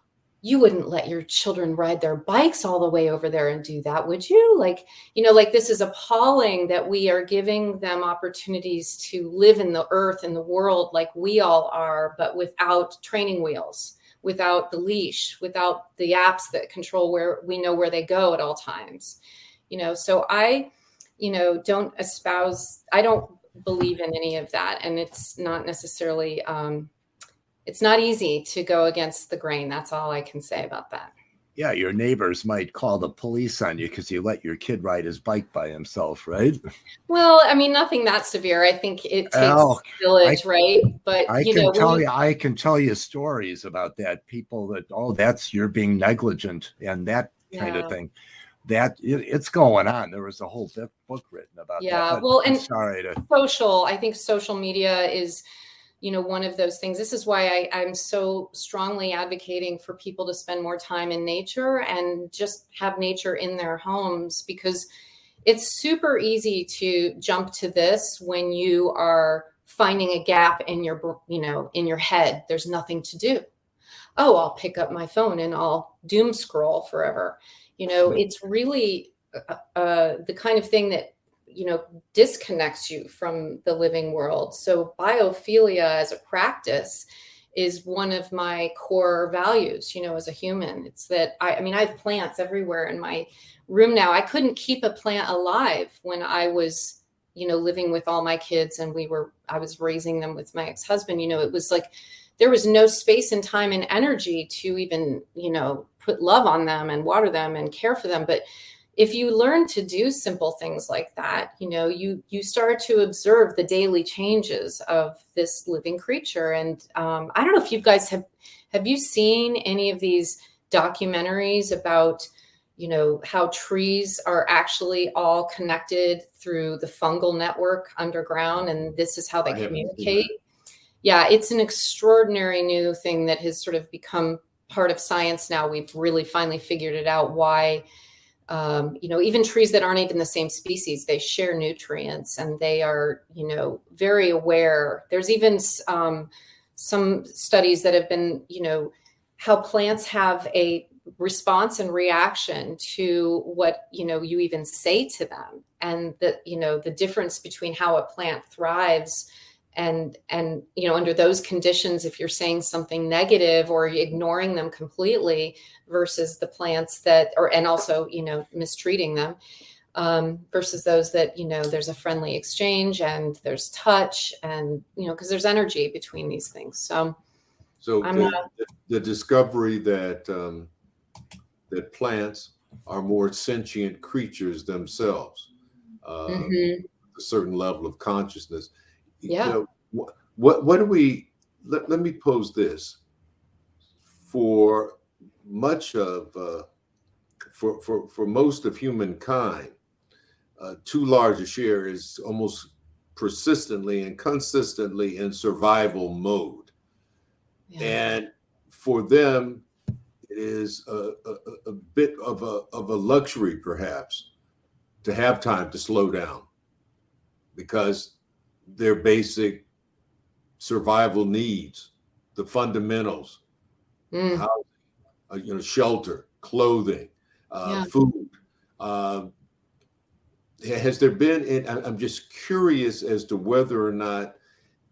you 0.45 0.59
wouldn't 0.59 0.89
let 0.89 1.07
your 1.07 1.23
children 1.23 1.73
ride 1.73 2.01
their 2.01 2.17
bikes 2.17 2.65
all 2.65 2.77
the 2.77 2.89
way 2.89 3.09
over 3.09 3.29
there 3.29 3.47
and 3.47 3.63
do 3.63 3.81
that, 3.81 4.05
would 4.05 4.29
you? 4.29 4.59
Like, 4.59 4.85
you 5.15 5.23
know, 5.23 5.31
like 5.31 5.53
this 5.53 5.69
is 5.69 5.79
appalling 5.79 6.67
that 6.67 6.85
we 6.85 7.09
are 7.09 7.23
giving 7.23 7.79
them 7.79 8.03
opportunities 8.03 8.97
to 9.09 9.29
live 9.29 9.61
in 9.61 9.71
the 9.71 9.87
earth 9.89 10.23
and 10.23 10.35
the 10.35 10.41
world 10.41 10.89
like 10.91 11.15
we 11.15 11.39
all 11.39 11.69
are, 11.71 12.13
but 12.17 12.35
without 12.35 13.01
training 13.01 13.41
wheels, 13.41 13.95
without 14.21 14.69
the 14.69 14.77
leash, 14.77 15.37
without 15.39 15.95
the 15.95 16.11
apps 16.11 16.51
that 16.51 16.69
control 16.69 17.09
where 17.09 17.39
we 17.45 17.57
know 17.57 17.73
where 17.73 17.89
they 17.89 18.03
go 18.03 18.33
at 18.33 18.41
all 18.41 18.53
times. 18.53 19.21
You 19.69 19.77
know, 19.77 19.93
so 19.93 20.25
I, 20.29 20.71
you 21.17 21.31
know, 21.31 21.61
don't 21.65 21.93
espouse, 21.99 22.83
I 22.91 23.01
don't 23.01 23.31
believe 23.63 24.01
in 24.01 24.13
any 24.13 24.35
of 24.35 24.51
that. 24.51 24.79
And 24.81 24.99
it's 24.99 25.37
not 25.37 25.65
necessarily, 25.65 26.41
um, 26.41 26.89
it's 27.65 27.81
not 27.81 27.99
easy 27.99 28.43
to 28.43 28.63
go 28.63 28.85
against 28.85 29.29
the 29.29 29.37
grain. 29.37 29.69
That's 29.69 29.93
all 29.93 30.11
I 30.11 30.21
can 30.21 30.41
say 30.41 30.65
about 30.65 30.91
that. 30.91 31.13
Yeah, 31.55 31.71
your 31.71 31.93
neighbors 31.93 32.45
might 32.45 32.73
call 32.73 32.97
the 32.97 33.09
police 33.09 33.61
on 33.61 33.77
you 33.77 33.87
because 33.87 34.09
you 34.09 34.23
let 34.23 34.43
your 34.43 34.55
kid 34.55 34.83
ride 34.83 35.05
his 35.05 35.19
bike 35.19 35.51
by 35.53 35.69
himself, 35.69 36.27
right? 36.27 36.59
Well, 37.07 37.41
I 37.43 37.53
mean, 37.53 37.71
nothing 37.71 38.03
that 38.05 38.25
severe. 38.25 38.63
I 38.63 38.71
think 38.71 39.05
it 39.05 39.25
takes 39.25 39.37
oh, 39.37 39.79
village, 40.01 40.43
I, 40.45 40.49
right? 40.49 40.81
But 41.05 41.29
I 41.29 41.41
you 41.41 41.53
can 41.53 41.65
know, 41.65 41.71
tell 41.71 41.99
you, 41.99 42.07
I 42.07 42.33
can 42.33 42.55
tell 42.55 42.79
you 42.79 42.95
stories 42.95 43.65
about 43.65 43.95
that. 43.97 44.25
People 44.25 44.67
that, 44.69 44.85
oh, 44.91 45.13
that's 45.13 45.53
you're 45.53 45.67
being 45.67 45.95
negligent 45.95 46.73
and 46.81 47.07
that 47.07 47.31
kind 47.55 47.75
yeah. 47.75 47.81
of 47.81 47.91
thing. 47.91 48.09
That 48.65 48.97
it, 49.03 49.17
it's 49.27 49.49
going 49.49 49.87
on. 49.87 50.09
There 50.09 50.23
was 50.23 50.41
a 50.41 50.47
whole 50.47 50.71
book 51.07 51.25
written 51.29 51.59
about 51.59 51.83
yeah, 51.83 51.99
that. 51.99 52.13
Yeah, 52.15 52.19
well, 52.23 52.41
and 52.47 52.57
sorry 52.57 53.03
to 53.03 53.13
social. 53.29 53.85
I 53.85 53.95
think 53.95 54.15
social 54.15 54.55
media 54.55 55.03
is 55.03 55.43
you 56.03 56.11
know 56.11 56.19
one 56.19 56.43
of 56.43 56.57
those 56.57 56.79
things. 56.79 56.97
This 56.97 57.13
is 57.13 57.25
why 57.25 57.47
I, 57.47 57.69
i'm 57.71 57.95
so 57.95 58.49
strongly 58.51 59.13
advocating 59.13 59.79
for 59.79 59.93
people 59.93 60.27
to 60.27 60.33
spend 60.33 60.61
more 60.61 60.77
time 60.77 61.13
in 61.13 61.23
nature 61.23 61.79
and 61.79 62.29
just 62.29 62.67
have 62.77 62.99
nature 62.99 63.35
in 63.35 63.55
their 63.55 63.77
homes 63.77 64.43
because 64.45 64.85
it's 65.45 65.79
super 65.79 66.19
easy 66.19 66.65
to 66.65 67.15
jump 67.19 67.53
to 67.53 67.69
this 67.69 68.19
when 68.19 68.51
you 68.51 68.89
are 68.89 69.45
finding 69.65 70.09
a 70.09 70.23
gap 70.25 70.61
in 70.67 70.83
your 70.83 71.21
you 71.29 71.39
know 71.39 71.71
in 71.73 71.87
your 71.87 71.97
head. 71.97 72.43
There's 72.49 72.67
nothing 72.67 73.01
to 73.03 73.17
do. 73.17 73.39
Oh 74.17 74.35
i'll 74.35 74.55
pick 74.55 74.77
up 74.77 74.91
my 74.91 75.07
phone 75.07 75.39
and 75.39 75.55
i'll 75.55 75.97
doom 76.05 76.33
scroll 76.33 76.81
forever. 76.81 77.39
You 77.77 77.87
know 77.87 78.11
it's 78.11 78.43
really 78.43 79.13
uh, 79.47 79.55
uh, 79.79 80.15
the 80.27 80.33
kind 80.33 80.57
of 80.59 80.69
thing 80.69 80.89
that 80.89 81.13
you 81.55 81.65
know 81.65 81.83
disconnects 82.13 82.89
you 82.89 83.07
from 83.07 83.59
the 83.65 83.73
living 83.73 84.13
world. 84.13 84.55
So 84.55 84.93
biophilia 84.99 85.83
as 85.83 86.11
a 86.11 86.17
practice 86.17 87.05
is 87.55 87.85
one 87.85 88.11
of 88.11 88.31
my 88.31 88.71
core 88.77 89.29
values 89.31 89.93
you 89.93 90.01
know 90.01 90.15
as 90.15 90.27
a 90.27 90.31
human. 90.31 90.85
It's 90.85 91.07
that 91.07 91.33
I, 91.39 91.55
I, 91.55 91.61
mean 91.61 91.73
i 91.73 91.85
have 91.85 91.97
plants 91.97 92.39
everywhere 92.39 92.85
in 92.85 92.99
my 92.99 93.27
room 93.67 93.93
now. 93.93 94.11
I 94.11 94.21
couldn't 94.21 94.55
keep 94.55 94.83
a 94.83 94.89
plant 94.89 95.29
alive 95.29 95.89
when 96.01 96.23
i 96.23 96.47
was 96.47 97.01
you 97.35 97.47
know 97.47 97.57
living 97.57 97.91
with 97.91 98.07
all 98.07 98.23
my 98.23 98.37
kids 98.37 98.79
and 98.79 98.93
we 98.93 99.07
were 99.07 99.33
i 99.49 99.57
was 99.57 99.79
raising 99.79 100.19
them 100.19 100.35
with 100.35 100.53
my 100.55 100.67
ex-husband. 100.67 101.21
You 101.21 101.27
know 101.27 101.39
it 101.41 101.51
was 101.51 101.71
like 101.71 101.85
there 102.39 102.49
was 102.49 102.65
no 102.65 102.87
space 102.87 103.31
and 103.31 103.43
time 103.43 103.71
and 103.71 103.85
energy 103.89 104.45
to 104.45 104.77
even 104.77 105.21
you 105.35 105.51
know 105.51 105.85
put 105.99 106.21
love 106.21 106.45
on 106.45 106.65
them 106.65 106.89
and 106.89 107.05
water 107.05 107.29
them 107.29 107.55
and 107.55 107.71
care 107.71 107.95
for 107.95 108.07
them. 108.07 108.25
But 108.25 108.41
if 108.95 109.13
you 109.13 109.35
learn 109.35 109.67
to 109.67 109.81
do 109.81 110.11
simple 110.11 110.51
things 110.51 110.89
like 110.89 111.15
that 111.15 111.53
you 111.59 111.69
know 111.69 111.87
you 111.87 112.23
you 112.29 112.43
start 112.43 112.79
to 112.79 113.01
observe 113.01 113.55
the 113.55 113.63
daily 113.63 114.03
changes 114.03 114.81
of 114.81 115.17
this 115.35 115.67
living 115.67 115.97
creature. 115.97 116.51
And 116.51 116.85
um, 116.95 117.31
i 117.35 117.43
don't 117.43 117.55
know 117.55 117.63
if 117.63 117.71
you 117.71 117.81
guys 117.81 118.09
have 118.09 118.25
have 118.71 118.87
you 118.87 118.97
seen 118.97 119.57
any 119.57 119.89
of 119.91 119.99
these 119.99 120.39
documentaries 120.71 121.71
about 121.71 122.27
you 122.77 122.87
know 122.87 123.21
how 123.23 123.47
trees 123.53 124.19
are 124.25 124.45
actually 124.49 125.11
all 125.13 125.45
connected 125.45 126.23
through 126.35 126.77
the 126.79 126.87
fungal 126.87 127.37
network 127.37 127.91
underground 127.97 128.69
and 128.69 128.97
this 128.97 129.17
is 129.17 129.29
how 129.29 129.41
they 129.41 129.53
communicate? 129.53 130.29
Yeah 131.01 131.27
it's 131.29 131.51
an 131.51 131.59
extraordinary 131.59 132.61
new 132.61 132.93
thing 132.95 133.25
that 133.25 133.39
has 133.39 133.61
sort 133.61 133.75
of 133.75 133.89
become 133.91 134.39
part 134.73 134.89
of 134.89 134.99
science 134.99 135.49
now. 135.49 135.67
We've 135.67 135.93
really 135.93 136.23
finally 136.23 136.57
figured 136.57 136.95
it 136.95 137.05
out 137.05 137.33
why 137.33 137.83
um, 138.49 138.97
you 139.01 139.09
know 139.09 139.21
even 139.21 139.43
trees 139.43 139.71
that 139.71 139.83
aren't 139.83 139.99
even 139.99 140.17
the 140.17 140.25
same 140.25 140.49
species 140.49 141.05
they 141.05 141.19
share 141.19 141.57
nutrients 141.57 142.37
and 142.37 142.59
they 142.59 142.81
are 142.81 143.21
you 143.33 143.47
know 143.47 143.81
very 143.93 144.29
aware. 144.29 145.05
There's 145.09 145.29
even 145.29 145.59
um, 145.87 146.29
some 146.75 147.25
studies 147.25 147.83
that 147.83 147.93
have 147.93 148.09
been 148.09 148.43
you 148.49 148.61
know 148.61 148.91
how 149.37 149.57
plants 149.57 150.07
have 150.07 150.47
a 150.55 150.87
response 151.17 151.79
and 151.79 151.93
reaction 151.93 152.77
to 152.77 153.41
what 153.45 153.87
you 153.91 154.05
know 154.05 154.21
you 154.21 154.39
even 154.39 154.65
say 154.65 155.07
to 155.09 155.25
them. 155.25 155.63
And 155.81 156.13
that 156.21 156.45
you 156.45 156.57
know 156.57 156.79
the 156.79 156.91
difference 156.91 157.39
between 157.39 157.73
how 157.73 157.97
a 157.97 158.03
plant 158.03 158.43
thrives 158.45 159.29
and 159.75 160.17
and 160.29 160.61
you 160.75 160.87
know 160.87 160.95
under 160.95 161.13
those 161.13 161.41
conditions 161.41 162.05
if 162.05 162.19
you're 162.19 162.29
saying 162.29 162.61
something 162.61 163.09
negative 163.09 163.71
or 163.71 163.87
ignoring 163.87 164.55
them 164.55 164.69
completely 164.69 165.55
versus 165.89 166.37
the 166.37 166.47
plants 166.47 166.99
that 166.99 167.33
or 167.37 167.53
and 167.53 167.65
also 167.65 168.07
you 168.07 168.23
know 168.23 168.45
mistreating 168.53 169.15
them 169.15 169.35
um, 169.95 170.39
versus 170.51 170.83
those 170.83 171.11
that 171.11 171.37
you 171.37 171.45
know 171.45 171.63
there's 171.63 171.89
a 171.89 171.93
friendly 171.93 172.35
exchange 172.35 173.01
and 173.01 173.39
there's 173.43 173.69
touch 173.69 174.33
and 174.43 174.83
you 174.95 175.07
know 175.07 175.13
because 175.13 175.29
there's 175.29 175.45
energy 175.45 175.89
between 175.91 176.27
these 176.27 176.49
things 176.49 176.79
so 176.79 177.15
so 177.79 178.01
the, 178.01 178.31
the, 178.87 178.99
discovery 178.99 179.77
that 179.77 180.27
um, 180.29 180.67
that 181.69 181.91
plants 181.93 182.51
are 182.87 183.01
more 183.01 183.31
sentient 183.31 184.01
creatures 184.01 184.63
themselves 184.63 185.53
uh, 186.05 186.27
mm-hmm. 186.27 186.85
a 187.17 187.21
certain 187.21 187.53
level 187.53 187.85
of 187.85 187.99
consciousness 187.99 188.69
yeah. 189.23 189.47
You 189.47 189.67
know, 189.91 190.09
what 190.35 190.65
what 190.65 190.77
do 190.77 190.85
we? 190.85 191.29
Let, 191.65 191.89
let 191.89 191.99
me 191.99 192.11
pose 192.11 192.53
this. 192.53 192.97
For 194.31 194.93
much 195.45 195.95
of 195.95 196.35
uh, 196.35 196.63
for 197.53 197.81
for 197.81 198.07
for 198.07 198.25
most 198.25 198.65
of 198.65 198.75
humankind, 198.75 199.71
uh, 200.59 200.75
too 200.85 201.05
large 201.05 201.39
a 201.39 201.45
share 201.45 201.87
is 201.87 202.19
almost 202.25 202.69
persistently 203.15 204.01
and 204.01 204.17
consistently 204.17 205.17
in 205.17 205.31
survival 205.31 206.15
mode, 206.15 206.71
yeah. 207.69 207.81
and 207.81 208.27
for 208.71 209.03
them, 209.03 209.61
it 209.87 210.37
is 210.37 210.83
a, 210.87 211.11
a, 211.25 211.69
a 211.69 211.71
bit 211.71 212.15
of 212.25 212.41
a 212.41 212.61
of 212.73 212.89
a 212.89 212.95
luxury, 212.95 213.57
perhaps, 213.57 214.31
to 215.03 215.13
have 215.13 215.39
time 215.39 215.69
to 215.69 215.77
slow 215.77 216.09
down, 216.09 216.41
because 217.55 218.12
their 218.67 218.95
basic 218.95 219.65
survival 220.57 221.25
needs, 221.25 221.91
the 222.35 222.45
fundamentals, 222.45 223.39
mm. 224.11 224.37
housing, 224.37 224.63
uh, 225.31 225.35
you 225.35 225.53
know, 225.53 225.61
shelter, 225.61 226.27
clothing, 226.41 227.09
uh, 227.51 227.79
yeah. 227.79 227.83
food. 227.85 228.29
Uh, 228.79 229.25
has 230.65 230.97
there 230.99 231.11
been? 231.11 231.45
And 231.45 231.67
I'm 231.67 231.97
just 231.97 232.33
curious 232.33 233.03
as 233.03 233.25
to 233.25 233.35
whether 233.35 233.85
or 233.85 233.91
not 233.91 234.35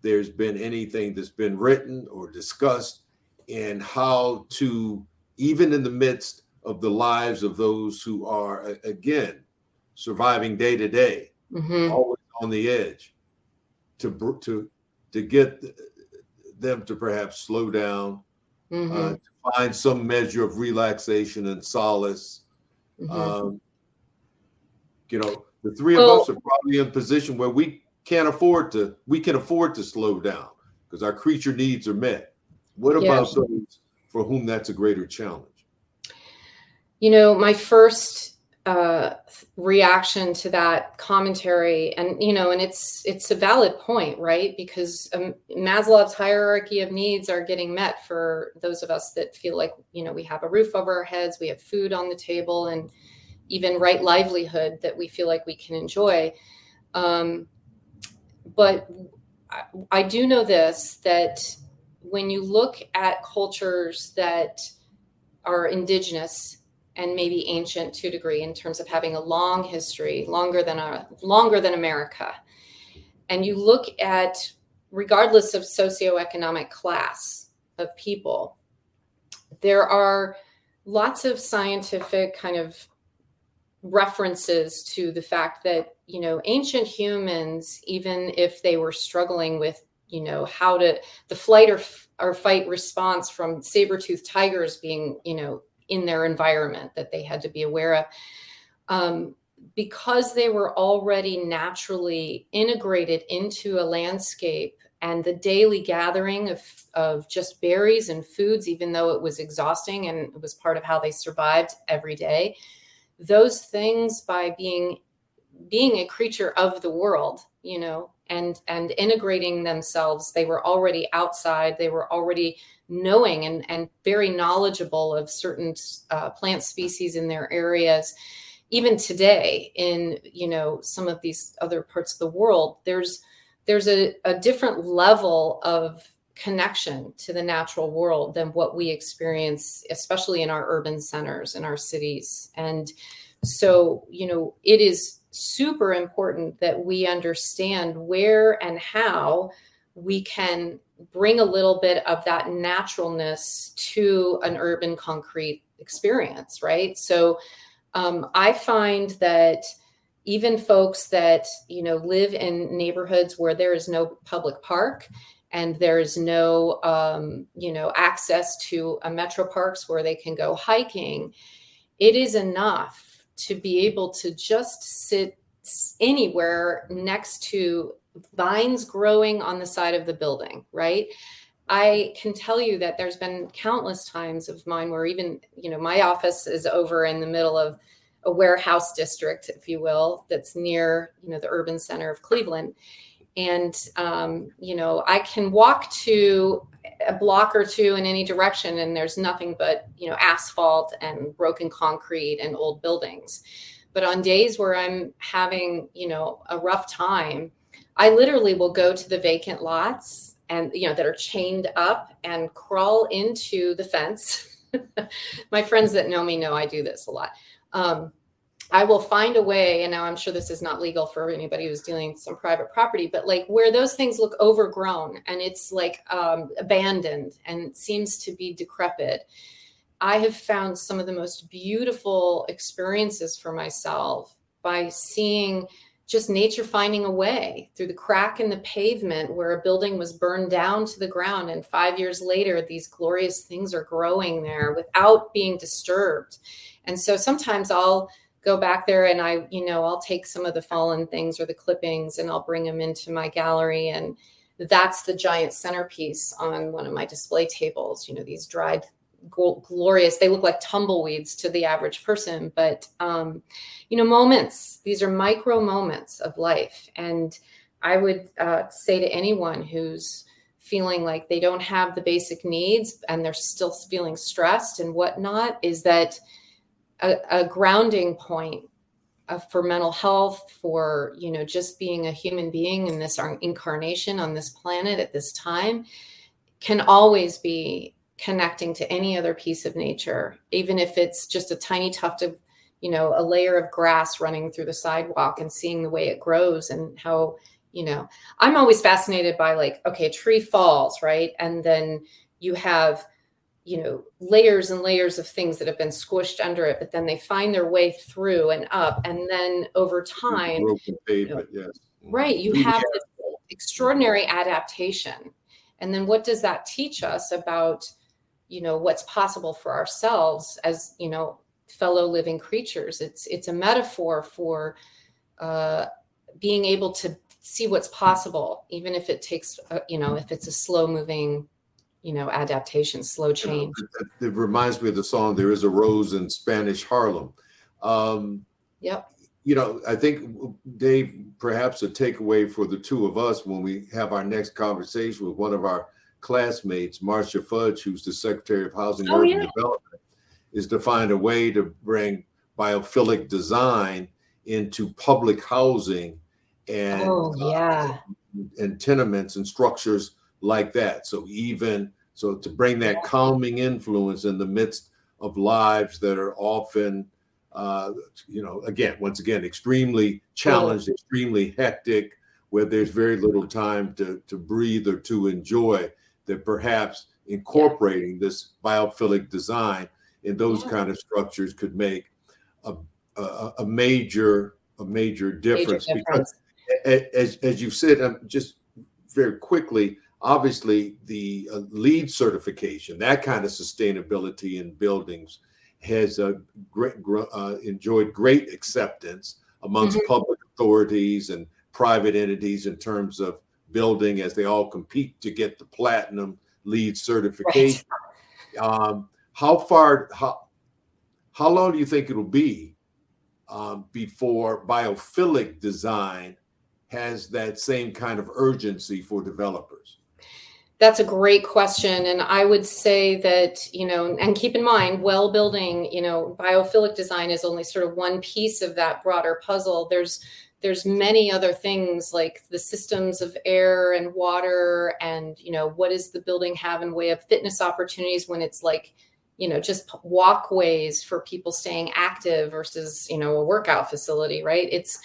there's 0.01 0.30
been 0.30 0.57
anything 0.57 1.13
that's 1.13 1.30
been 1.30 1.57
written 1.57 2.07
or 2.11 2.30
discussed 2.30 3.03
and 3.47 3.82
how 3.82 4.45
to, 4.49 5.05
even 5.38 5.72
in 5.72 5.84
the 5.84 5.89
midst 5.89 6.43
of 6.63 6.82
the 6.82 6.89
lives 6.89 7.43
of 7.43 7.55
those 7.55 8.01
who 8.01 8.26
are 8.26 8.78
again 8.84 9.43
surviving 9.95 10.57
day 10.57 10.76
to 10.76 10.88
day, 10.88 11.32
mm-hmm. 11.51 11.91
always 11.91 12.17
on 12.41 12.49
the 12.49 12.69
edge 12.69 13.13
to 14.02 14.39
to 14.41 14.70
to 15.12 15.22
get 15.22 15.64
them 16.60 16.84
to 16.84 16.95
perhaps 16.95 17.39
slow 17.39 17.70
down, 17.70 18.22
uh, 18.72 18.76
mm-hmm. 18.76 18.97
uh, 18.97 19.10
to 19.14 19.20
find 19.56 19.76
some 19.76 20.06
measure 20.06 20.43
of 20.43 20.58
relaxation 20.58 21.47
and 21.47 21.64
solace. 21.64 22.41
Mm-hmm. 22.99 23.12
Um, 23.12 23.62
you 25.10 25.20
know, 25.20 25.45
the 25.64 25.72
three 25.72 25.95
of 25.95 26.02
us 26.02 26.30
are 26.30 26.38
probably 26.39 26.80
in 26.80 26.88
a 26.88 26.91
position 26.91 27.38
where 27.38 27.49
we 27.49 27.84
can't 28.06 28.28
afford 28.28 28.72
to. 28.74 28.95
We 29.08 29.20
can 29.20 29.36
afford 29.36 29.76
to 29.76 29.84
slow 29.84 30.20
down 30.20 30.47
because 30.88 31.04
our 31.04 31.14
creature 31.14 31.54
needs 31.54 31.88
are 31.88 31.93
met. 31.93 32.34
What 32.76 32.95
about 32.95 33.26
yes. 33.26 33.34
those 33.36 33.80
for 34.08 34.24
whom 34.24 34.45
that's 34.45 34.70
a 34.70 34.74
greater 34.74 35.06
challenge? 35.06 35.45
You 36.99 37.10
know, 37.10 37.38
my 37.38 37.54
first 37.54 38.30
uh, 38.66 39.16
reaction 39.57 40.34
to 40.36 40.49
that 40.51 40.97
commentary. 40.97 41.95
And 41.97 42.22
you 42.22 42.34
know 42.34 42.51
and 42.51 42.62
it's 42.62 43.01
it's 43.05 43.32
a 43.32 43.36
valid 43.36 43.78
point 43.80 44.20
right? 44.20 44.55
Because 44.55 45.09
um, 45.14 45.34
maslow's 45.57 46.14
hierarchy 46.14 46.82
of 46.82 46.91
needs 46.91 47.30
are 47.30 47.43
getting 47.43 47.74
met 47.74 48.05
for 48.05 48.51
those 48.62 48.84
of 48.84 48.91
us 48.91 49.14
that 49.14 49.36
feel 49.36 49.57
like 49.57 49.72
you 49.93 50.03
know 50.03 50.14
we 50.14 50.24
have 50.24 50.43
a 50.43 50.49
roof 50.49 50.76
over 50.76 50.95
our 50.95 51.03
heads 51.03 51.38
we 51.41 51.47
have 51.47 51.62
food 51.62 51.91
on 51.91 52.09
the 52.09 52.16
table 52.16 52.68
and 52.68 52.91
even 53.49 53.80
right 53.80 54.01
livelihood 54.01 54.80
that 54.82 54.97
we 54.97 55.07
feel 55.07 55.28
like 55.28 55.45
we 55.45 55.55
can 55.55 55.76
enjoy. 55.76 56.34
Um, 56.93 57.47
but 58.55 58.88
I, 59.49 59.64
I 59.91 60.03
do 60.03 60.28
know 60.28 60.43
this 60.43 60.97
that 60.97 61.43
when 62.01 62.30
you 62.30 62.43
look 62.43 62.82
at 62.93 63.24
cultures 63.24 64.14
that 64.16 64.62
are 65.45 65.68
indigenous 65.68 66.57
and 66.96 67.16
maybe 67.16 67.48
ancient 67.48 67.94
to 67.94 68.08
a 68.08 68.12
degree 68.12 68.44
in 68.44 68.54
terms 68.54 68.80
of 68.80 68.88
having 68.88 69.16
a 69.16 69.20
long 69.20 69.64
history, 69.64 70.26
longer 70.28 70.64
than 70.64 70.78
a 70.78 71.08
longer 71.22 71.62
than 71.62 71.74
America. 71.74 72.34
And 73.30 73.46
you 73.46 73.56
look 73.56 73.86
at 74.02 74.52
regardless 74.92 75.54
of 75.54 75.64
socioeconomic 75.64 76.70
class 76.70 77.50
of 77.78 77.96
people, 77.96 78.58
there 79.62 79.88
are 79.88 80.36
lots 80.86 81.26
of 81.26 81.39
scientific 81.39 82.38
kind 82.38 82.58
of 82.58 82.76
references 83.84 84.84
to 84.84 85.12
the 85.12 85.22
fact 85.22 85.64
that 85.64 85.96
you 86.06 86.20
know 86.20 86.39
ancient 86.46 86.86
humans 86.86 87.82
even 87.88 88.32
if 88.38 88.62
they 88.62 88.78
were 88.78 88.92
struggling 88.92 89.60
with 89.60 89.84
you 90.08 90.22
know 90.22 90.46
how 90.46 90.78
to 90.78 91.00
the 91.30 91.36
flight 91.36 91.68
or, 91.68 91.80
or 92.20 92.34
fight 92.36 92.68
response 92.68 93.28
from 93.28 93.62
saber-toothed 93.62 94.26
tigers 94.26 94.78
being 94.78 95.20
you 95.24 95.34
know 95.34 95.64
in 95.92 96.06
their 96.06 96.26
environment 96.26 96.89
that 96.96 97.12
they 97.12 97.22
had 97.22 97.42
to 97.42 97.50
be 97.50 97.62
aware 97.62 97.94
of. 97.94 98.06
Um, 98.88 99.36
because 99.76 100.34
they 100.34 100.50
were 100.50 100.76
already 100.78 101.38
naturally 101.38 102.48
integrated 102.52 103.24
into 103.30 103.78
a 103.78 103.84
landscape 103.84 104.78
and 105.04 105.24
the 105.24 105.34
daily 105.34 105.82
gathering 105.82 106.50
of, 106.50 106.62
of 106.96 107.30
just 107.30 107.62
berries 107.62 108.10
and 108.10 108.26
foods 108.26 108.68
even 108.68 108.92
though 108.92 109.12
it 109.12 109.22
was 109.22 109.38
exhausting 109.38 110.08
and 110.08 110.18
it 110.18 110.42
was 110.42 110.56
part 110.56 110.78
of 110.78 110.84
how 110.84 111.00
they 111.00 111.12
survived 111.12 111.74
every 111.88 112.16
day 112.16 112.56
those 113.20 113.66
things 113.66 114.22
by 114.22 114.56
being 114.58 114.98
being 115.70 115.98
a 115.98 116.08
creature 116.08 116.52
of 116.52 116.82
the 116.82 116.89
world 116.89 117.42
you 117.62 117.80
know 117.80 118.10
and 118.32 118.61
and 118.67 118.93
integrating 118.97 119.63
themselves. 119.63 120.32
They 120.32 120.45
were 120.45 120.65
already 120.65 121.07
outside. 121.13 121.77
They 121.77 121.89
were 121.89 122.11
already 122.11 122.57
knowing 122.89 123.45
and 123.45 123.69
and 123.69 123.89
very 124.03 124.29
knowledgeable 124.29 125.15
of 125.15 125.29
certain 125.29 125.75
uh, 126.09 126.32
plant 126.32 126.63
species 126.63 127.15
in 127.15 127.27
their 127.27 127.51
areas. 127.51 128.15
Even 128.71 128.97
today 128.97 129.71
in 129.75 130.17
you 130.23 130.47
know 130.47 130.79
some 130.82 131.07
of 131.07 131.21
these 131.21 131.55
other 131.61 131.82
parts 131.82 132.13
of 132.13 132.19
the 132.19 132.38
world 132.38 132.77
there's 132.86 133.21
there's 133.65 133.88
a, 133.88 134.15
a 134.25 134.39
different 134.39 134.86
level 134.86 135.59
of 135.63 136.01
connection 136.34 137.13
to 137.17 137.34
the 137.34 137.43
natural 137.43 137.91
world 137.91 138.34
than 138.34 138.47
what 138.53 138.75
we 138.75 138.89
experience 138.89 139.84
especially 139.91 140.41
in 140.41 140.49
our 140.49 140.65
urban 140.69 140.99
centers 140.99 141.55
in 141.55 141.65
our 141.65 141.77
cities. 141.77 142.49
And 142.55 142.91
so 143.43 144.07
you 144.09 144.25
know 144.25 144.55
it 144.63 144.79
is 144.79 145.20
super 145.32 145.93
important 145.93 146.59
that 146.59 146.79
we 146.79 147.07
understand 147.07 147.95
where 147.95 148.61
and 148.63 148.77
how 148.79 149.49
we 149.95 150.21
can 150.21 150.79
bring 151.11 151.39
a 151.39 151.45
little 151.45 151.79
bit 151.82 152.05
of 152.05 152.23
that 152.25 152.49
naturalness 152.49 153.73
to 153.75 154.39
an 154.43 154.57
urban 154.57 154.95
concrete 154.95 155.63
experience, 155.79 156.61
right? 156.61 156.97
So 156.97 157.39
um, 157.93 158.29
I 158.34 158.53
find 158.53 159.11
that 159.19 159.63
even 160.25 160.57
folks 160.57 161.07
that 161.07 161.47
you 161.67 161.82
know 161.82 161.95
live 161.95 162.34
in 162.34 162.77
neighborhoods 162.77 163.39
where 163.39 163.55
there 163.55 163.73
is 163.73 163.88
no 163.88 164.17
public 164.23 164.61
park 164.61 165.07
and 165.51 165.77
there's 165.79 166.15
no 166.15 166.79
um, 166.84 167.47
you 167.55 167.73
know 167.73 167.91
access 167.95 168.57
to 168.57 168.99
a 169.01 169.09
metro 169.09 169.45
parks 169.45 169.89
where 169.89 170.03
they 170.03 170.15
can 170.15 170.36
go 170.36 170.55
hiking 170.55 171.34
it 171.99 172.15
is 172.15 172.36
enough 172.36 173.11
to 173.48 173.56
be 173.56 173.86
able 173.86 174.10
to 174.14 174.34
just 174.34 175.08
sit 175.08 175.38
anywhere 176.00 176.88
next 176.89 177.44
to 177.44 177.94
vines 178.36 178.86
growing 178.86 179.42
on 179.42 179.60
the 179.60 179.66
side 179.66 179.94
of 179.94 180.06
the 180.06 180.14
building, 180.14 180.66
right? 180.72 181.08
I 181.70 182.14
can 182.20 182.34
tell 182.34 182.60
you 182.60 182.78
that 182.80 182.98
there's 182.98 183.16
been 183.16 183.50
countless 183.54 184.06
times 184.06 184.50
of 184.50 184.66
mine 184.68 184.89
where 184.89 185.06
even, 185.06 185.39
you 185.56 185.70
know, 185.70 185.80
my 185.80 186.02
office 186.02 186.46
is 186.46 186.66
over 186.66 187.06
in 187.06 187.22
the 187.22 187.28
middle 187.28 187.58
of 187.58 187.80
a 188.24 188.32
warehouse 188.32 188.94
district, 188.94 189.50
if 189.50 189.68
you 189.68 189.80
will, 189.80 190.26
that's 190.30 190.56
near, 190.56 191.14
you 191.24 191.30
know, 191.30 191.39
the 191.39 191.48
urban 191.50 191.80
center 191.80 192.10
of 192.10 192.22
Cleveland. 192.22 192.76
And, 193.38 193.74
um, 193.96 194.50
you 194.60 194.76
know, 194.76 195.04
I 195.08 195.20
can 195.20 195.52
walk 195.52 195.89
to 195.92 196.68
a 197.07 197.13
block 197.13 197.55
or 197.55 197.65
two 197.65 197.95
in 197.95 198.05
any 198.05 198.23
direction 198.23 198.79
and 198.79 198.95
there's 198.95 199.17
nothing 199.17 199.55
but, 199.57 199.88
you 199.97 200.09
know, 200.09 200.15
asphalt 200.19 200.95
and 201.01 201.36
broken 201.38 201.69
concrete 201.69 202.39
and 202.41 202.55
old 202.55 202.82
buildings. 202.82 203.43
But 203.93 204.03
on 204.03 204.21
days 204.21 204.57
where 204.57 204.75
I'm 204.75 205.13
having, 205.17 205.89
you 205.93 206.07
know, 206.07 206.41
a 206.49 206.57
rough 206.57 206.91
time, 206.91 207.51
I 207.97 208.09
literally 208.09 208.53
will 208.53 208.71
go 208.71 208.95
to 208.95 209.09
the 209.09 209.19
vacant 209.19 209.61
lots 209.61 210.38
and, 210.49 210.71
you 210.73 210.88
know, 210.88 210.95
that 210.95 211.05
are 211.05 211.13
chained 211.13 211.67
up 211.75 212.13
and 212.23 212.53
crawl 212.53 213.05
into 213.11 213.75
the 213.75 213.84
fence. 213.84 214.57
My 215.51 215.61
friends 215.61 215.91
that 215.91 216.09
know 216.09 216.23
me 216.23 216.38
know 216.38 216.53
I 216.53 216.65
do 216.65 216.84
this 216.84 217.07
a 217.07 217.11
lot. 217.11 217.32
Um, 217.73 218.11
I 218.72 218.84
will 218.84 218.99
find 218.99 219.36
a 219.36 219.41
way, 219.41 219.84
and 219.84 219.91
now 219.91 220.03
I'm 220.05 220.15
sure 220.15 220.32
this 220.32 220.49
is 220.49 220.61
not 220.61 220.82
legal 220.82 221.05
for 221.05 221.30
anybody 221.30 221.67
who's 221.67 221.82
dealing 221.82 222.15
some 222.15 222.38
private 222.38 222.72
property, 222.72 223.07
but 223.11 223.28
like 223.28 223.45
where 223.47 223.72
those 223.72 223.95
things 223.95 224.19
look 224.19 224.36
overgrown 224.39 225.17
and 225.28 225.41
it's 225.41 225.72
like 225.72 225.99
um, 226.09 226.49
abandoned 226.57 227.34
and 227.45 227.76
seems 227.76 228.17
to 228.19 228.32
be 228.34 228.53
decrepit 228.53 229.28
I 230.01 230.17
have 230.17 230.36
found 230.36 230.78
some 230.78 230.99
of 230.99 231.05
the 231.05 231.13
most 231.13 231.47
beautiful 231.49 232.45
experiences 232.49 233.38
for 233.38 233.53
myself 233.53 234.36
by 234.63 234.89
seeing 234.89 235.67
just 236.07 236.30
nature 236.30 236.63
finding 236.63 237.05
a 237.05 237.11
way 237.11 237.69
through 237.76 237.88
the 237.88 237.93
crack 237.93 238.39
in 238.39 238.49
the 238.49 238.57
pavement 238.57 239.34
where 239.34 239.51
a 239.51 239.61
building 239.61 239.99
was 239.99 240.11
burned 240.11 240.49
down 240.49 240.86
to 240.86 240.99
the 240.99 241.07
ground. 241.07 241.51
And 241.51 241.63
five 241.63 241.99
years 241.99 242.19
later, 242.19 242.61
these 242.61 242.88
glorious 242.88 243.43
things 243.43 243.76
are 243.76 243.84
growing 243.84 244.41
there 244.41 244.74
without 244.76 245.32
being 245.34 245.57
disturbed. 245.57 246.39
And 246.86 246.99
so 246.99 247.15
sometimes 247.15 247.69
I'll 247.69 248.09
go 248.44 248.58
back 248.58 248.88
there 248.88 249.06
and 249.06 249.22
I, 249.22 249.48
you 249.50 249.66
know, 249.66 249.84
I'll 249.84 250.02
take 250.02 250.26
some 250.26 250.46
of 250.46 250.54
the 250.54 250.62
fallen 250.62 251.08
things 251.08 251.39
or 251.39 251.46
the 251.46 251.54
clippings 251.54 252.18
and 252.18 252.30
I'll 252.30 252.44
bring 252.44 252.64
them 252.64 252.82
into 252.82 253.12
my 253.12 253.30
gallery. 253.30 253.89
And 253.89 254.18
that's 254.58 255.04
the 255.04 255.16
giant 255.16 255.54
centerpiece 255.54 256.34
on 256.39 256.72
one 256.72 256.86
of 256.86 256.94
my 256.94 257.06
display 257.06 257.48
tables, 257.48 258.08
you 258.08 258.16
know, 258.16 258.24
these 258.24 258.48
dried 258.48 258.86
glorious 259.30 260.18
they 260.18 260.30
look 260.30 260.42
like 260.44 260.60
tumbleweeds 260.60 261.36
to 261.36 261.50
the 261.50 261.64
average 261.64 262.04
person 262.04 262.52
but 262.56 262.88
um, 263.00 263.42
you 263.89 263.98
know 263.98 264.04
moments 264.04 264.80
these 264.84 265.04
are 265.04 265.12
micro 265.12 265.62
moments 265.62 266.20
of 266.22 266.38
life 266.38 266.89
and 266.96 267.39
i 267.84 267.98
would 267.98 268.30
uh, 268.39 268.64
say 268.70 269.00
to 269.00 269.08
anyone 269.08 269.62
who's 269.62 270.26
feeling 270.60 271.04
like 271.04 271.28
they 271.28 271.39
don't 271.39 271.62
have 271.62 271.96
the 271.96 272.02
basic 272.02 272.44
needs 272.46 273.04
and 273.10 273.24
they're 273.24 273.34
still 273.34 273.72
feeling 273.72 274.16
stressed 274.16 274.80
and 274.80 274.94
whatnot 274.94 275.60
is 275.62 275.84
that 275.84 276.20
a, 277.02 277.16
a 277.30 277.45
grounding 277.45 278.16
point 278.16 278.66
uh, 279.30 279.39
for 279.39 279.64
mental 279.64 279.91
health 279.91 280.52
for 280.62 281.14
you 281.18 281.32
know 281.32 281.45
just 281.45 281.80
being 281.80 282.08
a 282.08 282.12
human 282.12 282.52
being 282.52 282.88
in 282.88 282.99
this 282.99 283.20
incarnation 283.41 284.20
on 284.20 284.34
this 284.34 284.49
planet 284.49 284.99
at 284.99 285.14
this 285.14 285.32
time 285.34 285.86
can 286.60 286.80
always 286.82 287.39
be 287.39 287.95
connecting 288.22 288.74
to 288.76 288.89
any 288.91 289.18
other 289.18 289.34
piece 289.34 289.66
of 289.66 289.76
nature, 289.76 290.38
even 290.52 290.78
if 290.78 290.97
it's 290.97 291.26
just 291.26 291.52
a 291.52 291.56
tiny 291.56 291.89
tuft 291.89 292.22
of, 292.22 292.38
you 292.80 292.91
know, 292.91 293.14
a 293.18 293.24
layer 293.24 293.56
of 293.56 293.72
grass 293.72 294.22
running 294.22 294.52
through 294.52 294.66
the 294.66 294.74
sidewalk 294.74 295.39
and 295.39 295.52
seeing 295.52 295.82
the 295.82 295.89
way 295.89 296.08
it 296.08 296.20
grows 296.20 296.70
and 296.70 296.97
how, 296.99 297.36
you 297.72 297.84
know, 297.84 298.08
I'm 298.38 298.56
always 298.56 298.80
fascinated 298.80 299.38
by 299.38 299.56
like, 299.56 299.82
okay, 299.88 300.06
a 300.06 300.12
tree 300.12 300.39
falls, 300.39 301.02
right? 301.02 301.32
And 301.39 301.64
then 301.64 302.06
you 302.39 302.54
have, 302.54 303.04
you 303.64 303.82
know, 303.82 304.03
layers 304.20 304.72
and 304.72 304.82
layers 304.82 305.20
of 305.20 305.28
things 305.28 305.57
that 305.57 305.68
have 305.68 305.78
been 305.78 305.89
squished 305.89 306.43
under 306.43 306.66
it, 306.66 306.78
but 306.80 306.91
then 306.91 307.05
they 307.05 307.18
find 307.18 307.53
their 307.53 307.70
way 307.70 307.91
through 307.91 308.49
and 308.49 308.68
up. 308.72 309.01
And 309.05 309.30
then 309.30 309.68
over 309.76 310.03
time, 310.03 310.66
you 311.07 311.28
know, 311.28 311.45
yes. 311.51 311.70
right, 312.01 312.38
you 312.38 312.53
have 312.53 312.84
this 312.93 313.03
extraordinary 313.49 314.26
adaptation. 314.26 315.32
And 315.80 315.93
then 315.93 316.07
what 316.07 316.24
does 316.24 316.41
that 316.41 316.66
teach 316.66 317.03
us 317.03 317.32
about? 317.32 317.86
you 318.51 318.62
know 318.62 318.78
what's 318.78 319.03
possible 319.03 319.53
for 319.53 319.74
ourselves 319.74 320.59
as 320.66 320.93
you 320.99 321.09
know 321.09 321.39
fellow 321.70 322.05
living 322.05 322.38
creatures 322.38 322.99
it's 322.99 323.26
it's 323.28 323.47
a 323.47 323.53
metaphor 323.53 324.22
for 324.22 324.76
uh, 325.39 325.86
being 326.39 326.66
able 326.66 326.91
to 326.91 327.18
see 327.39 327.66
what's 327.66 327.88
possible 327.88 328.66
even 328.70 328.93
if 328.93 329.09
it 329.09 329.22
takes 329.22 329.57
uh, 329.72 329.80
you 329.88 329.97
know 329.97 330.16
if 330.16 330.32
it's 330.32 330.47
a 330.47 330.51
slow 330.51 330.86
moving 330.86 331.47
you 332.04 332.14
know 332.14 332.30
adaptation 332.32 333.04
slow 333.04 333.32
change 333.32 333.74
it, 333.99 334.26
it, 334.26 334.34
reminds 334.34 334.82
me 334.82 334.89
of 334.89 334.95
the 334.95 335.04
song 335.04 335.36
there 335.36 335.52
is 335.52 335.64
a 335.64 335.70
rose 335.70 336.14
in 336.14 336.30
spanish 336.30 336.84
harlem 336.84 337.32
um 337.84 338.43
yep 338.80 339.12
you 339.43 339.54
know 339.54 339.80
i 339.88 339.95
think 339.95 340.36
dave 340.78 341.26
perhaps 341.38 341.84
a 341.84 341.88
takeaway 341.88 342.49
for 342.49 342.66
the 342.66 342.78
two 342.78 343.06
of 343.06 343.18
us 343.18 343.45
when 343.45 343.62
we 343.62 343.86
have 343.93 344.14
our 344.14 344.24
next 344.24 344.52
conversation 344.52 345.28
with 345.28 345.38
one 345.38 345.54
of 345.54 345.66
our 345.66 345.88
classmates, 346.22 347.02
Marcia 347.02 347.41
Fudge, 347.41 347.82
who's 347.82 348.06
the 348.06 348.14
Secretary 348.14 348.66
of 348.66 348.74
Housing 348.74 349.08
and 349.08 349.16
oh, 349.16 349.20
Urban 349.20 349.30
yeah. 349.30 349.47
Development, 349.54 350.02
is 350.54 350.68
to 350.68 350.80
find 350.80 351.12
a 351.12 351.18
way 351.18 351.52
to 351.52 351.76
bring 351.84 352.24
biophilic 352.58 353.28
design 353.28 354.08
into 354.45 354.93
public 354.93 355.43
housing 355.43 356.20
and 356.68 357.04
oh, 357.04 357.34
yeah. 357.38 357.97
Uh, 358.38 358.43
and 358.60 358.80
tenements 358.80 359.36
and 359.36 359.45
structures 359.45 360.16
like 360.42 360.74
that. 360.74 361.08
So 361.08 361.26
even 361.28 361.92
so 362.14 362.36
to 362.36 362.50
bring 362.50 362.80
that 362.80 363.04
calming 363.04 363.60
influence 363.60 364.26
in 364.26 364.38
the 364.38 364.46
midst 364.46 364.89
of 365.20 365.38
lives 365.38 366.00
that 366.00 366.18
are 366.20 366.36
often, 366.36 367.08
uh, 367.54 367.92
you 368.28 368.44
know, 368.44 368.62
again, 368.62 368.98
once 369.00 369.20
again, 369.20 369.46
extremely 369.46 370.22
challenged, 370.36 370.89
extremely 370.89 371.56
hectic, 371.58 372.12
where 372.50 372.66
there's 372.66 372.89
very 372.89 373.18
little 373.18 373.48
time 373.48 373.94
to, 373.96 374.22
to 374.28 374.38
breathe 374.38 374.88
or 374.88 374.98
to 374.98 375.28
enjoy, 375.28 375.89
that 376.26 376.44
perhaps 376.44 377.08
incorporating 377.28 378.20
this 378.20 378.50
biophilic 378.64 379.30
design 379.30 379.88
in 380.24 380.38
those 380.38 380.64
kind 380.64 380.89
of 380.89 380.98
structures 380.98 381.54
could 381.54 381.76
make 381.76 382.12
a, 382.66 382.76
a, 383.18 383.54
a 383.60 383.66
major 383.66 384.56
a 384.80 384.86
major 384.86 385.32
difference, 385.32 385.88
major 385.88 386.00
difference. 386.00 386.34
because 386.86 387.10
as, 387.14 387.38
as 387.38 387.62
you 387.62 387.70
said 387.70 388.02
um, 388.02 388.20
just 388.28 388.56
very 389.14 389.38
quickly 389.38 389.98
obviously 390.22 390.95
the 391.05 391.49
uh, 391.51 391.61
LEED 391.72 392.11
certification 392.11 392.97
that 392.99 393.24
kind 393.24 393.43
of 393.43 393.51
sustainability 393.51 394.59
in 394.59 394.74
buildings 394.74 395.39
has 395.82 396.19
uh, 396.19 396.34
great, 396.69 396.93
uh, 397.34 397.55
enjoyed 397.63 398.13
great 398.13 398.53
acceptance 398.53 399.38
amongst 399.63 399.97
mm-hmm. 399.97 400.07
public 400.07 400.39
authorities 400.53 401.30
and 401.30 401.47
private 401.72 402.15
entities 402.15 402.67
in 402.67 402.76
terms 402.76 403.19
of 403.19 403.39
building 403.72 404.22
as 404.22 404.34
they 404.34 404.45
all 404.45 404.67
compete 404.67 405.19
to 405.22 405.32
get 405.32 405.57
the 405.57 405.65
platinum 405.65 406.38
LEED 406.65 406.97
certification. 406.97 407.84
Right. 408.55 408.63
Um, 408.63 409.09
how 409.34 409.57
far, 409.57 410.09
how, 410.13 410.47
how 411.32 411.49
long 411.49 411.72
do 411.72 411.80
you 411.80 411.86
think 411.86 412.09
it'll 412.09 412.24
be 412.24 412.76
um, 413.49 413.86
before 413.91 414.65
biophilic 414.67 415.59
design 415.59 416.38
has 416.89 417.28
that 417.30 417.57
same 417.57 417.93
kind 417.93 418.19
of 418.19 418.30
urgency 418.36 419.01
for 419.01 419.24
developers? 419.24 420.01
That's 420.82 420.99
a 420.99 421.03
great 421.03 421.43
question. 421.43 422.07
And 422.07 422.23
I 422.23 422.43
would 422.43 422.65
say 422.65 423.17
that, 423.17 423.71
you 423.71 423.86
know, 423.86 424.17
and 424.19 424.36
keep 424.36 424.55
in 424.55 424.63
mind, 424.63 425.03
well 425.03 425.32
building, 425.32 425.86
you 425.91 426.01
know, 426.01 426.36
biophilic 426.39 426.95
design 426.95 427.29
is 427.29 427.45
only 427.45 427.63
sort 427.63 427.86
of 427.86 427.95
one 427.95 428.19
piece 428.21 428.63
of 428.63 428.73
that 428.77 429.03
broader 429.03 429.39
puzzle. 429.45 429.88
There's 429.91 430.25
there's 430.63 430.84
many 430.84 431.32
other 431.32 431.53
things 431.53 432.13
like 432.13 432.41
the 432.49 432.57
systems 432.57 433.21
of 433.21 433.38
air 433.45 433.93
and 433.93 434.11
water 434.15 434.95
and 435.01 435.38
you 435.39 435.51
know 435.51 435.69
what 435.69 435.89
does 435.89 436.11
the 436.11 436.21
building 436.21 436.55
have 436.55 436.82
in 436.82 436.93
way 436.93 437.09
of 437.09 437.23
fitness 437.25 437.61
opportunities 437.61 438.27
when 438.27 438.43
it's 438.43 438.61
like 438.61 438.93
you 439.38 439.49
know 439.49 439.59
just 439.59 439.89
walkways 440.03 441.03
for 441.03 441.21
people 441.21 441.51
staying 441.51 441.91
active 441.95 442.51
versus 442.51 443.07
you 443.09 443.17
know 443.17 443.38
a 443.38 443.43
workout 443.43 443.89
facility 443.89 444.43
right 444.43 444.67
it's 444.71 444.99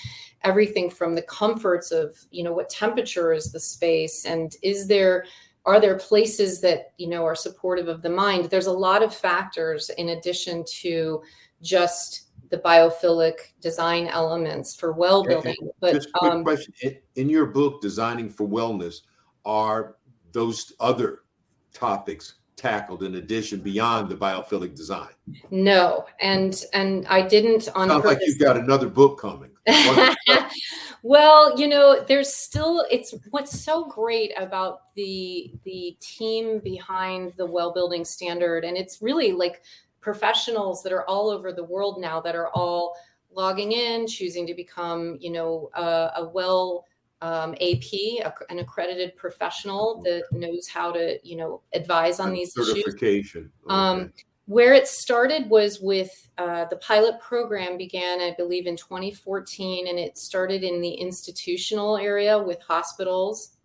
everything 0.45 0.91
from 0.91 1.15
the 1.15 1.23
comforts 1.23 1.91
of 1.91 2.15
you 2.31 2.45
know 2.45 2.53
what 2.53 2.69
temperature 2.69 3.33
is 3.33 3.51
the 3.51 3.61
space 3.61 4.27
and 4.27 4.57
is 4.63 4.87
there 4.87 5.25
are 5.67 5.81
there 5.81 5.99
places 5.99 6.61
that 6.61 6.93
you 6.97 7.09
know 7.09 7.25
are 7.25 7.35
supportive 7.35 7.89
of 7.89 8.01
the 8.01 8.09
mind 8.09 8.45
there's 8.47 8.67
a 8.67 8.73
lot 8.73 9.03
of 9.03 9.15
factors 9.15 9.91
in 9.99 10.11
addition 10.11 10.65
to 10.65 11.21
just 11.61 12.27
the 12.51 12.59
biophilic 12.59 13.35
design 13.61 14.07
elements 14.09 14.77
for 14.77 14.93
well 14.93 15.25
building. 15.25 15.57
But 15.81 15.95
just 15.95 16.13
quick 16.13 16.33
um, 16.33 16.45
question: 16.45 16.73
in 17.17 17.29
your 17.29 17.47
book, 17.47 17.81
"Designing 17.81 18.29
for 18.29 18.47
Wellness," 18.47 19.01
are 19.45 19.97
those 20.33 20.73
other 20.81 21.21
topics 21.73 22.35
tackled 22.57 23.03
in 23.03 23.17
addition 23.17 23.61
beyond 23.61 24.09
the 24.09 24.15
biophilic 24.15 24.75
design? 24.75 25.11
No, 25.51 26.07
and 26.21 26.65
and 26.73 27.07
I 27.09 27.23
didn't 27.23 27.69
on. 27.75 27.89
Sounds 27.89 28.05
like 28.05 28.19
you've 28.23 28.39
got 28.39 28.57
another 28.57 28.89
book 28.89 29.21
coming. 29.21 29.51
well, 31.03 31.59
you 31.59 31.69
know, 31.69 32.05
there's 32.07 32.33
still 32.33 32.85
it's 32.91 33.15
what's 33.31 33.61
so 33.61 33.87
great 33.87 34.33
about 34.37 34.95
the 34.95 35.53
the 35.65 35.97
team 36.01 36.61
behind 36.61 37.33
the 37.37 37.47
well 37.47 37.73
building 37.73 38.05
standard, 38.05 38.65
and 38.65 38.77
it's 38.77 39.01
really 39.03 39.33
like 39.33 39.63
professionals 40.01 40.83
that 40.83 40.93
are 40.93 41.05
all 41.05 41.29
over 41.31 41.53
the 41.53 41.65
world 41.65 42.01
now 42.01 42.21
that 42.21 42.37
are 42.37 42.49
all 42.55 42.97
logging 43.33 43.73
in, 43.73 44.07
choosing 44.07 44.47
to 44.47 44.55
become, 44.55 45.17
you 45.21 45.31
know, 45.31 45.71
a, 45.75 46.13
a 46.17 46.31
well 46.33 46.87
um, 47.23 47.55
AP, 47.55 47.93
a, 48.25 48.33
an 48.51 48.59
accredited 48.59 49.17
professional 49.17 50.03
that 50.03 50.25
knows 50.33 50.69
how 50.69 50.93
to, 50.93 51.19
you 51.23 51.37
know, 51.37 51.63
advise 51.73 52.21
on 52.21 52.33
these 52.33 52.53
certification. 52.55 53.43
Issues. 53.43 53.51
Um, 53.69 54.13
where 54.47 54.75
it 54.75 54.87
started 54.87 55.51
was 55.51 55.81
with 55.81 56.29
uh, 56.39 56.65
the 56.67 56.77
pilot 56.77 57.21
program 57.21 57.77
began, 57.77 58.21
I 58.21 58.35
believe, 58.37 58.67
in 58.67 58.77
2014, 58.77 59.89
and 59.89 59.99
it 59.99 60.17
started 60.17 60.63
in 60.63 60.81
the 60.81 60.93
institutional 60.93 61.97
area 61.97 62.39
with 62.41 62.61
hospitals 62.63 63.57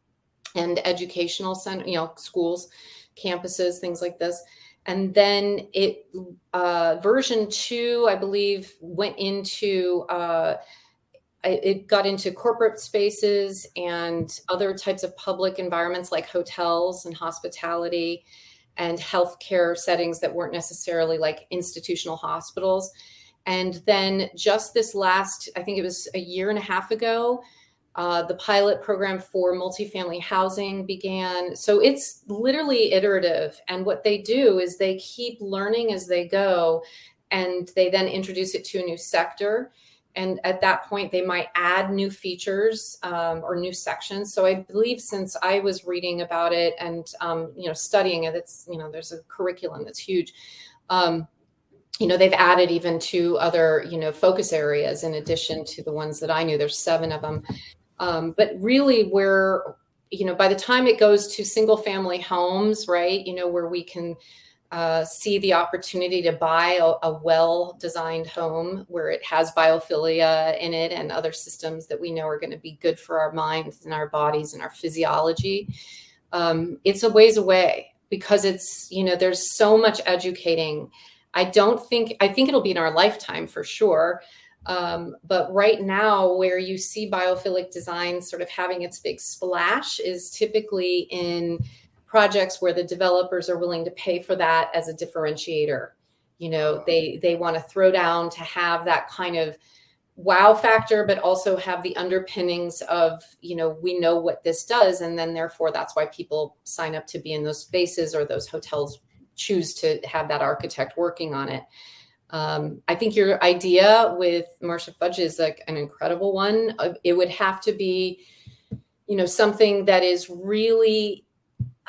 and 0.56 0.86
educational 0.86 1.56
center, 1.56 1.86
you 1.86 1.96
know, 1.96 2.12
schools, 2.18 2.70
campuses, 3.16 3.78
things 3.78 4.02
like 4.02 4.18
this. 4.18 4.42
And 4.88 5.14
then 5.14 5.68
it 5.74 6.08
uh, 6.54 6.96
version 7.04 7.48
two 7.52 8.08
i 8.10 8.16
believe 8.16 8.74
went 8.82 9.18
into 9.20 10.06
uh, 10.10 10.58
it 11.44 11.88
got 11.88 12.06
into 12.06 12.32
corporate 12.32 12.80
spaces 12.80 13.68
and 13.76 14.40
other 14.50 14.76
types 14.76 15.04
of 15.04 15.16
public 15.18 15.60
environments 15.60 16.12
like 16.12 16.28
hotels 16.28 17.06
and 17.06 17.16
hospitality 17.16 18.26
and 18.78 18.98
healthcare 19.00 19.78
settings 19.78 20.20
that 20.20 20.34
weren't 20.34 20.54
necessarily 20.54 21.18
like 21.18 21.48
institutional 21.52 22.16
hospitals 22.16 22.92
and 23.46 23.82
then 23.86 24.30
just 24.36 24.74
this 24.74 24.96
last 24.96 25.50
i 25.56 25.62
think 25.64 25.78
it 25.78 25.84
was 25.84 26.08
a 26.14 26.20
year 26.20 26.50
and 26.50 26.60
a 26.60 26.62
half 26.62 26.92
ago 26.92 27.42
uh, 27.96 28.24
the 28.24 28.36
pilot 28.36 28.82
program 28.82 29.20
for 29.20 29.54
multifamily 29.54 30.22
housing 30.22 30.86
began. 30.86 31.56
So 31.56 31.80
it's 31.82 32.24
literally 32.28 32.94
iterative. 32.94 33.60
And 33.68 33.86
what 33.86 34.04
they 34.04 34.20
do 34.20 34.60
is 34.60 34.78
they 34.78 34.98
keep 34.98 35.38
learning 35.42 35.92
as 35.92 36.08
they 36.08 36.28
go, 36.28 36.84
and 37.32 37.70
they 37.76 37.90
then 37.90 38.08
introduce 38.08 38.56
it 38.56 38.64
to 38.66 38.80
a 38.80 38.86
new 38.86 38.98
sector. 38.98 39.72
And 40.16 40.39
at 40.43 40.62
that 40.62 40.86
point, 40.86 41.12
they 41.12 41.22
might 41.22 41.47
add 41.55 41.91
new 41.91 42.12
features 42.12 42.97
um, 43.03 43.41
or 43.43 43.55
new 43.55 43.74
sections. 43.74 44.34
So 44.34 44.45
I 44.45 44.55
believe 44.55 44.99
since 44.99 45.38
I 45.41 45.59
was 45.59 45.86
reading 45.86 46.22
about 46.22 46.53
it 46.53 46.74
and 46.80 47.07
um, 47.22 47.51
you 47.55 47.68
know 47.68 47.74
studying 47.74 48.26
it, 48.26 48.36
it's 48.36 48.68
you 48.70 48.78
know 48.78 48.91
there's 48.91 49.12
a 49.12 49.22
curriculum 49.28 49.84
that's 49.86 49.99
huge. 49.99 50.34
Um, 50.89 51.28
you 51.99 52.07
know 52.07 52.18
they've 52.18 52.34
added 52.34 52.72
even 52.72 52.99
two 52.99 53.38
other 53.38 53.86
you 53.88 53.99
know 53.99 54.12
focus 54.12 54.53
areas 54.53 55.03
in 55.03 55.16
addition 55.16 55.64
to 55.66 55.84
the 55.84 55.91
ones 55.91 56.20
that 56.20 56.32
i 56.32 56.41
knew 56.41 56.57
there's 56.57 56.80
seven 56.80 57.12
of 57.12 57.22
them 57.22 57.43
um, 58.01 58.34
but 58.36 58.53
really, 58.59 59.03
where, 59.03 59.76
you 60.09 60.26
know, 60.26 60.34
by 60.34 60.47
the 60.47 60.55
time 60.55 60.88
it 60.88 60.99
goes 60.99 61.34
to 61.36 61.45
single 61.45 61.78
family 61.78 62.20
homes, 62.20 62.88
right, 62.88 63.26
you 63.26 63.36
know, 63.36 63.47
where 63.47 63.68
we 63.68 63.84
can 63.84 64.16
uh, 64.72 65.04
see 65.04 65.38
the 65.40 65.54
opportunity 65.54 66.22
to 66.22 66.32
buy 66.32 66.80
a, 66.82 66.94
a 67.06 67.20
well 67.22 67.78
designed 67.80 68.28
home 68.28 68.86
where 68.88 69.10
it 69.10 69.24
has 69.24 69.52
biophilia 69.52 70.58
in 70.60 70.74
it 70.74 70.94
and 70.94 71.12
other 71.12 71.34
systems 71.34 71.88
that 71.88 72.00
we 72.00 72.10
know 72.10 72.26
are 72.26 72.40
going 72.40 72.52
to 72.52 72.58
be 72.58 72.80
good 72.82 72.98
for 72.98 73.20
our 73.20 73.34
minds 73.34 73.84
and 73.84 73.94
our 73.94 74.08
bodies 74.08 74.54
and 74.54 74.64
our 74.64 74.70
physiology. 74.70 75.68
Um, 76.32 76.80
it's 76.86 77.04
a 77.04 77.10
ways 77.10 77.36
away 77.36 77.94
because 78.10 78.46
it's, 78.46 78.88
you 78.90 79.04
know, 79.04 79.18
there's 79.18 79.58
so 79.58 79.78
much 79.78 80.00
educating. 80.06 80.90
I 81.34 81.46
don't 81.46 81.86
think, 81.90 82.16
I 82.22 82.30
think 82.30 82.48
it'll 82.48 82.62
be 82.62 82.72
in 82.72 82.78
our 82.78 82.94
lifetime 82.94 83.48
for 83.48 83.66
sure. 83.66 84.22
Um, 84.68 85.16
but 85.26 85.52
right 85.52 85.82
now, 85.82 86.34
where 86.34 86.60
you 86.60 86.78
see 86.78 87.10
biophilic 87.10 87.72
design 87.72 88.22
sort 88.22 88.42
of 88.42 88.50
having 88.50 88.84
its 88.84 89.00
big 89.00 89.20
splash 89.20 90.00
is 90.00 90.30
typically 90.30 91.08
in 91.10 91.60
projects 92.12 92.62
where 92.62 92.74
the 92.74 92.84
developers 92.84 93.49
are 93.49 93.57
willing 93.57 93.86
to 93.86 93.91
pay 93.91 94.22
for 94.22 94.36
that 94.36 94.70
as 94.76 94.89
a 94.89 94.93
differentiator. 94.93 95.91
You 96.39 96.49
know, 96.49 96.84
they 96.86 97.20
they 97.22 97.36
want 97.36 97.55
to 97.55 97.62
throw 97.62 97.89
down 97.89 98.30
to 98.32 98.41
have 98.41 98.84
that 98.84 99.07
kind 99.07 99.38
of 99.38 99.57
wow 100.18 100.53
factor, 100.53 101.05
but 101.05 101.20
also 101.20 101.55
have 101.55 101.82
the 101.82 101.95
underpinnings 101.95 102.82
of, 102.82 103.24
you 103.39 103.55
know, 103.55 103.78
we 103.82 103.97
know 103.97 104.18
what 104.18 104.43
this 104.43 104.66
does. 104.66 104.99
And 104.99 105.18
then 105.18 105.34
therefore 105.34 105.72
that's 105.72 105.95
why 105.95 106.07
people 106.07 106.57
sign 106.66 106.95
up 106.95 107.07
to 107.07 107.20
be 107.20 107.32
in 107.32 107.45
those 107.45 107.62
spaces 107.62 108.14
or 108.14 108.26
those 108.26 108.45
hotels 108.45 108.99
choose 109.36 109.74
to 109.76 110.01
have 110.03 110.28
that 110.28 110.41
architect 110.41 110.97
working 110.97 111.34
on 111.34 111.47
it. 111.47 111.64
Um, 112.32 112.82
I 112.89 112.95
think 112.95 113.16
your 113.16 113.41
idea 113.41 114.14
with 114.18 114.47
Marcia 114.62 114.93
Fudge 114.93 115.20
is 115.20 115.39
like 115.39 115.64
an 115.70 115.78
incredible 115.78 116.34
one. 116.34 116.76
Uh, 116.78 116.93
it 117.05 117.14
would 117.14 117.30
have 117.30 117.62
to 117.62 117.72
be, 117.72 118.26
you 119.07 119.16
know, 119.16 119.26
something 119.26 119.86
that 119.86 120.03
is 120.03 120.30
really 120.30 121.26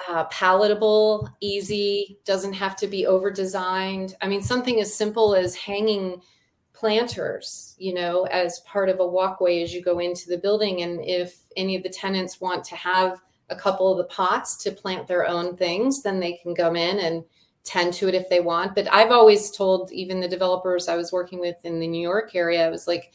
uh, 0.09 0.25
palatable, 0.25 1.29
easy, 1.41 2.19
doesn't 2.25 2.55
have 2.55 2.77
to 2.77 2.87
be 2.87 3.07
over 3.07 3.31
designed. 3.31 4.17
I 4.21 4.29
mean, 4.29 4.43
something 4.43 4.81
as 4.81 4.95
simple 4.95 5.35
as 5.35 5.55
hanging 5.55 6.23
planters, 6.73 7.77
you 7.79 7.95
know, 7.95 8.25
as 8.25 8.61
part 8.61 8.89
of 8.89 9.01
a 9.01 9.07
walkway 9.07 9.63
as 9.63 9.73
you 9.73 9.83
go 9.83 10.01
into 10.01 10.29
the 10.29 10.39
building. 10.39 10.83
And 10.83 11.01
if 11.05 11.39
any 11.57 11.77
of 11.77 11.83
the 11.83 11.89
tenants 11.89 12.41
want 12.41 12.65
to 12.65 12.77
have 12.77 13.21
a 13.51 13.57
couple 13.57 13.93
of 13.93 13.99
the 13.99 14.13
pots 14.13 14.57
to 14.65 14.73
plant 14.73 15.07
their 15.07 15.27
own 15.27 15.57
things, 15.57 16.03
then 16.03 16.19
they 16.19 16.33
can 16.33 16.55
come 16.55 16.75
in 16.75 16.99
and 16.99 17.25
tend 17.65 17.93
to 17.95 18.09
it 18.09 18.15
if 18.15 18.29
they 18.29 18.41
want. 18.41 18.75
But 18.75 18.93
I've 18.93 19.13
always 19.13 19.51
told 19.51 19.93
even 19.93 20.19
the 20.19 20.27
developers 20.27 20.89
I 20.89 20.97
was 20.97 21.13
working 21.13 21.39
with 21.39 21.57
in 21.65 21.79
the 21.79 21.87
New 21.87 22.03
York 22.03 22.35
area, 22.35 22.67
I 22.67 22.71
was 22.71 22.89
like, 22.89 23.13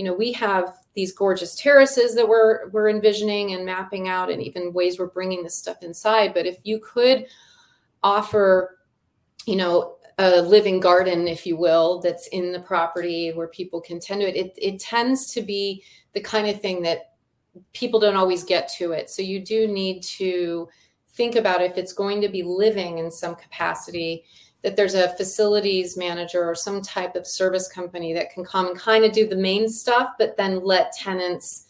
you 0.00 0.06
know, 0.06 0.14
we 0.14 0.32
have 0.32 0.78
these 0.94 1.12
gorgeous 1.12 1.54
terraces 1.54 2.14
that 2.14 2.26
we're 2.26 2.70
we're 2.70 2.88
envisioning 2.88 3.52
and 3.52 3.66
mapping 3.66 4.08
out, 4.08 4.30
and 4.30 4.42
even 4.42 4.72
ways 4.72 4.98
we're 4.98 5.08
bringing 5.08 5.42
this 5.42 5.54
stuff 5.54 5.82
inside. 5.82 6.32
But 6.32 6.46
if 6.46 6.56
you 6.62 6.80
could 6.80 7.26
offer, 8.02 8.78
you 9.44 9.56
know, 9.56 9.96
a 10.16 10.40
living 10.40 10.80
garden, 10.80 11.28
if 11.28 11.44
you 11.44 11.54
will, 11.54 12.00
that's 12.00 12.28
in 12.28 12.50
the 12.50 12.60
property 12.60 13.30
where 13.34 13.48
people 13.48 13.78
can 13.78 14.00
tend 14.00 14.22
to 14.22 14.26
it. 14.26 14.36
It, 14.36 14.54
it 14.56 14.80
tends 14.80 15.30
to 15.34 15.42
be 15.42 15.84
the 16.14 16.20
kind 16.22 16.48
of 16.48 16.62
thing 16.62 16.80
that 16.80 17.12
people 17.74 18.00
don't 18.00 18.16
always 18.16 18.42
get 18.42 18.66
to 18.78 18.92
it. 18.92 19.10
So 19.10 19.20
you 19.20 19.44
do 19.44 19.68
need 19.68 20.02
to 20.04 20.66
think 21.10 21.36
about 21.36 21.60
if 21.60 21.76
it's 21.76 21.92
going 21.92 22.22
to 22.22 22.28
be 22.30 22.42
living 22.42 22.96
in 22.96 23.10
some 23.10 23.34
capacity 23.34 24.24
that 24.62 24.76
there's 24.76 24.94
a 24.94 25.16
facilities 25.16 25.96
manager 25.96 26.44
or 26.44 26.54
some 26.54 26.82
type 26.82 27.16
of 27.16 27.26
service 27.26 27.68
company 27.68 28.12
that 28.12 28.30
can 28.30 28.44
come 28.44 28.68
and 28.68 28.78
kind 28.78 29.04
of 29.04 29.12
do 29.12 29.26
the 29.26 29.36
main 29.36 29.68
stuff, 29.68 30.10
but 30.18 30.36
then 30.36 30.62
let 30.64 30.92
tenants 30.92 31.66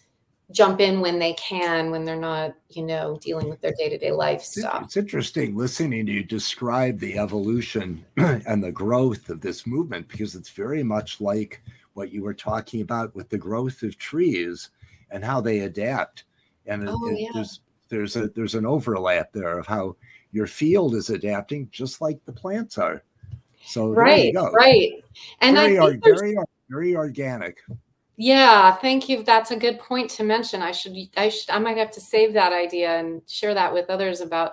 jump 0.53 0.81
in 0.81 1.01
when 1.01 1.19
they 1.19 1.33
can 1.35 1.91
when 1.91 2.05
they're 2.05 2.17
not 2.17 2.53
you 2.71 2.83
know 2.83 3.19
dealing 3.23 3.49
with 3.49 3.61
their 3.61 3.73
day-to-day 3.79 4.11
life 4.11 4.43
stuff 4.43 4.83
it's 4.83 4.97
interesting 4.97 5.57
listening 5.57 6.05
to 6.05 6.13
you 6.13 6.25
describe 6.25 6.99
the 6.99 7.17
evolution 7.19 8.05
and 8.17 8.63
the 8.63 8.73
growth 8.73 9.29
of 9.29 9.41
this 9.41 9.67
movement 9.67 10.09
because 10.09 10.35
it's 10.35 10.51
very 10.51 10.83
much 10.83 11.21
like 11.21 11.63
what 11.95 12.11
you 12.11 12.23
were 12.23 12.35
talking 12.35 12.81
about 12.81 13.15
with 13.15 13.29
the 13.29 13.39
growth 13.39 13.83
of 13.83 13.97
trees 13.99 14.71
and 15.11 15.25
how 15.25 15.41
they 15.41 15.61
adapt 15.61 16.25
and 16.67 16.89
oh, 16.89 17.09
it, 17.09 17.21
yeah. 17.21 17.29
there's 17.33 17.61
there's 17.89 18.17
a 18.17 18.29
there's 18.29 18.55
an 18.55 18.67
overlap 18.67 19.33
there 19.33 19.59
of 19.59 19.67
how 19.67 19.95
your 20.33 20.47
field 20.47 20.95
is 20.95 21.11
adapting 21.11 21.69
just 21.71 22.01
like 22.01 22.25
the 22.25 22.33
plants 22.33 22.79
are 22.79 23.03
so 23.65 23.91
right 23.91 24.35
right 24.55 24.93
and 25.41 25.57
very, 25.57 25.79
I 25.79 25.91
think 25.91 26.05
very 26.05 26.37
very 26.69 26.97
organic 26.97 27.59
yeah, 28.23 28.75
thank 28.75 29.09
you. 29.09 29.23
That's 29.23 29.51
a 29.51 29.57
good 29.57 29.79
point 29.79 30.11
to 30.11 30.25
mention. 30.25 30.61
I 30.61 30.73
should 30.73 30.95
I 31.17 31.31
should 31.31 31.49
I 31.49 31.59
might 31.59 31.79
have 31.79 31.91
to 31.93 32.03
save 32.03 32.35
that 32.35 32.53
idea 32.53 32.99
and 32.99 33.23
share 33.27 33.55
that 33.55 33.73
with 33.73 33.89
others 33.89 34.21
about 34.21 34.53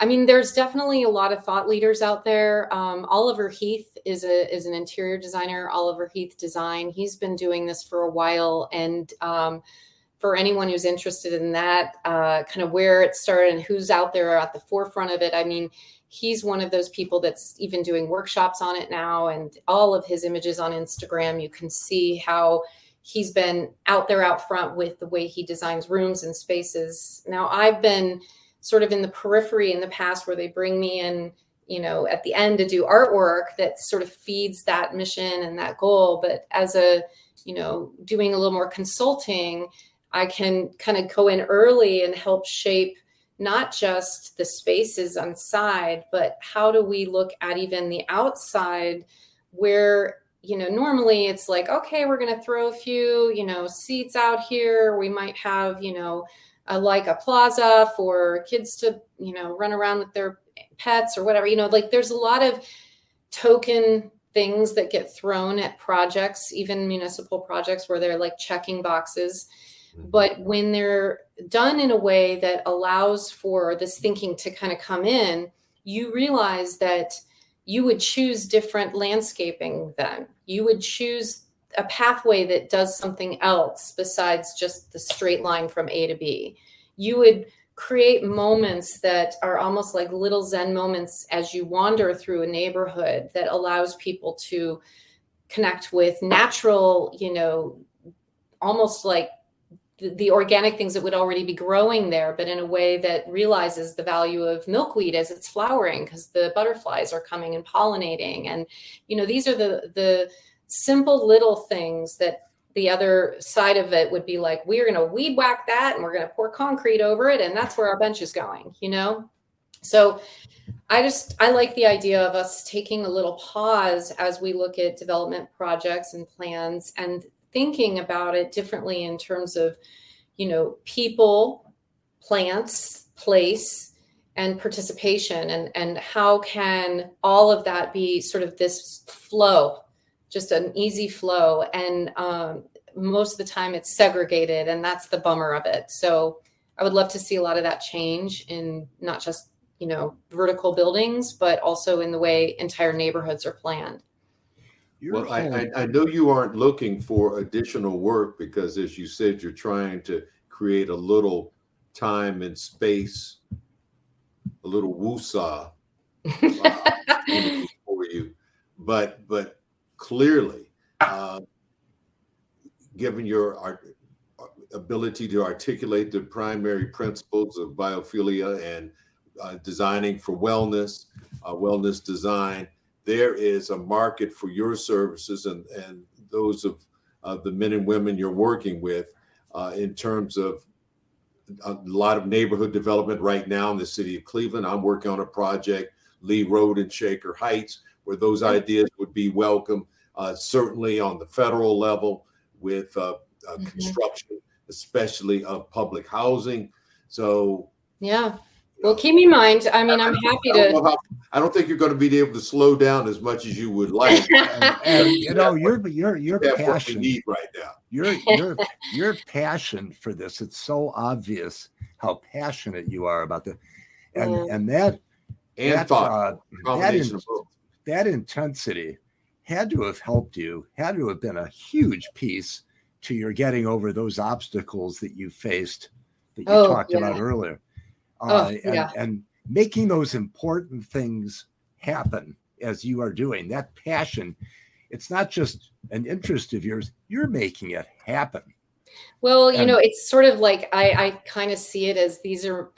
I 0.00 0.04
mean, 0.04 0.26
there's 0.26 0.52
definitely 0.52 1.04
a 1.04 1.08
lot 1.08 1.32
of 1.32 1.42
thought 1.42 1.68
leaders 1.68 2.02
out 2.02 2.24
there. 2.24 2.72
Um, 2.72 3.06
Oliver 3.06 3.48
Heath 3.48 3.96
is 4.04 4.24
a 4.24 4.54
is 4.54 4.66
an 4.66 4.74
interior 4.74 5.16
designer. 5.16 5.70
Oliver 5.70 6.10
Heath 6.12 6.36
Design. 6.36 6.90
He's 6.90 7.16
been 7.16 7.34
doing 7.34 7.64
this 7.64 7.82
for 7.82 8.02
a 8.02 8.10
while, 8.10 8.68
and 8.72 9.10
um, 9.22 9.62
for 10.18 10.36
anyone 10.36 10.68
who's 10.68 10.84
interested 10.84 11.32
in 11.32 11.52
that, 11.52 11.94
uh, 12.04 12.42
kind 12.44 12.62
of 12.62 12.72
where 12.72 13.02
it 13.02 13.14
started 13.14 13.54
and 13.54 13.62
who's 13.62 13.90
out 13.90 14.12
there 14.12 14.36
at 14.36 14.52
the 14.52 14.60
forefront 14.60 15.12
of 15.12 15.22
it. 15.22 15.32
I 15.32 15.44
mean, 15.44 15.70
he's 16.08 16.42
one 16.42 16.60
of 16.60 16.70
those 16.70 16.88
people 16.88 17.20
that's 17.20 17.54
even 17.58 17.82
doing 17.82 18.08
workshops 18.08 18.60
on 18.60 18.76
it 18.76 18.90
now, 18.90 19.28
and 19.28 19.56
all 19.68 19.94
of 19.94 20.04
his 20.06 20.24
images 20.24 20.58
on 20.58 20.72
Instagram, 20.72 21.40
you 21.40 21.48
can 21.48 21.70
see 21.70 22.16
how 22.16 22.62
he's 23.02 23.30
been 23.30 23.70
out 23.86 24.06
there 24.08 24.22
out 24.22 24.46
front 24.46 24.76
with 24.76 24.98
the 24.98 25.06
way 25.06 25.26
he 25.26 25.42
designs 25.42 25.88
rooms 25.88 26.24
and 26.24 26.36
spaces. 26.36 27.22
Now 27.26 27.48
I've 27.48 27.80
been 27.80 28.20
sort 28.60 28.82
of 28.82 28.92
in 28.92 29.00
the 29.00 29.08
periphery 29.08 29.72
in 29.72 29.80
the 29.80 29.88
past 29.88 30.26
where 30.26 30.36
they 30.36 30.48
bring 30.48 30.78
me 30.78 31.00
in, 31.00 31.32
you 31.66 31.80
know, 31.80 32.06
at 32.06 32.22
the 32.22 32.34
end 32.34 32.58
to 32.58 32.66
do 32.66 32.84
artwork 32.84 33.56
that 33.56 33.78
sort 33.78 34.02
of 34.02 34.12
feeds 34.12 34.64
that 34.64 34.94
mission 34.94 35.42
and 35.44 35.58
that 35.58 35.78
goal. 35.78 36.20
But 36.22 36.46
as 36.50 36.74
a, 36.74 37.02
you 37.44 37.54
know, 37.54 37.92
doing 38.04 38.34
a 38.34 38.36
little 38.36 38.52
more 38.52 38.68
consulting, 38.68 39.68
I 40.12 40.26
can 40.26 40.70
kind 40.78 40.98
of 40.98 41.14
go 41.14 41.28
in 41.28 41.40
early 41.42 42.04
and 42.04 42.14
help 42.14 42.46
shape 42.46 42.96
not 43.38 43.72
just 43.72 44.36
the 44.36 44.44
spaces 44.44 45.16
inside, 45.16 46.04
but 46.10 46.38
how 46.40 46.72
do 46.72 46.82
we 46.82 47.06
look 47.06 47.30
at 47.40 47.56
even 47.56 47.88
the 47.88 48.04
outside 48.08 49.04
where 49.50 50.16
you 50.42 50.56
know, 50.56 50.68
normally 50.68 51.26
it's 51.26 51.48
like, 51.48 51.68
okay, 51.68 52.06
we're 52.06 52.18
going 52.18 52.34
to 52.34 52.42
throw 52.42 52.68
a 52.68 52.72
few, 52.72 53.32
you 53.34 53.44
know, 53.44 53.66
seats 53.66 54.14
out 54.14 54.40
here. 54.40 54.96
We 54.96 55.08
might 55.08 55.36
have, 55.36 55.82
you 55.82 55.92
know, 55.92 56.26
a, 56.66 56.78
like 56.78 57.06
a 57.06 57.16
plaza 57.16 57.90
for 57.96 58.44
kids 58.48 58.76
to, 58.76 59.00
you 59.18 59.32
know, 59.32 59.56
run 59.56 59.72
around 59.72 59.98
with 59.98 60.12
their 60.12 60.38
pets 60.78 61.18
or 61.18 61.24
whatever. 61.24 61.46
You 61.46 61.56
know, 61.56 61.66
like 61.66 61.90
there's 61.90 62.10
a 62.10 62.16
lot 62.16 62.42
of 62.42 62.64
token 63.30 64.10
things 64.32 64.74
that 64.74 64.90
get 64.90 65.12
thrown 65.12 65.58
at 65.58 65.78
projects, 65.78 66.52
even 66.52 66.86
municipal 66.86 67.40
projects 67.40 67.88
where 67.88 67.98
they're 67.98 68.18
like 68.18 68.38
checking 68.38 68.80
boxes. 68.80 69.48
Mm-hmm. 69.98 70.10
But 70.10 70.40
when 70.40 70.72
they're 70.72 71.20
done 71.48 71.80
in 71.80 71.90
a 71.90 71.96
way 71.96 72.36
that 72.40 72.62
allows 72.66 73.30
for 73.30 73.76
this 73.76 73.98
thinking 73.98 74.36
to 74.36 74.50
kind 74.50 74.72
of 74.72 74.78
come 74.78 75.04
in, 75.04 75.50
you 75.84 76.12
realize 76.12 76.78
that 76.78 77.12
you 77.64 77.84
would 77.84 78.00
choose 78.00 78.46
different 78.46 78.94
landscaping 78.94 79.92
then. 79.98 80.26
You 80.46 80.64
would 80.64 80.80
choose 80.80 81.44
a 81.76 81.84
pathway 81.84 82.46
that 82.46 82.70
does 82.70 82.96
something 82.96 83.40
else 83.42 83.92
besides 83.96 84.54
just 84.58 84.92
the 84.92 84.98
straight 84.98 85.42
line 85.42 85.68
from 85.68 85.88
A 85.90 86.06
to 86.06 86.14
B. 86.14 86.56
You 86.96 87.18
would 87.18 87.46
create 87.74 88.24
moments 88.24 88.98
that 89.00 89.34
are 89.42 89.58
almost 89.58 89.94
like 89.94 90.10
little 90.10 90.42
Zen 90.42 90.74
moments 90.74 91.26
as 91.30 91.54
you 91.54 91.64
wander 91.64 92.14
through 92.14 92.42
a 92.42 92.46
neighborhood 92.46 93.30
that 93.34 93.52
allows 93.52 93.94
people 93.96 94.34
to 94.48 94.80
connect 95.48 95.92
with 95.92 96.20
natural, 96.22 97.14
you 97.20 97.32
know, 97.32 97.78
almost 98.60 99.04
like 99.04 99.30
the, 99.98 100.30
organic 100.30 100.76
things 100.76 100.94
that 100.94 101.02
would 101.02 101.14
already 101.14 101.44
be 101.44 101.54
growing 101.54 102.08
there, 102.08 102.34
but 102.36 102.48
in 102.48 102.60
a 102.60 102.66
way 102.66 102.98
that 102.98 103.28
realizes 103.28 103.94
the 103.94 104.02
value 104.02 104.42
of 104.42 104.66
milkweed 104.68 105.14
as 105.14 105.30
it's 105.30 105.48
flowering 105.48 106.04
because 106.04 106.28
the 106.28 106.52
butterflies 106.54 107.12
are 107.12 107.20
coming 107.20 107.54
and 107.56 107.64
pollinating. 107.64 108.46
And, 108.46 108.66
you 109.08 109.16
know, 109.16 109.26
these 109.26 109.48
are 109.48 109.56
the 109.56 109.90
the 109.94 110.30
simple 110.68 111.26
little 111.26 111.56
things 111.56 112.16
that 112.18 112.48
the 112.74 112.88
other 112.88 113.34
side 113.40 113.76
of 113.76 113.92
it 113.92 114.10
would 114.12 114.24
be 114.24 114.38
like, 114.38 114.64
we're 114.64 114.84
going 114.84 114.94
to 114.94 115.12
weed 115.12 115.36
whack 115.36 115.66
that 115.66 115.94
and 115.94 116.04
we're 116.04 116.12
going 116.12 116.26
to 116.26 116.34
pour 116.34 116.50
concrete 116.50 117.00
over 117.00 117.28
it. 117.28 117.40
And 117.40 117.56
that's 117.56 117.76
where 117.76 117.88
our 117.88 117.98
bench 117.98 118.22
is 118.22 118.30
going, 118.30 118.74
you 118.80 118.90
know? 118.90 119.28
So 119.82 120.20
I 120.90 121.02
just, 121.02 121.34
I 121.40 121.50
like 121.50 121.74
the 121.74 121.86
idea 121.86 122.22
of 122.22 122.34
us 122.34 122.62
taking 122.64 123.04
a 123.04 123.08
little 123.08 123.34
pause 123.34 124.12
as 124.12 124.40
we 124.40 124.52
look 124.52 124.78
at 124.78 124.96
development 124.96 125.48
projects 125.56 126.14
and 126.14 126.28
plans 126.28 126.92
and 126.96 127.24
thinking 127.58 127.98
about 127.98 128.36
it 128.36 128.52
differently 128.52 129.02
in 129.02 129.18
terms 129.18 129.56
of, 129.56 129.76
you 130.36 130.48
know, 130.48 130.78
people, 130.84 131.74
plants, 132.20 133.08
place, 133.16 133.94
and 134.36 134.60
participation, 134.60 135.50
and 135.50 135.72
and 135.74 135.98
how 135.98 136.38
can 136.38 137.10
all 137.24 137.50
of 137.50 137.64
that 137.64 137.92
be 137.92 138.20
sort 138.20 138.44
of 138.44 138.56
this 138.56 139.02
flow, 139.08 139.80
just 140.30 140.52
an 140.52 140.70
easy 140.76 141.08
flow, 141.08 141.62
and 141.74 142.12
um, 142.14 142.62
most 142.94 143.32
of 143.32 143.38
the 143.38 143.52
time 143.52 143.74
it's 143.74 143.90
segregated, 143.90 144.68
and 144.68 144.84
that's 144.84 145.08
the 145.08 145.18
bummer 145.18 145.52
of 145.52 145.66
it. 145.66 145.90
So 145.90 146.38
I 146.78 146.84
would 146.84 146.92
love 146.92 147.08
to 147.08 147.18
see 147.18 147.34
a 147.34 147.42
lot 147.42 147.56
of 147.56 147.64
that 147.64 147.80
change 147.80 148.44
in 148.46 148.86
not 149.00 149.20
just 149.20 149.50
you 149.80 149.88
know 149.88 150.14
vertical 150.30 150.72
buildings, 150.76 151.32
but 151.32 151.58
also 151.58 152.02
in 152.02 152.12
the 152.12 152.20
way 152.20 152.54
entire 152.60 152.92
neighborhoods 152.92 153.44
are 153.44 153.58
planned. 153.64 154.04
You're 155.00 155.14
well, 155.14 155.32
I, 155.32 155.48
I, 155.48 155.82
I, 155.82 155.86
know 155.86 156.06
you 156.06 156.28
aren't 156.28 156.56
looking 156.56 157.00
for 157.00 157.38
additional 157.38 158.00
work 158.00 158.36
because, 158.36 158.78
as 158.78 158.98
you 158.98 159.06
said, 159.06 159.40
you're 159.40 159.52
trying 159.52 160.02
to 160.02 160.22
create 160.48 160.88
a 160.88 160.94
little 160.94 161.52
time 161.94 162.42
and 162.42 162.58
space, 162.58 163.36
a 164.64 164.68
little 164.68 164.94
woosah 164.94 165.70
for 167.84 168.04
you. 168.06 168.34
But 168.80 169.26
but 169.28 169.60
clearly, 169.96 170.70
uh, 171.00 171.40
given 172.96 173.24
your 173.24 173.56
art, 173.56 173.86
ability 174.72 175.28
to 175.28 175.44
articulate 175.44 176.10
the 176.10 176.20
primary 176.20 176.86
principles 176.86 177.56
of 177.58 177.70
biophilia 177.70 178.60
and 178.76 178.90
uh, 179.40 179.54
designing 179.62 180.18
for 180.18 180.36
wellness, 180.36 181.06
uh, 181.44 181.52
wellness 181.52 182.04
design 182.04 182.66
there 183.08 183.32
is 183.32 183.70
a 183.70 183.76
market 183.78 184.30
for 184.30 184.50
your 184.50 184.76
services 184.76 185.46
and, 185.46 185.64
and 185.68 186.02
those 186.30 186.66
of 186.66 186.84
uh, 187.24 187.38
the 187.42 187.50
men 187.50 187.72
and 187.72 187.86
women 187.86 188.18
you're 188.18 188.30
working 188.30 188.82
with 188.82 189.14
uh, 189.54 189.72
in 189.74 189.94
terms 189.94 190.36
of 190.36 190.66
a 191.64 191.78
lot 191.84 192.18
of 192.18 192.26
neighborhood 192.26 192.70
development 192.70 193.18
right 193.22 193.48
now 193.48 193.70
in 193.70 193.78
the 193.78 193.86
city 193.86 194.18
of 194.18 194.24
Cleveland. 194.24 194.66
I'm 194.66 194.82
working 194.82 195.10
on 195.10 195.20
a 195.20 195.24
project, 195.24 195.94
Lee 196.20 196.42
Road 196.42 196.78
and 196.78 196.92
Shaker 196.92 197.32
Heights, 197.32 197.80
where 198.04 198.16
those 198.16 198.42
ideas 198.42 198.90
would 198.98 199.14
be 199.14 199.30
welcome. 199.30 199.86
Uh, 200.14 200.34
certainly 200.34 201.00
on 201.00 201.18
the 201.18 201.24
federal 201.24 201.78
level 201.78 202.26
with 202.60 202.94
uh, 202.98 203.14
uh, 203.48 203.52
mm-hmm. 203.52 203.64
construction, 203.64 204.38
especially 204.68 205.44
of 205.44 205.70
public 205.70 206.06
housing. 206.06 206.70
So, 207.08 207.70
yeah, 208.00 208.36
well, 208.82 208.94
keep 208.94 209.18
in 209.18 209.30
mind. 209.30 209.66
I 209.72 209.82
mean, 209.82 209.98
I'm 209.98 210.14
happy 210.14 210.52
to. 210.52 210.72
How, 210.84 210.96
I 211.32 211.40
don't 211.40 211.52
think 211.52 211.68
you're 211.68 211.76
going 211.76 211.92
to 211.92 211.98
be 211.98 212.18
able 212.18 212.32
to 212.32 212.40
slow 212.40 212.74
down 212.74 213.06
as 213.06 213.20
much 213.20 213.44
as 213.44 213.58
you 213.58 213.70
would 213.70 213.90
like. 213.90 214.26
and, 214.34 214.76
and 214.84 215.10
you 215.10 215.34
know, 215.34 215.54
your 215.54 215.86
your 215.86 216.16
your 216.16 216.40
passion 216.40 217.00
need 217.00 217.22
right 217.26 217.48
now. 217.56 217.72
Your 217.90 218.12
your 218.28 218.56
your 218.94 219.14
passion 219.26 219.92
for 219.92 220.14
this. 220.14 220.40
It's 220.40 220.56
so 220.56 220.92
obvious 220.96 221.68
how 221.98 222.20
passionate 222.32 222.90
you 222.90 223.04
are 223.04 223.22
about 223.22 223.44
the, 223.44 223.58
and 224.14 224.32
yeah. 224.32 224.46
and 224.50 224.68
that 224.68 225.00
and 225.58 225.72
that, 225.74 225.88
thought 225.88 226.10
uh, 226.10 226.76
that, 226.78 226.94
in, 226.94 227.20
that 227.86 228.06
intensity 228.06 228.96
had 229.42 229.70
to 229.70 229.82
have 229.82 229.98
helped 229.98 230.36
you. 230.36 230.66
Had 230.74 230.96
to 230.96 231.08
have 231.08 231.20
been 231.20 231.38
a 231.38 231.48
huge 231.48 232.08
piece 232.14 232.62
to 233.02 233.14
your 233.14 233.32
getting 233.32 233.66
over 233.66 233.92
those 233.92 234.18
obstacles 234.18 234.98
that 235.00 235.16
you 235.16 235.30
faced 235.30 235.90
that 236.34 236.42
you 236.42 236.48
oh, 236.48 236.68
talked 236.68 236.92
yeah. 236.92 236.98
about 236.98 237.20
earlier 237.20 237.60
uh, 238.20 238.46
oh, 238.46 238.48
and, 238.48 238.74
yeah. 238.74 238.90
and 238.96 239.22
making 239.48 239.88
those 239.88 240.14
important 240.14 240.84
things 240.84 241.46
happen 241.76 242.36
as 242.62 242.84
you 242.84 243.00
are 243.00 243.12
doing. 243.12 243.48
That 243.48 243.74
passion, 243.76 244.36
it's 244.90 245.10
not 245.10 245.30
just 245.30 245.70
an 245.90 246.06
interest 246.06 246.52
of 246.52 246.64
yours, 246.64 246.92
you're 247.08 247.26
making 247.26 247.70
it 247.72 247.86
happen. 248.04 248.42
Well, 249.20 249.52
you 249.52 249.58
and, 249.58 249.68
know, 249.68 249.78
it's 249.78 250.08
sort 250.08 250.24
of 250.24 250.40
like 250.40 250.68
I, 250.72 250.90
I 250.90 251.10
kind 251.26 251.50
of 251.50 251.58
see 251.58 251.86
it 251.86 251.96
as 251.96 252.20
these 252.20 252.46
are 252.46 252.70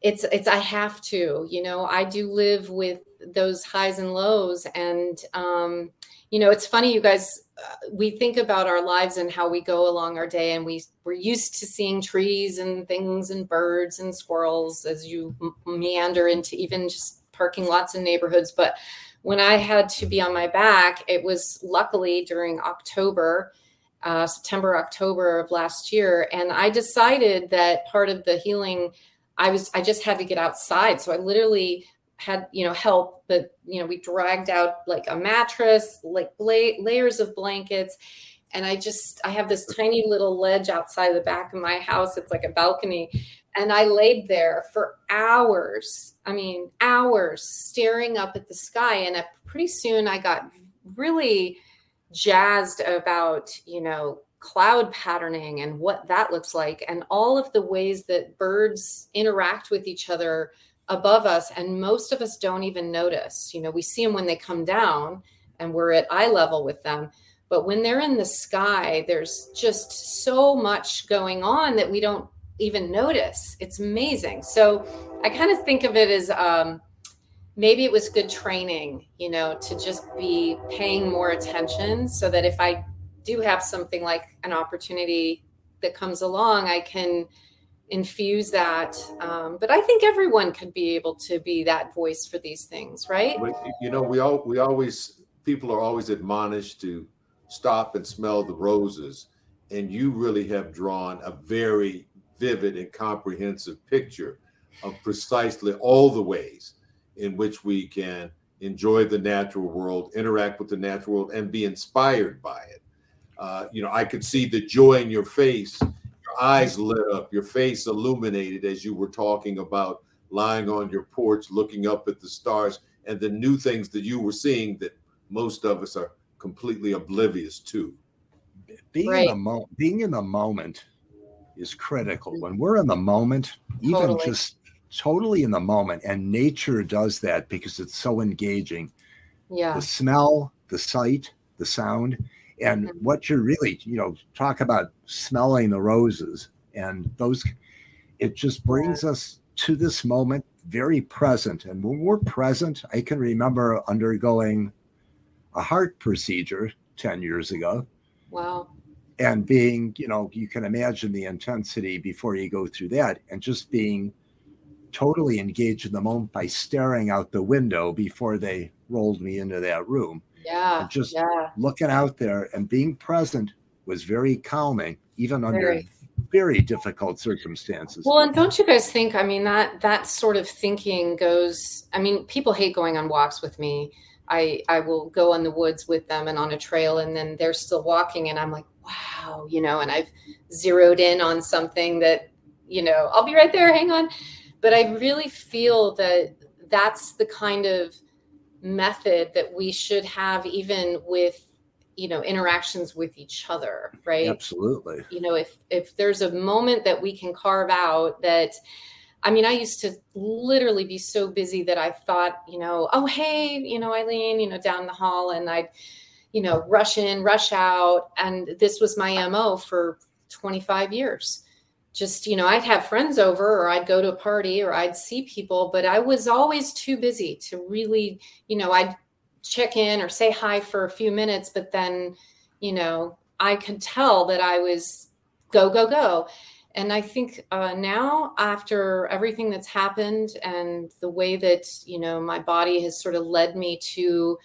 it's 0.00 0.24
it's 0.24 0.46
I 0.48 0.58
have 0.58 1.00
to, 1.02 1.46
you 1.50 1.62
know, 1.62 1.86
I 1.86 2.04
do 2.04 2.30
live 2.30 2.70
with 2.70 3.00
those 3.32 3.64
highs 3.64 3.98
and 3.98 4.12
lows. 4.12 4.66
And 4.74 5.18
um 5.34 5.90
you 6.30 6.40
know 6.40 6.50
it's 6.50 6.66
funny 6.66 6.92
you 6.92 7.00
guys 7.00 7.40
uh, 7.58 7.76
we 7.92 8.10
think 8.10 8.36
about 8.36 8.66
our 8.66 8.84
lives 8.84 9.18
and 9.18 9.30
how 9.30 9.48
we 9.48 9.60
go 9.60 9.88
along 9.88 10.18
our 10.18 10.26
day. 10.26 10.54
And 10.54 10.64
we 10.64 10.82
we're 11.04 11.12
used 11.12 11.58
to 11.60 11.66
seeing 11.66 12.00
trees 12.00 12.58
and 12.58 12.88
things 12.88 13.30
and 13.30 13.48
birds 13.48 14.00
and 14.00 14.14
squirrels 14.14 14.84
as 14.84 15.06
you 15.06 15.36
meander 15.66 16.28
into 16.28 16.56
even 16.56 16.88
just 16.88 17.22
parking 17.32 17.66
lots 17.66 17.94
and 17.94 18.04
neighborhoods. 18.04 18.52
But 18.52 18.74
when 19.24 19.40
i 19.40 19.54
had 19.54 19.88
to 19.88 20.06
be 20.06 20.20
on 20.20 20.32
my 20.32 20.46
back 20.46 21.02
it 21.08 21.24
was 21.24 21.58
luckily 21.62 22.24
during 22.26 22.60
october 22.60 23.52
uh, 24.02 24.26
september 24.26 24.76
october 24.76 25.40
of 25.40 25.50
last 25.50 25.92
year. 25.92 26.28
And 26.30 26.52
i 26.52 26.70
decided 26.70 27.50
that 27.50 27.86
part 27.86 28.10
of 28.10 28.22
the 28.24 28.36
healing 28.36 28.92
i 29.38 29.50
was 29.50 29.70
i 29.74 29.80
just 29.80 30.04
had 30.04 30.18
to 30.18 30.24
get 30.24 30.38
outside. 30.38 31.00
So 31.00 31.10
i 31.10 31.16
literally 31.16 31.86
had 32.16 32.46
you 32.52 32.64
know 32.64 32.72
help 32.72 33.24
but 33.28 33.56
you 33.64 33.80
know 33.80 33.86
we 33.86 34.00
dragged 34.00 34.48
out 34.48 34.76
like 34.86 35.04
a 35.08 35.16
mattress 35.16 35.98
like 36.04 36.30
layers 36.38 37.20
of 37.20 37.34
blankets. 37.34 37.96
And 38.52 38.64
i 38.64 38.76
just 38.76 39.20
i 39.24 39.30
have 39.30 39.48
this 39.48 39.66
tiny 39.74 40.04
little 40.06 40.40
ledge 40.40 40.68
outside 40.68 41.14
the 41.14 41.20
back 41.20 41.52
of 41.52 41.60
my 41.60 41.78
house. 41.78 42.16
It's 42.16 42.30
like 42.30 42.44
a 42.44 42.50
balcony. 42.52 43.10
And 43.56 43.72
i 43.72 43.84
laid 43.84 44.28
there 44.28 44.64
for 44.72 44.96
hours 45.10 46.14
i 46.26 46.32
mean 46.32 46.70
hours 46.80 47.42
staring 47.42 48.16
up 48.16 48.32
at 48.36 48.48
the 48.48 48.54
sky. 48.54 48.96
And 48.96 49.24
pretty 49.44 49.68
soon 49.68 50.06
i 50.08 50.18
got 50.18 50.50
really 50.96 51.58
jazzed 52.12 52.80
about 52.80 53.50
you 53.66 53.80
know 53.80 54.20
cloud 54.44 54.92
patterning 54.92 55.62
and 55.62 55.78
what 55.78 56.06
that 56.06 56.30
looks 56.30 56.54
like. 56.54 56.84
And 56.86 57.02
all 57.10 57.38
of 57.38 57.50
the 57.52 57.62
ways 57.62 58.04
that 58.04 58.36
birds 58.36 59.08
interact 59.14 59.70
with 59.70 59.86
each 59.86 60.10
other 60.10 60.50
above 60.88 61.26
us 61.26 61.50
and 61.56 61.80
most 61.80 62.12
of 62.12 62.20
us 62.20 62.36
don't 62.36 62.62
even 62.62 62.90
notice. 62.92 63.52
You 63.54 63.60
know 63.62 63.70
we 63.70 63.82
see 63.82 64.04
them 64.04 64.14
when 64.14 64.26
they 64.26 64.36
come 64.36 64.64
down 64.64 65.22
and 65.58 65.72
we're 65.72 65.92
at 65.92 66.06
eye 66.10 66.28
level 66.28 66.64
with 66.64 66.82
them 66.82 67.10
but 67.48 67.66
when 67.66 67.82
they're 67.82 68.00
in 68.00 68.16
the 68.16 68.24
sky 68.24 69.04
there's 69.06 69.50
just 69.54 70.22
so 70.24 70.54
much 70.54 71.06
going 71.08 71.42
on 71.42 71.76
that 71.76 71.90
we 71.90 72.00
don't 72.00 72.28
even 72.58 72.90
notice. 72.90 73.56
It's 73.60 73.80
amazing. 73.80 74.42
So 74.42 74.86
i 75.24 75.30
kind 75.30 75.50
of 75.50 75.64
think 75.64 75.84
of 75.84 75.96
it 75.96 76.10
as 76.10 76.30
um, 76.30 76.80
maybe 77.56 77.84
it 77.84 77.90
was 77.90 78.08
good 78.08 78.28
training 78.28 79.06
you 79.18 79.30
know 79.30 79.56
to 79.60 79.78
just 79.78 80.04
be 80.16 80.56
paying 80.70 81.10
more 81.10 81.30
attention 81.30 82.08
so 82.08 82.30
that 82.30 82.44
if 82.44 82.60
i 82.60 82.84
do 83.24 83.40
have 83.40 83.62
something 83.62 84.02
like 84.02 84.36
an 84.44 84.52
opportunity 84.52 85.42
that 85.80 85.94
comes 85.94 86.22
along 86.22 86.66
i 86.68 86.80
can 86.80 87.26
infuse 87.90 88.50
that. 88.50 88.96
Um, 89.20 89.58
but 89.60 89.70
I 89.70 89.80
think 89.80 90.02
everyone 90.02 90.52
could 90.52 90.72
be 90.72 90.94
able 90.96 91.14
to 91.16 91.38
be 91.40 91.64
that 91.64 91.94
voice 91.94 92.26
for 92.26 92.38
these 92.38 92.64
things, 92.64 93.08
right? 93.08 93.36
You 93.80 93.90
know, 93.90 94.02
we 94.02 94.18
all 94.20 94.42
we 94.44 94.58
always 94.58 95.20
people 95.44 95.70
are 95.70 95.80
always 95.80 96.10
admonished 96.10 96.80
to 96.82 97.06
stop 97.48 97.94
and 97.94 98.06
smell 98.06 98.42
the 98.42 98.54
roses, 98.54 99.26
and 99.70 99.90
you 99.90 100.10
really 100.10 100.46
have 100.48 100.72
drawn 100.72 101.20
a 101.22 101.30
very 101.30 102.06
vivid 102.38 102.76
and 102.76 102.92
comprehensive 102.92 103.84
picture 103.86 104.38
of 104.82 104.94
precisely 105.02 105.74
all 105.74 106.10
the 106.10 106.22
ways 106.22 106.74
in 107.16 107.36
which 107.36 107.64
we 107.64 107.86
can 107.86 108.30
enjoy 108.60 109.04
the 109.04 109.18
natural 109.18 109.68
world, 109.68 110.10
interact 110.16 110.58
with 110.58 110.68
the 110.68 110.76
natural 110.76 111.16
world, 111.16 111.32
and 111.32 111.52
be 111.52 111.64
inspired 111.64 112.42
by 112.42 112.62
it. 112.70 112.82
Uh, 113.38 113.66
you 113.72 113.82
know, 113.82 113.90
I 113.92 114.04
could 114.04 114.24
see 114.24 114.46
the 114.46 114.64
joy 114.64 114.94
in 114.94 115.10
your 115.10 115.24
face 115.24 115.80
eyes 116.40 116.78
lit 116.78 117.04
up, 117.12 117.32
your 117.32 117.42
face 117.42 117.86
illuminated 117.86 118.64
as 118.64 118.84
you 118.84 118.94
were 118.94 119.08
talking 119.08 119.58
about 119.58 120.02
lying 120.30 120.68
on 120.68 120.90
your 120.90 121.04
porch, 121.04 121.50
looking 121.50 121.86
up 121.86 122.08
at 122.08 122.20
the 122.20 122.28
stars, 122.28 122.80
and 123.06 123.20
the 123.20 123.28
new 123.28 123.56
things 123.56 123.88
that 123.90 124.02
you 124.02 124.20
were 124.20 124.32
seeing 124.32 124.76
that 124.78 124.96
most 125.30 125.64
of 125.64 125.82
us 125.82 125.96
are 125.96 126.12
completely 126.38 126.92
oblivious 126.92 127.58
to. 127.58 127.94
Being 128.92 129.10
right. 129.10 129.22
in 129.22 129.28
the 129.28 129.36
mo- 129.36 129.68
being 129.76 130.00
in 130.00 130.10
the 130.10 130.22
moment 130.22 130.84
is 131.56 131.74
critical. 131.74 132.32
Mm-hmm. 132.32 132.42
When 132.42 132.58
we're 132.58 132.78
in 132.78 132.86
the 132.86 132.96
moment, 132.96 133.58
even 133.80 134.00
totally. 134.00 134.24
just 134.24 134.56
totally 134.96 135.42
in 135.42 135.50
the 135.50 135.60
moment, 135.60 136.02
and 136.04 136.30
nature 136.30 136.82
does 136.82 137.20
that 137.20 137.48
because 137.48 137.78
it's 137.80 137.96
so 137.96 138.20
engaging. 138.20 138.92
Yeah. 139.50 139.74
The 139.74 139.82
smell, 139.82 140.52
the 140.68 140.78
sight, 140.78 141.32
the 141.58 141.66
sound 141.66 142.18
and 142.60 142.88
mm-hmm. 142.88 142.98
what 142.98 143.28
you're 143.28 143.42
really 143.42 143.78
you 143.84 143.96
know 143.96 144.14
talk 144.34 144.60
about 144.60 144.92
smelling 145.06 145.70
the 145.70 145.80
roses 145.80 146.48
and 146.74 147.10
those 147.16 147.44
it 148.18 148.34
just 148.34 148.64
brings 148.64 149.04
us 149.04 149.40
to 149.56 149.76
this 149.76 150.04
moment 150.04 150.44
very 150.68 151.00
present. 151.02 151.66
And 151.66 151.82
when 151.82 152.00
we're 152.00 152.18
present 152.18 152.84
i 152.92 153.00
can 153.00 153.18
remember 153.18 153.82
undergoing 153.88 154.72
a 155.54 155.62
heart 155.62 155.98
procedure 155.98 156.72
10 156.96 157.22
years 157.22 157.52
ago. 157.52 157.86
Wow. 158.30 158.68
And 159.18 159.46
being 159.46 159.94
you 159.96 160.08
know 160.08 160.30
you 160.32 160.48
can 160.48 160.64
imagine 160.64 161.12
the 161.12 161.24
intensity 161.24 161.98
before 161.98 162.36
you 162.36 162.48
go 162.50 162.66
through 162.66 162.88
that 162.88 163.20
and 163.30 163.40
just 163.40 163.70
being 163.70 164.12
totally 164.92 165.40
engaged 165.40 165.86
in 165.86 165.92
the 165.92 166.00
moment 166.00 166.32
by 166.32 166.46
staring 166.46 167.10
out 167.10 167.32
the 167.32 167.42
window 167.42 167.92
before 167.92 168.38
they 168.38 168.70
rolled 168.88 169.20
me 169.20 169.38
into 169.38 169.58
that 169.60 169.88
room 169.88 170.22
yeah. 170.44 170.82
And 170.82 170.90
just 170.90 171.14
yeah. 171.14 171.50
looking 171.56 171.90
out 171.90 172.16
there 172.16 172.48
and 172.54 172.68
being 172.68 172.96
present 172.96 173.52
was 173.86 174.04
very 174.04 174.36
calming, 174.36 174.96
even 175.16 175.44
under 175.44 175.60
very. 175.60 175.88
very 176.32 176.60
difficult 176.60 177.18
circumstances. 177.18 178.04
Well, 178.06 178.20
and 178.20 178.34
don't 178.34 178.58
you 178.58 178.66
guys 178.66 178.90
think? 178.90 179.14
I 179.14 179.22
mean, 179.22 179.44
that 179.44 179.80
that 179.80 180.06
sort 180.06 180.36
of 180.36 180.48
thinking 180.48 181.16
goes. 181.16 181.84
I 181.92 181.98
mean, 181.98 182.24
people 182.26 182.52
hate 182.52 182.74
going 182.74 182.96
on 182.96 183.08
walks 183.08 183.42
with 183.42 183.58
me. 183.58 183.92
I 184.28 184.62
I 184.68 184.80
will 184.80 185.10
go 185.10 185.34
in 185.34 185.42
the 185.42 185.50
woods 185.50 185.86
with 185.86 186.08
them 186.08 186.28
and 186.28 186.38
on 186.38 186.52
a 186.52 186.56
trail, 186.56 186.98
and 186.98 187.14
then 187.14 187.36
they're 187.38 187.52
still 187.52 187.82
walking, 187.82 188.30
and 188.30 188.38
I'm 188.38 188.50
like, 188.50 188.64
wow, 188.84 189.46
you 189.48 189.60
know, 189.60 189.80
and 189.80 189.90
I've 189.90 190.08
zeroed 190.52 191.00
in 191.00 191.20
on 191.20 191.42
something 191.42 191.98
that, 192.00 192.30
you 192.68 192.82
know, 192.82 193.10
I'll 193.12 193.24
be 193.24 193.34
right 193.34 193.52
there. 193.52 193.72
Hang 193.72 193.90
on. 193.90 194.08
But 194.60 194.72
I 194.72 194.92
really 194.94 195.28
feel 195.28 195.94
that 195.96 196.36
that's 196.68 197.12
the 197.12 197.26
kind 197.26 197.66
of 197.66 197.94
method 198.64 199.30
that 199.34 199.52
we 199.52 199.70
should 199.70 200.04
have 200.04 200.46
even 200.46 201.00
with 201.06 201.46
you 201.96 202.08
know 202.08 202.22
interactions 202.22 202.96
with 202.96 203.16
each 203.16 203.46
other 203.48 203.92
right? 204.04 204.28
Absolutely. 204.28 205.04
You 205.10 205.20
know 205.20 205.34
if 205.34 205.56
if 205.70 205.94
there's 205.96 206.22
a 206.22 206.32
moment 206.32 206.84
that 206.84 207.00
we 207.00 207.16
can 207.16 207.32
carve 207.34 207.70
out 207.70 208.20
that 208.22 208.52
i 209.22 209.30
mean 209.30 209.44
i 209.44 209.50
used 209.50 209.80
to 209.80 209.92
literally 210.14 210.84
be 210.84 210.98
so 210.98 211.28
busy 211.28 211.62
that 211.62 211.78
i 211.78 211.90
thought 211.90 212.42
you 212.48 212.58
know 212.58 212.88
oh 212.92 213.06
hey 213.06 213.58
you 213.58 213.78
know 213.78 213.94
eileen 213.94 214.40
you 214.40 214.48
know 214.48 214.58
down 214.58 214.86
the 214.86 214.92
hall 214.92 215.30
and 215.30 215.48
i'd 215.48 215.68
you 216.32 216.42
know 216.42 216.64
rush 216.68 216.98
in 216.98 217.22
rush 217.22 217.52
out 217.52 218.10
and 218.18 218.50
this 218.58 218.80
was 218.80 218.98
my 218.98 219.26
mo 219.28 219.56
for 219.56 219.98
25 220.28 220.92
years 220.92 221.43
just 221.94 222.26
you 222.26 222.36
know 222.36 222.46
i'd 222.46 222.62
have 222.62 222.86
friends 222.86 223.18
over 223.18 223.62
or 223.62 223.68
i'd 223.68 223.86
go 223.86 224.02
to 224.02 224.12
a 224.12 224.16
party 224.16 224.62
or 224.62 224.74
i'd 224.74 224.96
see 224.96 225.22
people 225.22 225.70
but 225.72 225.86
i 225.86 225.98
was 225.98 226.28
always 226.28 226.72
too 226.74 226.96
busy 226.98 227.36
to 227.36 227.64
really 227.68 228.20
you 228.48 228.56
know 228.56 228.72
i'd 228.72 228.94
check 229.42 229.76
in 229.76 230.02
or 230.02 230.08
say 230.08 230.30
hi 230.30 230.58
for 230.60 230.84
a 230.84 230.90
few 230.90 231.10
minutes 231.10 231.48
but 231.48 231.70
then 231.70 232.14
you 232.60 232.72
know 232.72 233.16
i 233.40 233.54
could 233.56 233.80
tell 233.80 234.26
that 234.26 234.40
i 234.40 234.58
was 234.58 235.08
go 235.52 235.70
go 235.70 235.88
go. 235.88 236.26
And 236.76 236.92
i 236.92 237.00
think 237.00 237.46
uh, 237.52 237.74
now 237.74 238.34
after 238.36 239.06
everything 239.06 239.48
that's 239.48 239.68
happened 239.68 240.30
and 240.42 240.90
the 241.00 241.08
way 241.08 241.36
that 241.36 241.66
you 241.86 242.00
know 242.00 242.20
my 242.20 242.40
body 242.40 242.82
has 242.82 243.00
sort 243.00 243.14
of 243.14 243.24
led 243.24 243.54
me 243.54 243.78
to 243.94 244.36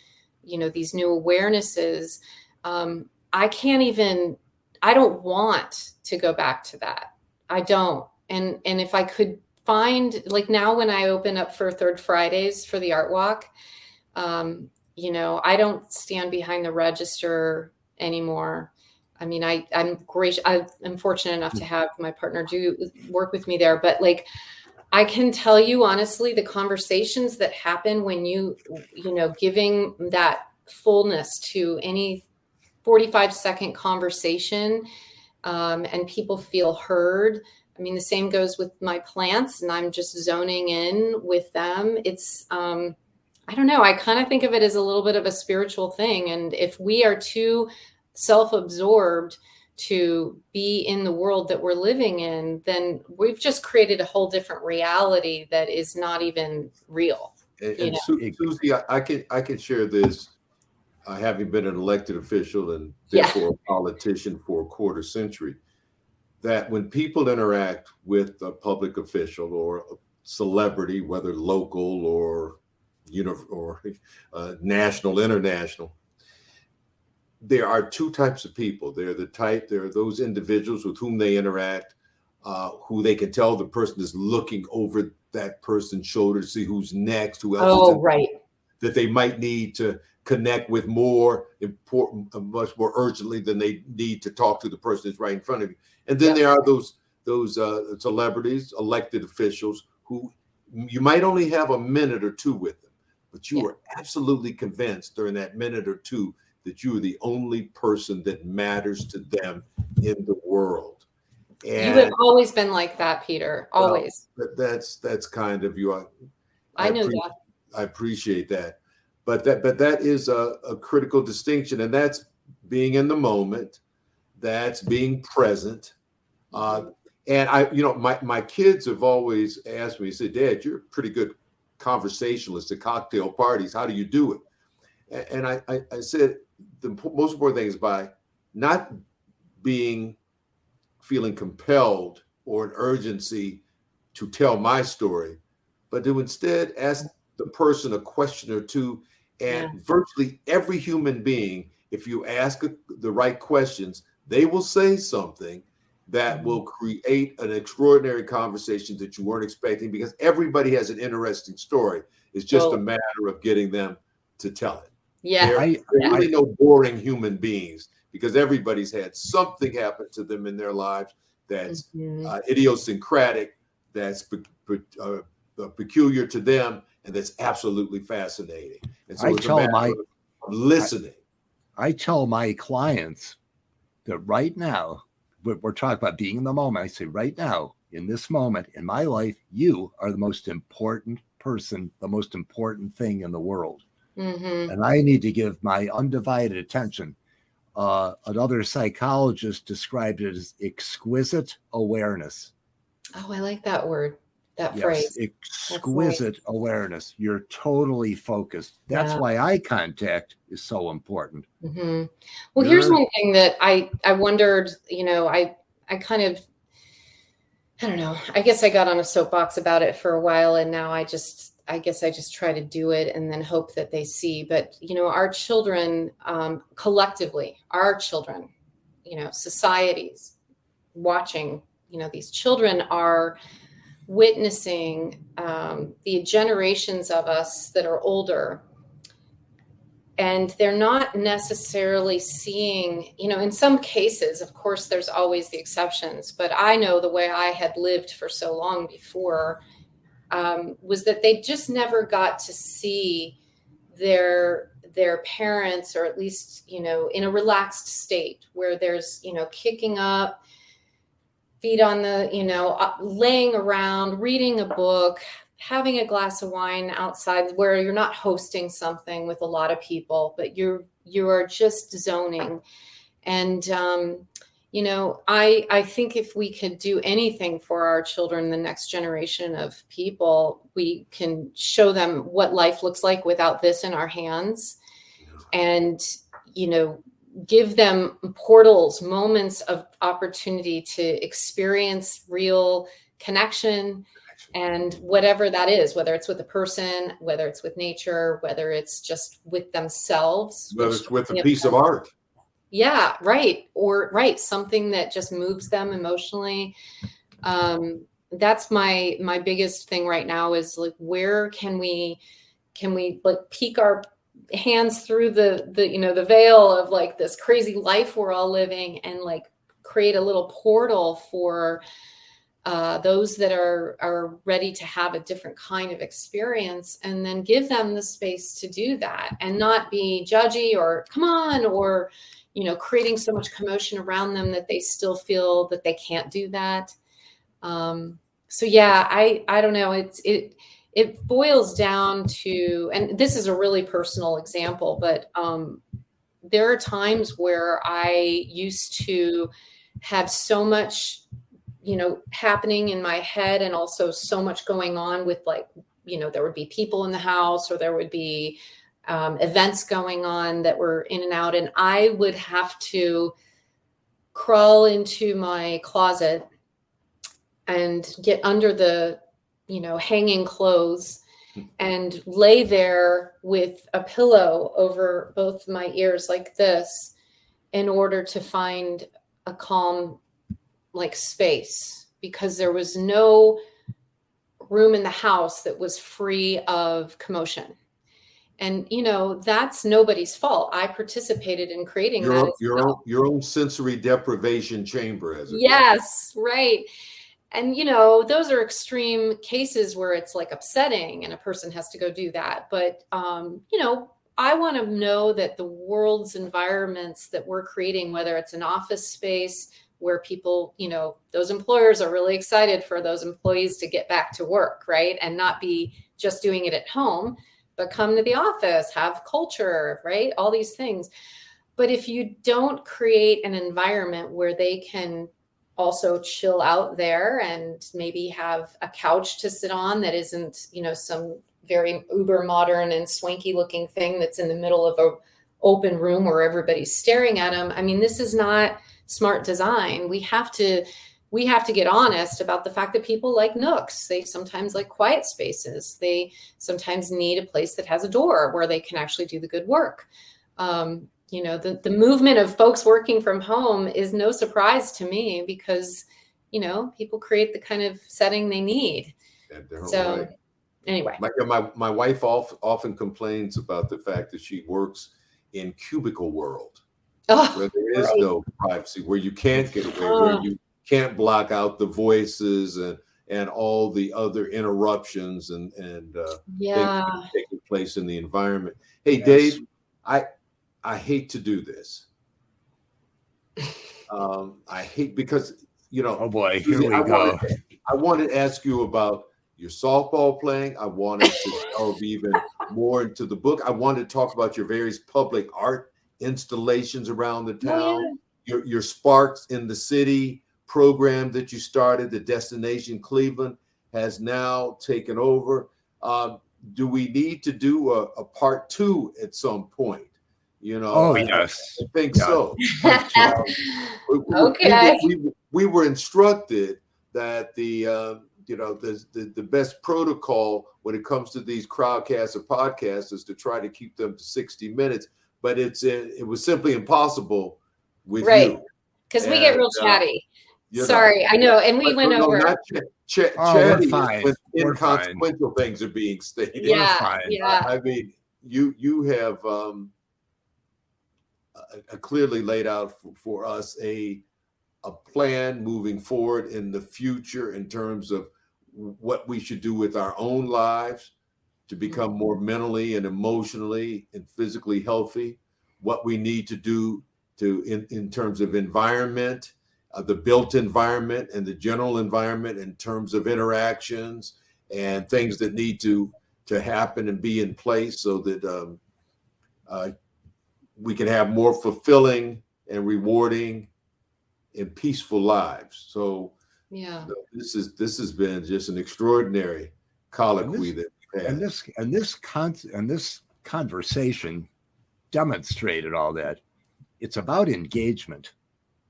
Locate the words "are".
47.06-47.20, 77.68-77.89, 79.86-79.93, 96.50-96.64, 106.98-107.00, 190.00-190.12, 232.91-233.38, 237.86-238.01, 271.28-271.46, 323.51-323.97, 324.01-324.38, 346.71-346.78, 398.51-398.63, 412.00-412.09, 535.82-535.90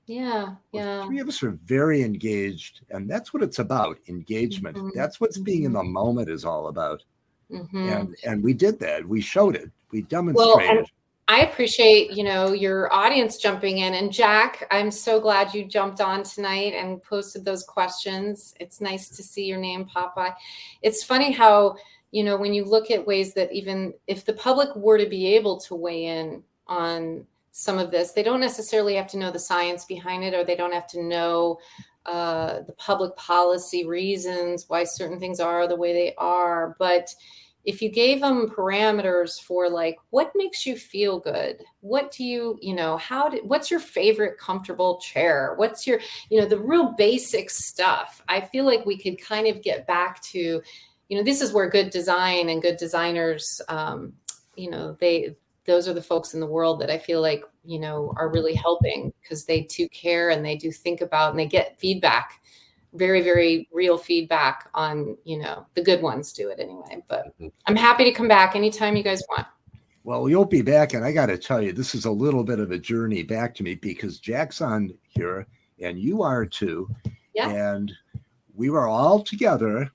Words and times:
Yeah, 0.06 0.56
yeah. 0.72 1.06
three 1.06 1.20
of 1.20 1.28
us 1.28 1.42
are 1.44 1.56
very 1.64 2.02
engaged, 2.02 2.80
and 2.90 3.08
that's 3.08 3.32
what 3.32 3.44
it's 3.44 3.60
about. 3.60 3.98
Engagement. 4.08 4.76
Mm-hmm. 4.76 4.98
That's 4.98 5.20
what 5.20 5.30
being 5.44 5.62
in 5.64 5.72
the 5.72 5.78
mm-hmm. 5.78 5.92
moment 5.92 6.28
is 6.28 6.44
all 6.44 6.66
about. 6.66 7.04
Mm-hmm. 7.50 7.88
And 7.88 8.16
and 8.24 8.42
we 8.42 8.52
did 8.52 8.80
that. 8.80 9.06
We 9.06 9.20
showed 9.20 9.56
it. 9.56 9.70
We 9.92 10.02
demonstrated. 10.02 10.76
Well, 10.76 10.84
I 11.30 11.42
appreciate, 11.42 12.10
you 12.10 12.24
know, 12.24 12.50
your 12.50 12.92
audience 12.92 13.36
jumping 13.36 13.78
in. 13.78 13.94
And 13.94 14.12
Jack, 14.12 14.66
I'm 14.72 14.90
so 14.90 15.20
glad 15.20 15.54
you 15.54 15.64
jumped 15.64 16.00
on 16.00 16.24
tonight 16.24 16.74
and 16.74 17.00
posted 17.00 17.44
those 17.44 17.62
questions. 17.62 18.52
It's 18.58 18.80
nice 18.80 19.08
to 19.10 19.22
see 19.22 19.44
your 19.44 19.60
name 19.60 19.84
pop 19.84 20.16
by. 20.16 20.32
It's 20.82 21.04
funny 21.04 21.30
how, 21.30 21.76
you 22.10 22.24
know, 22.24 22.36
when 22.36 22.52
you 22.52 22.64
look 22.64 22.90
at 22.90 23.06
ways 23.06 23.32
that 23.34 23.52
even 23.52 23.94
if 24.08 24.24
the 24.24 24.32
public 24.32 24.74
were 24.74 24.98
to 24.98 25.08
be 25.08 25.36
able 25.36 25.60
to 25.60 25.76
weigh 25.76 26.06
in 26.06 26.42
on 26.66 27.24
some 27.52 27.78
of 27.78 27.92
this, 27.92 28.10
they 28.10 28.24
don't 28.24 28.40
necessarily 28.40 28.96
have 28.96 29.06
to 29.10 29.16
know 29.16 29.30
the 29.30 29.38
science 29.38 29.84
behind 29.84 30.24
it 30.24 30.34
or 30.34 30.42
they 30.42 30.56
don't 30.56 30.74
have 30.74 30.88
to 30.88 31.00
know 31.00 31.60
uh, 32.06 32.62
the 32.62 32.72
public 32.72 33.14
policy 33.14 33.86
reasons 33.86 34.64
why 34.66 34.82
certain 34.82 35.20
things 35.20 35.38
are 35.38 35.68
the 35.68 35.76
way 35.76 35.92
they 35.92 36.12
are. 36.18 36.74
But 36.80 37.14
if 37.64 37.82
you 37.82 37.90
gave 37.90 38.20
them 38.20 38.48
parameters 38.48 39.40
for 39.40 39.68
like 39.68 39.96
what 40.10 40.32
makes 40.34 40.64
you 40.64 40.76
feel 40.76 41.20
good? 41.20 41.62
What 41.80 42.10
do 42.10 42.24
you 42.24 42.58
you 42.60 42.74
know 42.74 42.96
how 42.96 43.28
did 43.28 43.44
what's 43.44 43.70
your 43.70 43.80
favorite 43.80 44.38
comfortable 44.38 44.98
chair? 45.00 45.54
What's 45.56 45.86
your 45.86 46.00
you 46.30 46.40
know 46.40 46.46
the 46.46 46.58
real 46.58 46.94
basic 46.96 47.50
stuff? 47.50 48.22
I 48.28 48.40
feel 48.40 48.64
like 48.64 48.86
we 48.86 48.96
could 48.96 49.20
kind 49.20 49.46
of 49.46 49.62
get 49.62 49.86
back 49.86 50.22
to 50.22 50.62
you 51.10 51.16
know 51.18 51.24
this 51.24 51.42
is 51.42 51.52
where 51.52 51.68
good 51.68 51.90
design 51.90 52.48
and 52.48 52.62
good 52.62 52.78
designers 52.78 53.60
um, 53.68 54.14
you 54.56 54.70
know 54.70 54.96
they 55.00 55.36
those 55.66 55.86
are 55.86 55.92
the 55.92 56.02
folks 56.02 56.32
in 56.34 56.40
the 56.40 56.46
world 56.46 56.80
that 56.80 56.90
i 56.90 56.98
feel 56.98 57.20
like 57.20 57.44
you 57.64 57.78
know 57.78 58.14
are 58.16 58.30
really 58.30 58.54
helping 58.54 59.12
because 59.20 59.44
they 59.44 59.62
too 59.62 59.88
care 59.90 60.30
and 60.30 60.44
they 60.44 60.56
do 60.56 60.72
think 60.72 61.00
about 61.00 61.30
and 61.30 61.38
they 61.38 61.46
get 61.46 61.78
feedback 61.78 62.40
very 62.94 63.20
very 63.20 63.68
real 63.72 63.96
feedback 63.96 64.68
on 64.74 65.16
you 65.24 65.38
know 65.38 65.66
the 65.74 65.82
good 65.82 66.02
ones 66.02 66.32
do 66.32 66.48
it 66.48 66.58
anyway 66.58 67.02
but 67.08 67.26
mm-hmm. 67.26 67.48
i'm 67.66 67.76
happy 67.76 68.04
to 68.04 68.12
come 68.12 68.28
back 68.28 68.56
anytime 68.56 68.96
you 68.96 69.02
guys 69.02 69.22
want 69.28 69.46
well 70.02 70.28
you'll 70.28 70.44
be 70.44 70.62
back 70.62 70.94
and 70.94 71.04
i 71.04 71.12
got 71.12 71.26
to 71.26 71.38
tell 71.38 71.62
you 71.62 71.72
this 71.72 71.94
is 71.94 72.04
a 72.04 72.10
little 72.10 72.42
bit 72.42 72.58
of 72.58 72.72
a 72.72 72.78
journey 72.78 73.22
back 73.22 73.54
to 73.54 73.62
me 73.62 73.74
because 73.76 74.18
jack's 74.18 74.60
on 74.60 74.92
here 75.08 75.46
and 75.80 75.98
you 75.98 76.22
are 76.22 76.44
too 76.44 76.88
yeah. 77.34 77.48
and 77.48 77.92
we 78.54 78.70
were 78.70 78.88
all 78.88 79.22
together 79.22 79.88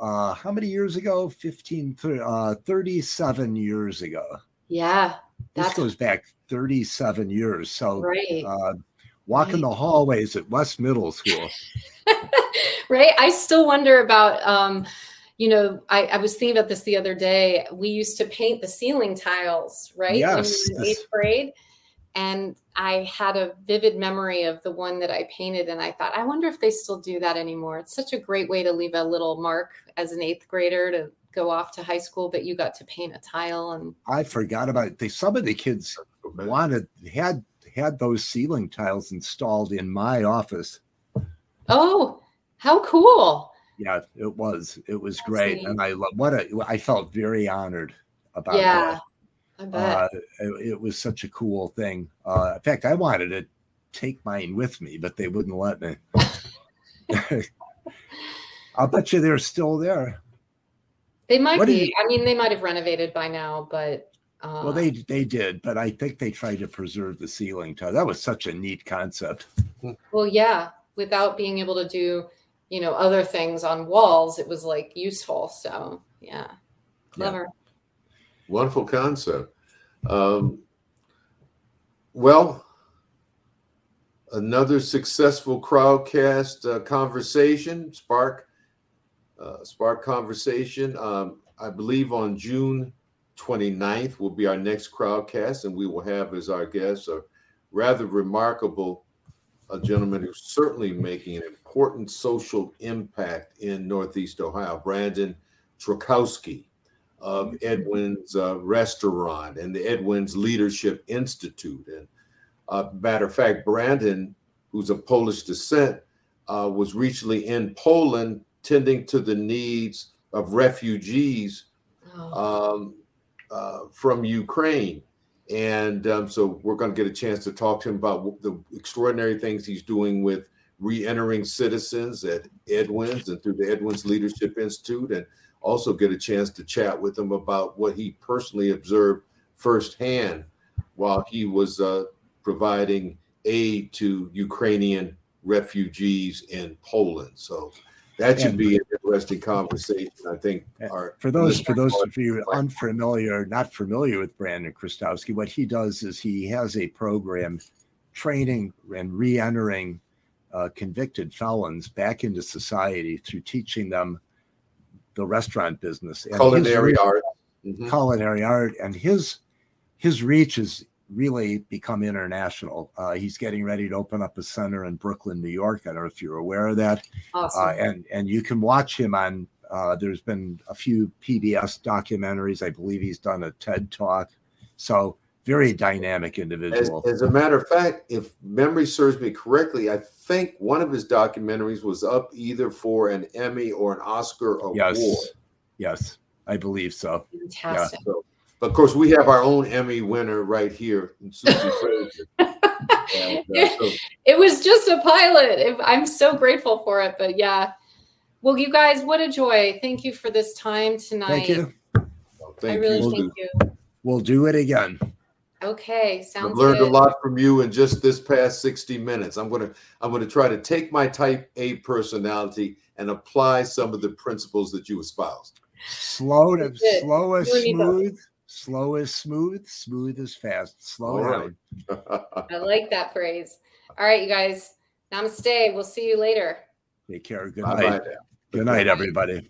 uh 0.00 0.32
how 0.32 0.50
many 0.50 0.66
years 0.66 0.96
ago 0.96 1.28
15 1.28 1.96
uh 2.24 2.54
37 2.64 3.56
years 3.56 4.02
ago 4.02 4.24
yeah 4.68 5.16
this 5.54 5.74
goes 5.74 5.94
back 5.94 6.24
37 6.48 7.28
years 7.28 7.70
so 7.70 8.00
right. 8.00 8.44
uh 8.46 8.72
walking 9.26 9.54
right. 9.54 9.62
the 9.62 9.70
hallways 9.70 10.36
at 10.36 10.48
west 10.50 10.80
middle 10.80 11.12
school 11.12 11.48
right 12.88 13.12
i 13.18 13.30
still 13.30 13.66
wonder 13.66 14.00
about 14.00 14.42
um 14.46 14.84
you 15.38 15.48
know 15.48 15.80
I, 15.88 16.04
I 16.06 16.16
was 16.18 16.34
thinking 16.34 16.56
about 16.56 16.68
this 16.68 16.82
the 16.82 16.96
other 16.96 17.14
day 17.14 17.66
we 17.72 17.88
used 17.88 18.16
to 18.18 18.26
paint 18.26 18.60
the 18.60 18.68
ceiling 18.68 19.14
tiles 19.14 19.92
right 19.96 20.16
yes. 20.16 20.68
in 20.70 20.84
eighth 20.84 21.06
grade 21.10 21.52
and 22.14 22.56
I 22.76 23.04
had 23.04 23.36
a 23.36 23.52
vivid 23.66 23.96
memory 23.96 24.44
of 24.44 24.62
the 24.62 24.70
one 24.70 24.98
that 25.00 25.10
I 25.10 25.28
painted, 25.34 25.68
and 25.68 25.80
I 25.80 25.92
thought, 25.92 26.16
I 26.16 26.24
wonder 26.24 26.48
if 26.48 26.60
they 26.60 26.70
still 26.70 26.98
do 26.98 27.18
that 27.20 27.36
anymore. 27.36 27.78
It's 27.78 27.94
such 27.94 28.12
a 28.12 28.18
great 28.18 28.48
way 28.48 28.62
to 28.62 28.72
leave 28.72 28.94
a 28.94 29.02
little 29.02 29.40
mark 29.40 29.70
as 29.96 30.12
an 30.12 30.22
eighth 30.22 30.46
grader 30.48 30.90
to 30.90 31.10
go 31.34 31.50
off 31.50 31.72
to 31.72 31.82
high 31.82 31.98
school, 31.98 32.28
but 32.28 32.44
you 32.44 32.54
got 32.54 32.74
to 32.74 32.84
paint 32.84 33.14
a 33.14 33.18
tile. 33.18 33.72
And 33.72 33.94
I 34.06 34.24
forgot 34.24 34.68
about 34.68 34.88
it. 34.88 34.98
They, 34.98 35.08
some 35.08 35.36
of 35.36 35.44
the 35.44 35.54
kids 35.54 35.98
wanted 36.34 36.86
had 37.12 37.42
had 37.74 37.98
those 37.98 38.24
ceiling 38.24 38.68
tiles 38.68 39.12
installed 39.12 39.72
in 39.72 39.88
my 39.88 40.24
office. 40.24 40.80
Oh, 41.68 42.20
how 42.56 42.82
cool! 42.84 43.52
Yeah, 43.78 44.00
it 44.14 44.36
was. 44.36 44.78
It 44.86 45.00
was 45.00 45.16
That's 45.16 45.28
great, 45.28 45.56
neat. 45.58 45.66
and 45.66 45.80
I 45.80 45.92
love 45.92 46.12
what 46.14 46.34
a, 46.34 46.48
I 46.66 46.78
felt 46.78 47.12
very 47.12 47.48
honored 47.48 47.94
about. 48.34 48.56
Yeah. 48.56 48.98
That. 49.58 49.74
Uh, 49.74 50.08
it, 50.40 50.68
it, 50.70 50.80
was 50.80 50.98
such 50.98 51.22
a 51.22 51.28
cool 51.28 51.68
thing. 51.68 52.08
Uh, 52.24 52.54
in 52.56 52.60
fact, 52.62 52.84
I 52.84 52.94
wanted 52.94 53.28
to 53.28 53.46
take 53.92 54.24
mine 54.24 54.56
with 54.56 54.80
me, 54.80 54.98
but 54.98 55.16
they 55.16 55.28
wouldn't 55.28 55.56
let 55.56 55.80
me. 55.80 55.96
I'll 58.76 58.88
bet 58.88 59.12
you 59.12 59.20
they're 59.20 59.38
still 59.38 59.78
there. 59.78 60.22
They 61.28 61.38
might 61.38 61.58
what 61.58 61.66
be. 61.66 61.86
You, 61.86 61.92
I 62.02 62.06
mean, 62.06 62.24
they 62.24 62.34
might 62.34 62.50
have 62.50 62.62
renovated 62.62 63.14
by 63.14 63.28
now, 63.28 63.68
but 63.70 64.11
uh, 64.42 64.62
well, 64.64 64.72
they 64.72 64.90
they 64.90 65.24
did, 65.24 65.62
but 65.62 65.78
I 65.78 65.90
think 65.90 66.18
they 66.18 66.32
tried 66.32 66.58
to 66.58 66.68
preserve 66.68 67.18
the 67.18 67.28
ceiling 67.28 67.76
tile. 67.76 67.92
That 67.92 68.06
was 68.06 68.20
such 68.20 68.46
a 68.46 68.52
neat 68.52 68.84
concept. 68.84 69.46
Well, 70.10 70.26
yeah, 70.26 70.70
without 70.96 71.36
being 71.36 71.58
able 71.58 71.76
to 71.76 71.88
do, 71.88 72.24
you 72.68 72.80
know, 72.80 72.92
other 72.92 73.22
things 73.22 73.62
on 73.62 73.86
walls, 73.86 74.40
it 74.40 74.48
was 74.48 74.64
like 74.64 74.92
useful. 74.96 75.48
So 75.48 76.02
yeah, 76.20 76.48
clever. 77.10 77.42
Yeah. 77.42 77.72
Wonderful 78.48 78.84
concept. 78.84 79.54
Um, 80.10 80.58
well, 82.12 82.66
another 84.32 84.80
successful 84.80 85.60
crowdcast 85.60 86.68
uh, 86.68 86.80
conversation, 86.80 87.92
Spark, 87.94 88.48
uh, 89.40 89.62
Spark 89.62 90.04
conversation. 90.04 90.96
Um, 90.98 91.40
I 91.60 91.70
believe 91.70 92.12
on 92.12 92.36
June 92.36 92.92
29th 93.36 94.18
will 94.18 94.30
be 94.30 94.46
our 94.46 94.56
next 94.56 94.92
crowdcast, 94.92 95.64
and 95.64 95.74
we 95.74 95.86
will 95.86 96.02
have 96.02 96.34
as 96.34 96.48
our 96.48 96.66
guest 96.66 97.08
a 97.08 97.22
rather 97.70 98.06
remarkable 98.06 99.04
a 99.70 99.80
gentleman 99.80 100.22
who's 100.22 100.42
certainly 100.42 100.92
making 100.92 101.36
an 101.36 101.44
important 101.44 102.10
social 102.10 102.74
impact 102.80 103.58
in 103.58 103.88
Northeast 103.88 104.40
Ohio, 104.40 104.80
Brandon 104.84 105.34
Chrzanowski 105.80 106.64
of 107.20 107.54
Edwin's 107.62 108.36
uh, 108.36 108.58
Restaurant 108.58 109.56
and 109.56 109.74
the 109.74 109.86
Edwin's 109.86 110.36
Leadership 110.36 111.04
Institute. 111.06 111.86
And 111.88 112.06
uh, 112.68 112.90
matter 113.00 113.26
of 113.26 113.34
fact, 113.34 113.64
Brandon, 113.64 114.34
who's 114.70 114.90
of 114.90 115.06
Polish 115.06 115.44
descent, 115.44 116.00
uh, 116.48 116.70
was 116.72 116.94
recently 116.94 117.46
in 117.46 117.74
Poland 117.76 118.44
tending 118.62 119.06
to 119.06 119.20
the 119.20 119.34
needs 119.34 120.12
of 120.32 120.52
refugees 120.52 121.66
oh. 122.16 122.74
um, 122.74 122.94
uh, 123.52 123.80
from 123.90 124.24
Ukraine. 124.24 125.02
And 125.50 126.06
um, 126.06 126.28
so 126.28 126.60
we're 126.62 126.76
going 126.76 126.94
to 126.94 126.96
get 126.96 127.10
a 127.10 127.14
chance 127.14 127.44
to 127.44 127.52
talk 127.52 127.80
to 127.82 127.90
him 127.90 127.96
about 127.96 128.40
the 128.42 128.58
extraordinary 128.74 129.38
things 129.38 129.66
he's 129.66 129.82
doing 129.82 130.22
with 130.22 130.44
re-entering 130.78 131.44
citizens 131.44 132.24
at 132.24 132.48
Edwin's 132.68 133.28
and 133.28 133.42
through 133.42 133.54
the 133.54 133.70
Edwin's 133.70 134.04
Leadership 134.04 134.58
Institute 134.58 135.12
and 135.12 135.26
also 135.60 135.92
get 135.92 136.10
a 136.10 136.18
chance 136.18 136.50
to 136.50 136.64
chat 136.64 137.00
with 137.00 137.18
him 137.18 137.32
about 137.32 137.78
what 137.78 137.94
he 137.94 138.12
personally 138.20 138.70
observed 138.70 139.24
firsthand 139.54 140.44
while 140.96 141.24
he 141.28 141.44
was 141.44 141.80
uh, 141.80 142.04
providing 142.42 143.16
aid 143.44 143.92
to 143.92 144.30
Ukrainian 144.32 145.16
refugees 145.44 146.44
in 146.50 146.76
Poland. 146.82 147.32
So 147.34 147.72
that 148.18 148.40
should 148.40 148.56
be 148.56 148.76
an 148.76 148.82
interesting 148.92 149.40
conversation. 149.40 150.10
I 150.30 150.36
think. 150.36 150.66
Our 150.90 151.14
for 151.18 151.30
those 151.30 151.60
for 151.60 151.74
those 151.74 151.94
of 152.02 152.16
you 152.16 152.44
unfamiliar, 152.52 153.46
not 153.46 153.72
familiar 153.72 154.18
with 154.18 154.36
Brandon 154.36 154.72
Chrzanowski, 154.72 155.34
what 155.34 155.48
he 155.48 155.64
does 155.64 156.02
is 156.02 156.20
he 156.20 156.46
has 156.48 156.76
a 156.76 156.88
program 156.88 157.58
training 158.12 158.72
and 158.94 159.12
re-entering 159.12 160.00
uh, 160.52 160.68
convicted 160.74 161.32
felons 161.32 161.88
back 161.88 162.24
into 162.24 162.42
society 162.42 163.16
through 163.16 163.40
teaching 163.40 163.88
them 163.88 164.20
the 165.14 165.24
restaurant 165.24 165.80
business 165.80 166.26
and 166.26 166.36
culinary 166.36 166.96
art 166.96 167.22
mm-hmm. 167.64 167.88
culinary 167.88 168.42
art 168.42 168.72
and 168.82 168.94
his 168.94 169.38
his 169.96 170.22
reach 170.22 170.56
has 170.56 170.84
really 171.14 171.58
become 171.70 172.02
international 172.02 172.90
uh, 172.96 173.12
he's 173.12 173.38
getting 173.38 173.64
ready 173.64 173.88
to 173.88 173.94
open 173.94 174.22
up 174.22 174.38
a 174.38 174.42
center 174.42 174.84
in 174.86 174.96
brooklyn 174.96 175.40
new 175.40 175.48
york 175.48 175.82
i 175.84 175.92
don't 175.92 175.96
know 175.96 176.06
if 176.06 176.22
you're 176.22 176.38
aware 176.38 176.68
of 176.68 176.76
that 176.76 177.06
awesome. 177.34 177.62
Uh, 177.62 177.72
and 177.72 178.04
and 178.12 178.28
you 178.28 178.42
can 178.42 178.60
watch 178.60 178.98
him 178.98 179.14
on 179.14 179.46
uh, 179.70 179.96
there's 179.96 180.20
been 180.20 180.58
a 180.68 180.74
few 180.74 181.10
pbs 181.22 181.80
documentaries 181.82 182.64
i 182.64 182.70
believe 182.70 183.00
he's 183.00 183.18
done 183.18 183.44
a 183.44 183.50
ted 183.52 183.90
talk 183.90 184.30
so 184.76 185.16
very 185.44 185.72
dynamic 185.72 186.38
individual. 186.38 187.02
As, 187.06 187.14
as, 187.14 187.22
a 187.22 187.30
matter 187.30 187.56
of 187.56 187.68
fact, 187.68 188.04
if 188.08 188.34
memory 188.42 188.86
serves 188.86 189.20
me 189.20 189.30
correctly, 189.30 189.90
I 189.90 189.98
think 189.98 190.54
one 190.58 190.80
of 190.80 190.92
his 190.92 191.06
documentaries 191.06 191.82
was 191.82 192.04
up 192.04 192.30
either 192.32 192.70
for 192.70 193.08
an 193.08 193.26
Emmy 193.34 193.72
or 193.72 193.94
an 193.94 194.00
Oscar 194.04 194.58
award. 194.58 194.76
Yes, 194.76 195.28
yes, 195.78 196.18
I 196.46 196.56
believe 196.56 196.94
so. 196.94 197.26
Fantastic. 197.32 198.00
Yeah. 198.06 198.12
So, 198.12 198.24
but 198.62 198.68
of 198.68 198.76
course, 198.76 198.94
we 198.94 199.10
have 199.10 199.26
our 199.26 199.42
own 199.42 199.66
Emmy 199.66 200.02
winner 200.02 200.44
right 200.44 200.70
here, 200.70 201.14
Susie 201.32 201.58
Frazier. 201.80 202.24
And, 202.38 203.44
uh, 203.58 203.68
so. 203.68 203.90
it 204.24 204.38
was 204.38 204.62
just 204.62 204.86
a 204.86 205.00
pilot. 205.02 205.78
I'm 205.82 206.06
so 206.06 206.36
grateful 206.36 206.78
for 206.84 207.02
it. 207.02 207.16
But 207.18 207.36
yeah, 207.36 207.72
well, 208.40 208.56
you 208.56 208.70
guys, 208.70 209.02
what 209.02 209.20
a 209.20 209.28
joy! 209.28 209.80
Thank 209.82 210.04
you 210.04 210.14
for 210.14 210.30
this 210.30 210.54
time 210.54 210.96
tonight. 210.96 211.28
Thank 211.28 211.48
you. 211.48 211.74
Well, 212.38 212.54
thank 212.60 212.74
I 212.74 212.76
really 212.76 213.00
you. 213.00 213.10
thank 213.10 213.32
you. 213.36 213.76
We'll 214.04 214.20
do 214.20 214.46
it 214.46 214.54
again. 214.54 215.00
Okay, 215.60 216.22
sounds 216.22 216.52
I've 216.52 216.56
learned 216.56 216.78
good. 216.78 216.88
a 216.88 216.92
lot 216.92 217.16
from 217.20 217.38
you 217.38 217.62
in 217.62 217.72
just 217.72 218.00
this 218.00 218.20
past 218.20 218.62
60 218.62 218.96
minutes. 218.96 219.38
I'm 219.38 219.48
going 219.48 219.62
to 219.62 219.74
I'm 220.00 220.12
going 220.12 220.22
to 220.22 220.30
try 220.30 220.46
to 220.46 220.60
take 220.60 220.92
my 220.92 221.08
type 221.08 221.50
A 221.56 221.78
personality 221.78 222.76
and 222.96 223.10
apply 223.10 223.64
some 223.64 223.92
of 223.92 224.00
the 224.00 224.10
principles 224.10 224.70
that 224.70 224.88
you 224.88 225.00
espoused. 225.00 225.58
Slow 225.88 226.54
to 226.54 226.72
slow 227.00 227.34
as 227.34 227.50
smooth, 227.50 228.20
slow 228.52 228.96
is 228.96 229.14
smooth, 229.14 229.66
smooth 229.66 230.18
is 230.18 230.34
fast. 230.34 230.86
Slow 230.86 231.18
oh, 231.18 231.30
down. 231.30 231.56
I 232.50 232.56
like 232.58 232.90
that 232.90 233.12
phrase. 233.12 233.58
All 233.98 234.06
right, 234.06 234.22
you 234.22 234.28
guys. 234.28 234.74
Namaste. 235.12 235.74
We'll 235.74 235.84
see 235.84 236.06
you 236.06 236.18
later. 236.18 236.58
Take 237.10 237.24
care. 237.24 237.48
Good 237.50 237.64
night. 237.64 238.02
Good 238.52 238.66
night, 238.66 238.86
everybody. 238.86 239.48